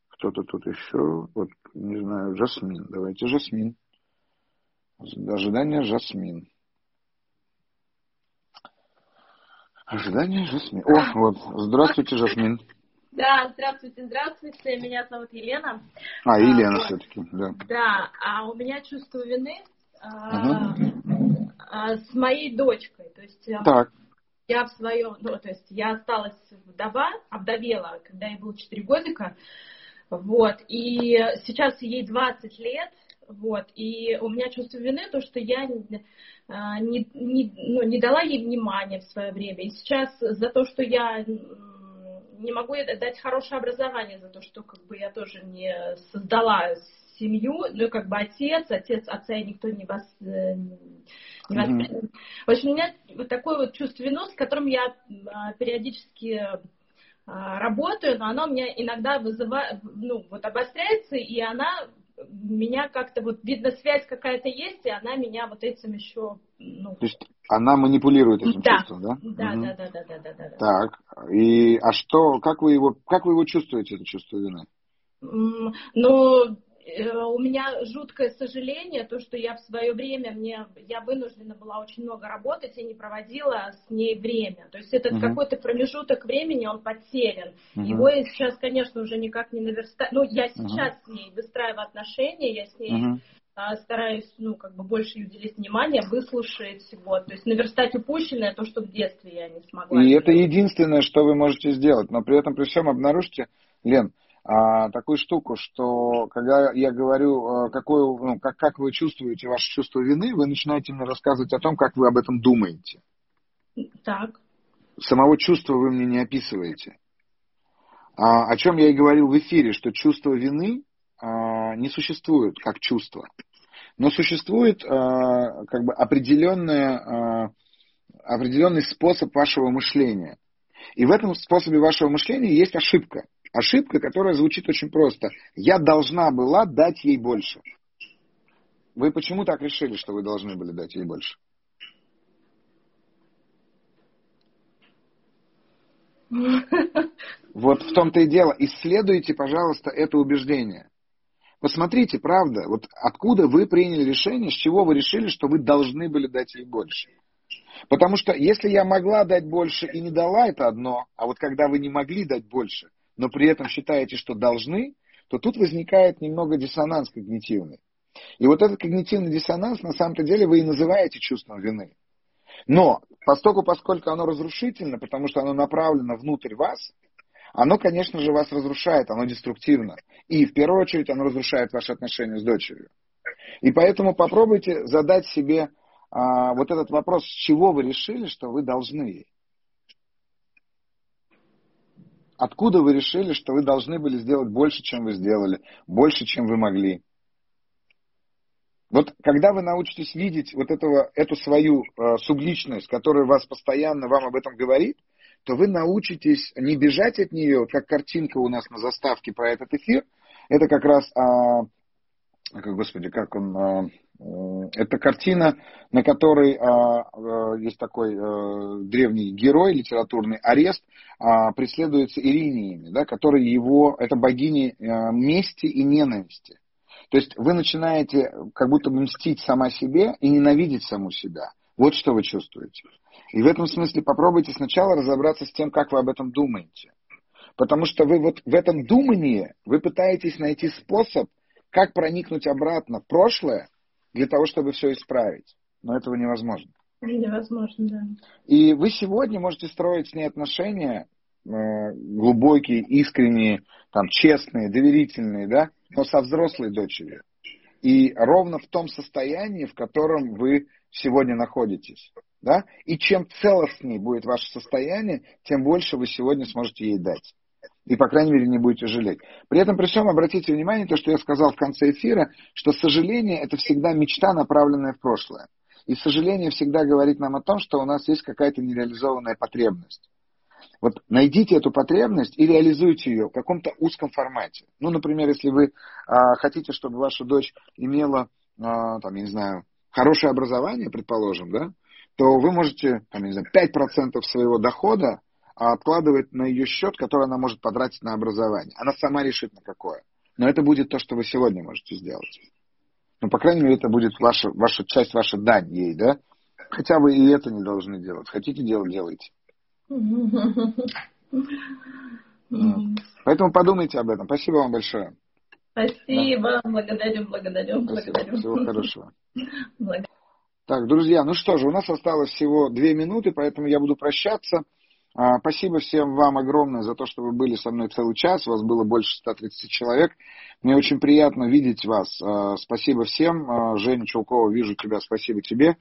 Кто-то 0.09 0.43
тут 0.43 0.67
еще. 0.67 1.29
Вот, 1.35 1.51
не 1.75 1.99
знаю, 2.01 2.37
Жасмин. 2.37 2.87
Давайте 2.89 3.29
Жасмин. 3.29 3.77
Ожидание 4.99 5.83
Жасмин. 5.83 6.49
Ожидание 9.87 10.45
Жасмин. 10.47 10.83
О, 10.85 11.13
вот. 11.15 11.37
Здравствуйте, 11.67 12.17
Жасмин. 12.17 12.59
Да, 13.13 13.51
здравствуйте, 13.53 14.07
здравствуйте. 14.07 14.81
Меня 14.81 15.07
зовут 15.09 15.33
Елена. 15.33 15.83
А, 16.25 16.39
Елена 16.39 16.77
а, 16.77 16.85
все-таки, 16.85 17.21
да. 17.33 17.55
Да, 17.69 18.11
а 18.25 18.49
у 18.49 18.55
меня 18.55 18.81
чувство 18.81 19.25
вины 19.25 19.63
а, 20.01 20.75
а, 21.59 21.97
с 21.97 22.15
моей 22.15 22.57
дочкой. 22.57 23.11
То 23.15 23.23
есть 23.23 23.49
так. 23.65 23.93
я 24.47 24.65
в 24.65 24.71
своем, 24.73 25.17
ну, 25.21 25.39
то 25.39 25.49
есть 25.49 25.67
я 25.71 25.93
осталась 25.93 26.37
вдова, 26.67 27.11
обдавела, 27.31 28.01
когда 28.05 28.27
ей 28.29 28.39
было 28.39 28.57
4 28.57 28.83
годика. 28.83 29.37
Вот, 30.11 30.57
и 30.69 31.19
сейчас 31.45 31.83
ей 31.83 32.07
20 32.07 32.59
лет, 32.59 32.91
вот, 33.29 33.67
и 33.75 34.17
у 34.17 34.31
меня 34.31 34.49
чувство 34.49 34.79
вины, 34.79 35.03
то, 35.11 35.21
что 35.21 35.39
я 35.39 35.67
не, 35.67 37.07
не, 37.13 37.53
ну, 37.55 37.83
не 37.83 38.01
дала 38.01 38.23
ей 38.23 38.43
внимания 38.43 39.01
в 39.01 39.05
свое 39.05 39.33
время. 39.33 39.65
И 39.65 39.71
сейчас 39.71 40.17
за 40.19 40.49
то, 40.49 40.65
что 40.65 40.83
я 40.83 41.25
не 42.39 42.53
могу 42.53 42.75
дать 42.75 43.19
хорошее 43.21 43.59
образование 43.59 44.19
за 44.19 44.29
то, 44.29 44.41
что 44.41 44.63
как 44.63 44.83
бы 44.87 44.97
я 44.97 45.11
тоже 45.11 45.43
не 45.45 45.97
создала 46.11 46.75
семью, 47.19 47.65
ну 47.73 47.89
как 47.89 48.09
бы 48.09 48.17
отец, 48.17 48.67
отец, 48.71 49.09
отца 49.09 49.35
и 49.35 49.45
никто 49.45 49.69
не 49.69 49.85
вас 49.85 50.03
э, 50.21 50.55
не 50.55 51.57
воспринял. 51.57 52.01
Mm-hmm. 52.01 52.11
В 52.47 52.51
общем, 52.51 52.71
у 52.71 52.75
меня 52.75 52.95
вот 53.17 53.29
такое 53.29 53.59
вот 53.59 53.73
чувство 53.73 54.03
вины, 54.03 54.21
с 54.31 54.35
которым 54.35 54.67
я 54.67 54.95
а, 55.33 55.53
периодически 55.55 56.41
а, 57.27 57.59
работаю, 57.59 58.19
но 58.19 58.27
оно 58.27 58.45
у 58.45 58.51
меня 58.51 58.67
иногда 58.77 59.19
вызывает, 59.19 59.81
ну, 59.83 60.25
вот 60.31 60.45
обостряется, 60.45 61.17
и 61.17 61.41
она 61.41 61.89
меня 62.27 62.89
как-то 62.89 63.23
вот 63.23 63.41
видно 63.45 63.71
связь 63.73 64.07
какая-то 64.07 64.49
есть, 64.49 64.85
и 64.85 64.91
она 64.91 65.17
меня 65.17 65.47
вот 65.47 65.63
этим 65.63 65.93
еще. 65.93 66.39
Ну... 66.59 66.97
То 66.97 67.07
есть 67.07 67.25
она 67.49 67.77
манипулирует 67.77 68.43
этим 68.43 68.61
да. 68.61 68.79
чувством, 68.79 69.03
да? 69.03 69.19
Да, 69.23 69.53
угу. 69.53 69.63
да, 69.63 69.75
да, 69.77 69.91
да, 69.93 70.05
да, 70.09 70.19
да, 70.19 70.49
да. 70.51 70.57
Так. 70.59 71.31
И 71.33 71.77
а 71.79 71.93
что, 71.93 72.41
как 72.41 72.63
вы 72.63 72.73
его, 72.73 72.97
как 73.07 73.25
вы 73.25 73.33
его 73.33 73.45
чувствуете, 73.45 73.97
это 73.97 74.05
чувство 74.05 74.39
вины? 74.39 74.65
Ну, 75.21 76.57
у 76.97 77.39
меня 77.39 77.85
жуткое 77.85 78.31
сожаление, 78.31 79.05
то, 79.05 79.21
что 79.21 79.37
я 79.37 79.55
в 79.55 79.61
свое 79.61 79.93
время, 79.93 80.33
мне, 80.33 80.67
я 80.89 81.01
вынуждена 81.01 81.55
была 81.55 81.81
очень 81.81 82.05
много 82.05 82.29
работать 82.29 82.79
и 82.79 82.83
не 82.83 82.95
проводила 82.95 83.73
с 83.73 83.91
ней 83.91 84.19
время. 84.19 84.69
То 84.71 84.79
есть 84.79 84.93
этот 84.95 85.13
uh 85.13 85.21
какой-то 85.21 85.57
промежуток 85.57 86.25
времени, 86.25 86.67
он 86.67 86.81
потерян. 86.81 87.53
uh 87.77 87.85
Его 87.85 88.09
я 88.09 88.25
сейчас, 88.25 88.57
конечно, 88.57 89.03
уже 89.03 89.19
никак 89.19 89.53
не 89.53 89.61
наверстаю. 89.61 90.11
Ну, 90.13 90.23
я 90.23 90.49
сейчас 90.49 90.95
uh 90.95 91.05
с 91.05 91.09
ней 91.09 91.33
выстраиваю 91.35 91.87
отношения, 91.87 92.55
я 92.55 92.67
с 92.67 92.79
ней 92.79 92.93
uh 92.93 93.19
а, 93.61 93.75
стараюсь, 93.79 94.33
ну, 94.39 94.55
как 94.55 94.77
бы 94.77 94.85
больше 94.85 95.19
уделить 95.19 95.57
внимание, 95.59 96.03
выслушать, 96.09 96.85
вот, 97.05 97.27
то 97.27 97.33
есть 97.33 97.45
наверстать 97.45 97.93
упущенное, 97.97 98.55
то, 98.55 98.65
что 98.65 98.83
в 98.83 98.89
детстве 98.89 99.33
я 99.35 99.49
не 99.49 99.63
смогла. 99.63 100.01
И 100.01 100.07
сделать. 100.07 100.23
это 100.23 100.31
единственное, 100.31 101.01
что 101.01 101.25
вы 101.25 101.35
можете 101.35 101.73
сделать, 101.73 102.09
но 102.13 102.23
при 102.23 102.39
этом 102.39 102.55
при 102.55 102.67
всем 102.67 102.89
обнаружьте, 102.89 103.49
Лен, 103.83 104.13
а, 104.49 104.89
такую 104.89 105.19
штуку, 105.19 105.57
что 105.57 106.27
когда 106.29 106.73
я 106.73 106.91
говорю, 106.91 107.47
а, 107.47 107.71
какое, 107.71 108.03
ну, 108.03 108.39
как, 108.41 108.57
как 108.57 108.79
вы 108.79 108.93
чувствуете 108.93 109.47
ваше 109.47 109.71
чувство 109.75 110.01
вины, 110.01 110.35
вы 110.35 110.47
начинаете 110.47 110.95
мне 110.95 111.05
рассказывать 111.05 111.53
о 111.53 111.59
том, 111.59 111.77
как 111.77 111.99
вы 111.99 112.09
об 112.09 112.17
этом 112.17 112.41
думаете. 112.41 113.03
Так. 114.03 114.41
Самого 115.01 115.37
чувства 115.37 115.75
вы 115.75 115.91
мне 115.91 116.07
не 116.07 116.19
описываете. 116.21 116.97
А, 118.17 118.47
о 118.47 118.57
чем 118.57 118.79
я 118.79 118.89
и 118.89 118.95
говорил 118.95 119.29
в 119.29 119.37
эфире, 119.37 119.75
что 119.75 119.93
чувство 119.93 120.33
вины 120.33 120.83
а, 121.21 121.77
не 121.77 121.91
существует 121.91 122.57
как 122.59 122.81
чувство. 122.81 123.29
Но 123.99 124.11
существует 124.11 124.83
а, 124.83 125.67
как 125.67 125.85
бы 125.85 125.93
определенная, 125.93 126.97
а, 126.97 127.51
определенный 128.25 128.83
способ 128.83 129.35
вашего 129.35 129.69
мышления. 129.69 130.39
И 130.95 131.05
в 131.05 131.11
этом 131.11 131.35
способе 131.35 131.79
вашего 131.81 132.09
мышления 132.09 132.57
есть 132.57 132.75
ошибка. 132.75 133.27
Ошибка, 133.53 133.99
которая 134.01 134.35
звучит 134.35 134.69
очень 134.69 134.91
просто. 134.91 135.31
Я 135.55 135.79
должна 135.79 136.31
была 136.31 136.67
дать 136.67 137.05
ей 137.05 137.17
больше. 137.17 137.61
Вы 138.95 139.13
почему 139.13 139.45
так 139.45 139.63
решили, 139.63 139.95
что 139.95 140.13
вы 140.13 140.23
должны 140.23 140.57
были 140.57 140.73
дать 140.73 140.95
ей 140.95 141.05
больше? 141.05 141.37
Вот 147.55 147.83
в 147.83 147.93
том-то 147.95 148.21
и 148.21 148.27
дело. 148.27 148.55
Исследуйте, 148.59 149.35
пожалуйста, 149.35 149.91
это 149.91 150.19
убеждение. 150.19 150.89
Посмотрите, 151.61 152.19
правда, 152.19 152.69
вот 152.69 152.87
откуда 153.03 153.49
вы 153.49 153.67
приняли 153.67 154.05
решение, 154.05 154.51
с 154.51 154.55
чего 154.55 154.85
вы 154.85 154.95
решили, 154.95 155.29
что 155.29 155.49
вы 155.49 155.59
должны 155.59 156.09
были 156.09 156.27
дать 156.29 156.55
ей 156.55 156.65
больше. 156.65 157.09
Потому 157.89 158.17
что 158.17 158.33
если 158.33 158.69
я 158.69 158.85
могла 158.85 159.25
дать 159.25 159.49
больше 159.49 159.87
и 159.87 160.01
не 160.01 160.11
дала, 160.11 160.49
это 160.49 160.69
одно, 160.69 161.07
а 161.17 161.27
вот 161.27 161.39
когда 161.39 161.69
вы 161.69 161.79
не 161.79 161.89
могли 161.89 162.25
дать 162.25 162.47
больше, 162.47 162.89
но 163.19 163.29
при 163.29 163.49
этом 163.49 163.69
считаете, 163.69 164.17
что 164.17 164.35
должны, 164.35 164.95
то 165.29 165.39
тут 165.39 165.59
возникает 165.59 166.23
немного 166.23 166.57
диссонанс 166.57 167.11
когнитивный. 167.11 167.81
И 168.39 168.47
вот 168.47 168.63
этот 168.63 168.79
когнитивный 168.79 169.31
диссонанс 169.31 169.83
на 169.83 169.93
самом-то 169.93 170.23
деле 170.23 170.47
вы 170.47 170.61
и 170.61 170.65
называете 170.65 171.19
чувством 171.19 171.61
вины. 171.61 171.93
Но 172.67 173.01
поскольку, 173.27 173.63
поскольку 173.63 174.11
оно 174.11 174.25
разрушительно, 174.25 174.99
потому 174.99 175.29
что 175.29 175.41
оно 175.41 175.53
направлено 175.53 176.17
внутрь 176.17 176.55
вас, 176.55 176.93
оно, 177.53 177.79
конечно 177.79 178.21
же, 178.21 178.33
вас 178.33 178.51
разрушает, 178.53 179.11
оно 179.11 179.25
деструктивно. 179.25 179.97
И 180.29 180.47
в 180.47 180.55
первую 180.55 180.83
очередь 180.83 181.11
оно 181.11 181.25
разрушает 181.25 181.73
ваши 181.73 181.93
отношения 181.93 182.39
с 182.39 182.43
дочерью. 182.43 182.89
И 183.61 183.73
поэтому 183.73 184.15
попробуйте 184.15 184.87
задать 184.87 185.27
себе 185.27 185.69
а, 186.11 186.55
вот 186.55 186.71
этот 186.71 186.91
вопрос, 186.91 187.25
с 187.25 187.47
чего 187.47 187.73
вы 187.73 187.83
решили, 187.83 188.27
что 188.27 188.51
вы 188.51 188.63
должны 188.63 189.03
ей. 189.03 189.27
Откуда 192.39 192.81
вы 192.81 192.95
решили, 192.95 193.33
что 193.33 193.53
вы 193.53 193.63
должны 193.63 193.99
были 193.99 194.17
сделать 194.19 194.49
больше, 194.49 194.81
чем 194.83 195.05
вы 195.05 195.13
сделали, 195.13 195.61
больше, 195.89 196.25
чем 196.25 196.47
вы 196.47 196.57
могли? 196.57 197.03
Вот 198.91 199.13
когда 199.23 199.53
вы 199.53 199.61
научитесь 199.61 200.15
видеть 200.15 200.55
вот 200.55 200.71
этого, 200.71 201.11
эту 201.15 201.35
свою 201.35 201.83
э, 201.83 202.17
субличность, 202.19 202.87
которая 202.87 203.27
вас 203.27 203.45
постоянно 203.45 204.09
вам 204.09 204.27
об 204.27 204.37
этом 204.37 204.57
говорит, 204.57 204.97
то 205.45 205.57
вы 205.57 205.67
научитесь 205.67 206.53
не 206.57 206.77
бежать 206.77 207.19
от 207.19 207.33
нее, 207.33 207.67
как 207.67 207.87
картинка 207.87 208.39
у 208.39 208.49
нас 208.49 208.71
на 208.71 208.79
заставке 208.79 209.33
про 209.33 209.51
этот 209.51 209.75
эфир. 209.75 210.05
Это 210.49 210.69
как 210.69 210.85
раз, 210.85 211.11
как, 212.53 212.75
господи, 212.75 213.11
как 213.11 213.35
он, 213.35 213.57
а, 213.57 213.89
это 214.21 214.99
картина, 214.99 215.57
на 215.93 216.03
которой 216.03 216.55
а, 216.55 217.03
а, 217.03 217.55
есть 217.57 217.79
такой 217.79 218.17
а, 218.17 218.79
древний 218.81 219.33
герой, 219.33 219.75
литературный 219.75 220.39
арест, 220.43 220.83
а, 221.19 221.53
преследуется 221.53 222.21
ириниями, 222.21 222.91
да, 222.91 223.05
которые 223.05 223.51
его, 223.51 223.97
это 223.99 224.17
богини 224.17 224.75
а, 224.81 225.13
мести 225.13 225.67
и 225.67 225.85
ненависти. 225.85 226.59
То 227.11 227.19
есть 227.19 227.35
вы 227.37 227.55
начинаете 227.55 228.31
как 228.55 228.69
будто 228.69 228.91
бы 228.91 229.03
мстить 229.03 229.41
сама 229.41 229.71
себе 229.71 230.15
и 230.21 230.29
ненавидеть 230.29 230.83
саму 230.83 231.11
себя. 231.11 231.53
Вот 231.77 231.95
что 231.95 232.13
вы 232.13 232.23
чувствуете. 232.23 232.83
И 233.33 233.43
в 233.43 233.47
этом 233.47 233.67
смысле 233.67 234.03
попробуйте 234.03 234.53
сначала 234.53 234.97
разобраться 234.97 235.47
с 235.47 235.53
тем, 235.53 235.71
как 235.71 235.93
вы 235.93 236.01
об 236.01 236.09
этом 236.09 236.33
думаете. 236.33 236.93
Потому 237.57 237.87
что 237.87 238.05
вы 238.05 238.21
вот 238.21 238.41
в 238.45 238.55
этом 238.55 238.85
думании, 238.85 239.55
вы 239.65 239.81
пытаетесь 239.81 240.39
найти 240.39 240.69
способ, 240.69 241.29
как 241.71 241.93
проникнуть 241.93 242.47
обратно 242.47 243.01
в 243.01 243.07
прошлое, 243.07 243.69
для 244.15 244.27
того, 244.27 244.47
чтобы 244.47 244.73
все 244.73 244.93
исправить. 244.93 245.57
Но 245.83 245.97
этого 245.97 246.15
невозможно. 246.15 246.71
Невозможно, 247.01 247.89
да. 247.89 248.01
И 248.47 248.73
вы 248.73 248.91
сегодня 248.91 249.39
можете 249.39 249.69
строить 249.69 250.09
с 250.09 250.15
ней 250.15 250.25
отношения 250.25 251.07
э, 251.47 251.51
глубокие, 251.95 252.81
искренние, 252.81 253.63
там, 253.93 254.09
честные, 254.09 254.71
доверительные, 254.71 255.47
да, 255.47 255.71
но 255.91 256.05
со 256.05 256.21
взрослой 256.21 256.73
дочерью. 256.73 257.23
И 257.83 258.13
ровно 258.15 258.59
в 258.59 258.67
том 258.67 258.89
состоянии, 258.89 259.67
в 259.67 259.75
котором 259.75 260.35
вы 260.35 260.67
сегодня 260.91 261.37
находитесь. 261.37 262.13
Да? 262.43 262.65
И 262.85 262.99
чем 262.99 263.29
целостнее 263.41 264.01
будет 264.01 264.25
ваше 264.25 264.51
состояние, 264.51 265.23
тем 265.45 265.63
больше 265.63 265.97
вы 265.97 266.07
сегодня 266.07 266.45
сможете 266.45 266.87
ей 266.87 266.99
дать. 266.99 267.35
И, 267.89 267.97
по 267.97 268.07
крайней 268.09 268.33
мере, 268.33 268.47
не 268.47 268.59
будете 268.59 268.87
жалеть. 268.87 269.19
При 269.49 269.61
этом, 269.61 269.77
при 269.77 269.87
всем, 269.87 270.09
обратите 270.09 270.53
внимание, 270.53 270.87
то, 270.87 270.97
что 270.97 271.11
я 271.11 271.17
сказал 271.17 271.53
в 271.53 271.57
конце 271.57 271.91
эфира, 271.91 272.31
что 272.53 272.73
сожаление– 272.73 273.41
это 273.43 273.57
всегда 273.57 273.95
мечта, 273.95 274.35
направленная 274.35 274.93
в 274.93 275.01
прошлое. 275.01 275.49
И 275.87 275.95
сожаление 275.95 276.51
всегда 276.51 276.85
говорит 276.85 277.19
нам 277.19 277.35
о 277.37 277.43
том, 277.43 277.59
что 277.59 277.79
у 277.79 277.87
нас 277.87 278.07
есть 278.07 278.21
какая-то 278.23 278.61
нереализованная 278.61 279.37
потребность. 279.39 280.07
Вот 280.83 281.03
найдите 281.09 281.57
эту 281.57 281.71
потребность 281.71 282.39
и 282.39 282.47
реализуйте 282.47 283.11
ее 283.11 283.29
в 283.29 283.33
каком-то 283.33 283.73
узком 283.79 284.11
формате. 284.11 284.67
Ну, 284.81 284.91
например, 284.91 285.29
если 285.29 285.49
вы 285.49 285.73
а, 286.07 286.35
хотите, 286.35 286.73
чтобы 286.73 286.99
ваша 286.99 287.25
дочь 287.25 287.55
имела, 287.77 288.29
а, 288.61 289.01
там, 289.01 289.15
я 289.15 289.23
не 289.23 289.31
знаю, 289.31 289.65
хорошее 289.91 290.31
образование, 290.31 290.91
предположим, 290.91 291.51
да, 291.51 291.71
то 292.17 292.39
вы 292.39 292.53
можете, 292.53 293.01
там, 293.11 293.25
не 293.25 293.33
знаю, 293.33 293.47
5% 293.55 294.21
своего 294.23 294.59
дохода 294.59 295.21
откладывать 295.59 296.33
на 296.33 296.45
ее 296.45 296.67
счет, 296.67 296.97
который 296.97 297.25
она 297.25 297.37
может 297.39 297.61
потратить 297.61 298.03
на 298.03 298.15
образование. 298.15 298.75
Она 298.79 298.93
сама 298.93 299.23
решит 299.23 299.53
на 299.53 299.61
какое. 299.61 300.03
Но 300.37 300.49
это 300.49 300.63
будет 300.63 300.89
то, 300.89 300.99
что 300.99 301.17
вы 301.17 301.25
сегодня 301.25 301.65
можете 301.65 301.97
сделать. 301.97 302.41
Ну, 303.21 303.29
по 303.29 303.39
крайней 303.39 303.63
мере, 303.63 303.75
это 303.75 303.89
будет 303.89 304.13
ваша, 304.21 304.51
ваша 304.51 304.85
часть, 304.87 305.13
ваша 305.13 305.37
дань 305.37 305.75
ей, 305.75 305.95
да? 305.95 306.19
Хотя 306.71 307.01
вы 307.01 307.17
и 307.17 307.29
это 307.31 307.51
не 307.51 307.65
должны 307.65 308.01
делать. 308.01 308.29
Хотите 308.29 308.63
делать, 308.63 308.93
делайте. 308.93 309.31
Поэтому 313.25 313.53
подумайте 313.53 313.99
об 313.99 314.11
этом. 314.11 314.27
Спасибо 314.27 314.57
вам 314.57 314.73
большое. 314.73 315.17
Спасибо, 315.73 316.61
да. 316.63 316.71
благодарю, 316.71 317.27
благодарю, 317.29 317.85
Спасибо. 317.85 318.13
благодарю. 318.13 318.39
Всего 318.39 318.65
хорошего. 318.65 319.13
Так, 320.67 320.87
друзья, 320.87 321.25
ну 321.25 321.35
что 321.35 321.57
же, 321.57 321.67
у 321.67 321.71
нас 321.71 321.89
осталось 321.89 322.31
всего 322.31 322.69
две 322.69 322.95
минуты, 322.95 323.33
поэтому 323.33 323.67
я 323.69 323.81
буду 323.81 323.97
прощаться. 323.97 324.65
А, 325.15 325.39
спасибо 325.39 325.79
всем 325.79 326.15
вам 326.15 326.39
огромное 326.39 326.83
за 326.83 326.95
то, 326.95 327.07
что 327.07 327.23
вы 327.23 327.33
были 327.33 327.55
со 327.55 327.71
мной 327.71 327.89
целый 327.89 328.15
час. 328.15 328.47
У 328.47 328.51
вас 328.51 328.63
было 328.63 328.85
больше 328.85 329.17
130 329.19 329.71
человек. 329.71 330.13
Мне 330.61 330.77
очень 330.77 330.99
приятно 330.99 331.45
видеть 331.45 331.85
вас. 331.85 332.21
А, 332.21 332.57
спасибо 332.57 333.05
всем. 333.05 333.49
А, 333.49 333.77
Женя 333.77 334.05
Чулкова, 334.07 334.51
вижу 334.51 334.75
тебя. 334.75 334.99
Спасибо 335.01 335.41
тебе. 335.41 335.77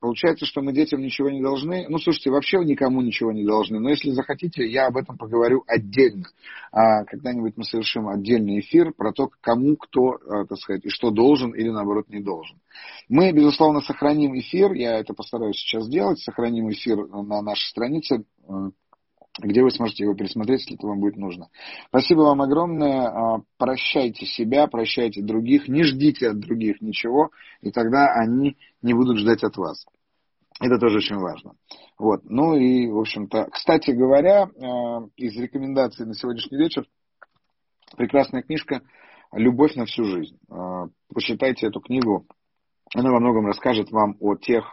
Получается, 0.00 0.44
что 0.44 0.60
мы 0.60 0.72
детям 0.72 1.00
ничего 1.00 1.30
не 1.30 1.40
должны. 1.40 1.86
Ну, 1.88 1.98
слушайте, 1.98 2.30
вообще 2.30 2.58
никому 2.64 3.00
ничего 3.00 3.32
не 3.32 3.44
должны. 3.44 3.78
Но 3.78 3.90
если 3.90 4.10
захотите, 4.10 4.66
я 4.66 4.86
об 4.86 4.96
этом 4.96 5.16
поговорю 5.16 5.62
отдельно. 5.66 6.24
Когда-нибудь 6.72 7.54
мы 7.56 7.64
совершим 7.64 8.08
отдельный 8.08 8.60
эфир 8.60 8.92
про 8.92 9.12
то, 9.12 9.30
кому 9.40 9.76
кто, 9.76 10.18
так 10.48 10.58
сказать, 10.58 10.84
и 10.84 10.90
что 10.90 11.10
должен 11.10 11.52
или, 11.52 11.70
наоборот, 11.70 12.08
не 12.08 12.20
должен. 12.20 12.58
Мы, 13.08 13.32
безусловно, 13.32 13.80
сохраним 13.80 14.38
эфир. 14.38 14.72
Я 14.72 14.98
это 14.98 15.14
постараюсь 15.14 15.56
сейчас 15.56 15.84
сделать. 15.84 16.18
Сохраним 16.18 16.68
эфир 16.70 17.06
на 17.06 17.40
нашей 17.40 17.70
странице 17.70 18.24
где 19.38 19.62
вы 19.62 19.70
сможете 19.70 20.04
его 20.04 20.14
пересмотреть, 20.14 20.60
если 20.60 20.76
это 20.76 20.86
вам 20.86 21.00
будет 21.00 21.16
нужно. 21.16 21.48
Спасибо 21.88 22.20
вам 22.20 22.40
огромное. 22.42 23.08
А, 23.08 23.40
прощайте 23.58 24.26
себя, 24.26 24.66
прощайте 24.66 25.22
других, 25.22 25.68
не 25.68 25.82
ждите 25.82 26.28
от 26.28 26.38
других 26.38 26.80
ничего, 26.80 27.30
и 27.60 27.70
тогда 27.70 28.12
они 28.14 28.56
не 28.82 28.94
будут 28.94 29.18
ждать 29.18 29.42
от 29.42 29.56
вас. 29.56 29.84
Это 30.60 30.78
тоже 30.78 30.98
очень 30.98 31.16
важно. 31.16 31.54
Вот. 31.98 32.20
Ну 32.24 32.54
и, 32.54 32.88
в 32.88 32.98
общем-то, 32.98 33.48
кстати 33.50 33.90
говоря, 33.90 34.44
э, 34.44 35.08
из 35.16 35.36
рекомендаций 35.36 36.06
на 36.06 36.14
сегодняшний 36.14 36.58
вечер 36.58 36.86
прекрасная 37.96 38.42
книжка 38.42 38.82
«Любовь 39.32 39.74
на 39.74 39.84
всю 39.84 40.04
жизнь». 40.04 40.38
Э, 40.48 40.86
почитайте 41.12 41.66
эту 41.66 41.80
книгу. 41.80 42.26
Она 42.94 43.10
во 43.10 43.18
многом 43.18 43.46
расскажет 43.46 43.90
вам 43.90 44.16
о 44.20 44.36
тех 44.36 44.72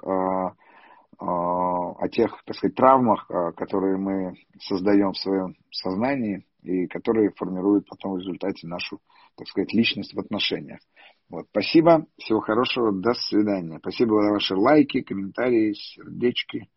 о 1.22 2.08
тех, 2.10 2.42
так 2.46 2.56
сказать, 2.56 2.76
травмах, 2.76 3.26
а, 3.30 3.52
которые 3.52 3.98
мы 3.98 4.34
создаем 4.60 5.12
в 5.14 5.18
своем 5.18 5.56
сознании 5.72 6.46
и 6.64 6.88
которые 6.88 7.32
формируют 7.32 7.88
потом 7.88 8.14
в 8.14 8.18
результате 8.18 8.68
нашу, 8.68 9.00
так 9.36 9.48
сказать, 9.48 9.74
личность 9.74 10.14
в 10.14 10.20
отношениях. 10.20 10.80
Вот, 11.30 11.46
спасибо, 11.52 12.08
всего 12.18 12.40
хорошего, 12.42 12.92
до 12.92 13.14
свидания. 13.14 13.78
Спасибо 13.80 14.22
за 14.22 14.32
ваши 14.32 14.56
лайки, 14.56 15.02
комментарии, 15.02 15.74
сердечки. 15.74 16.68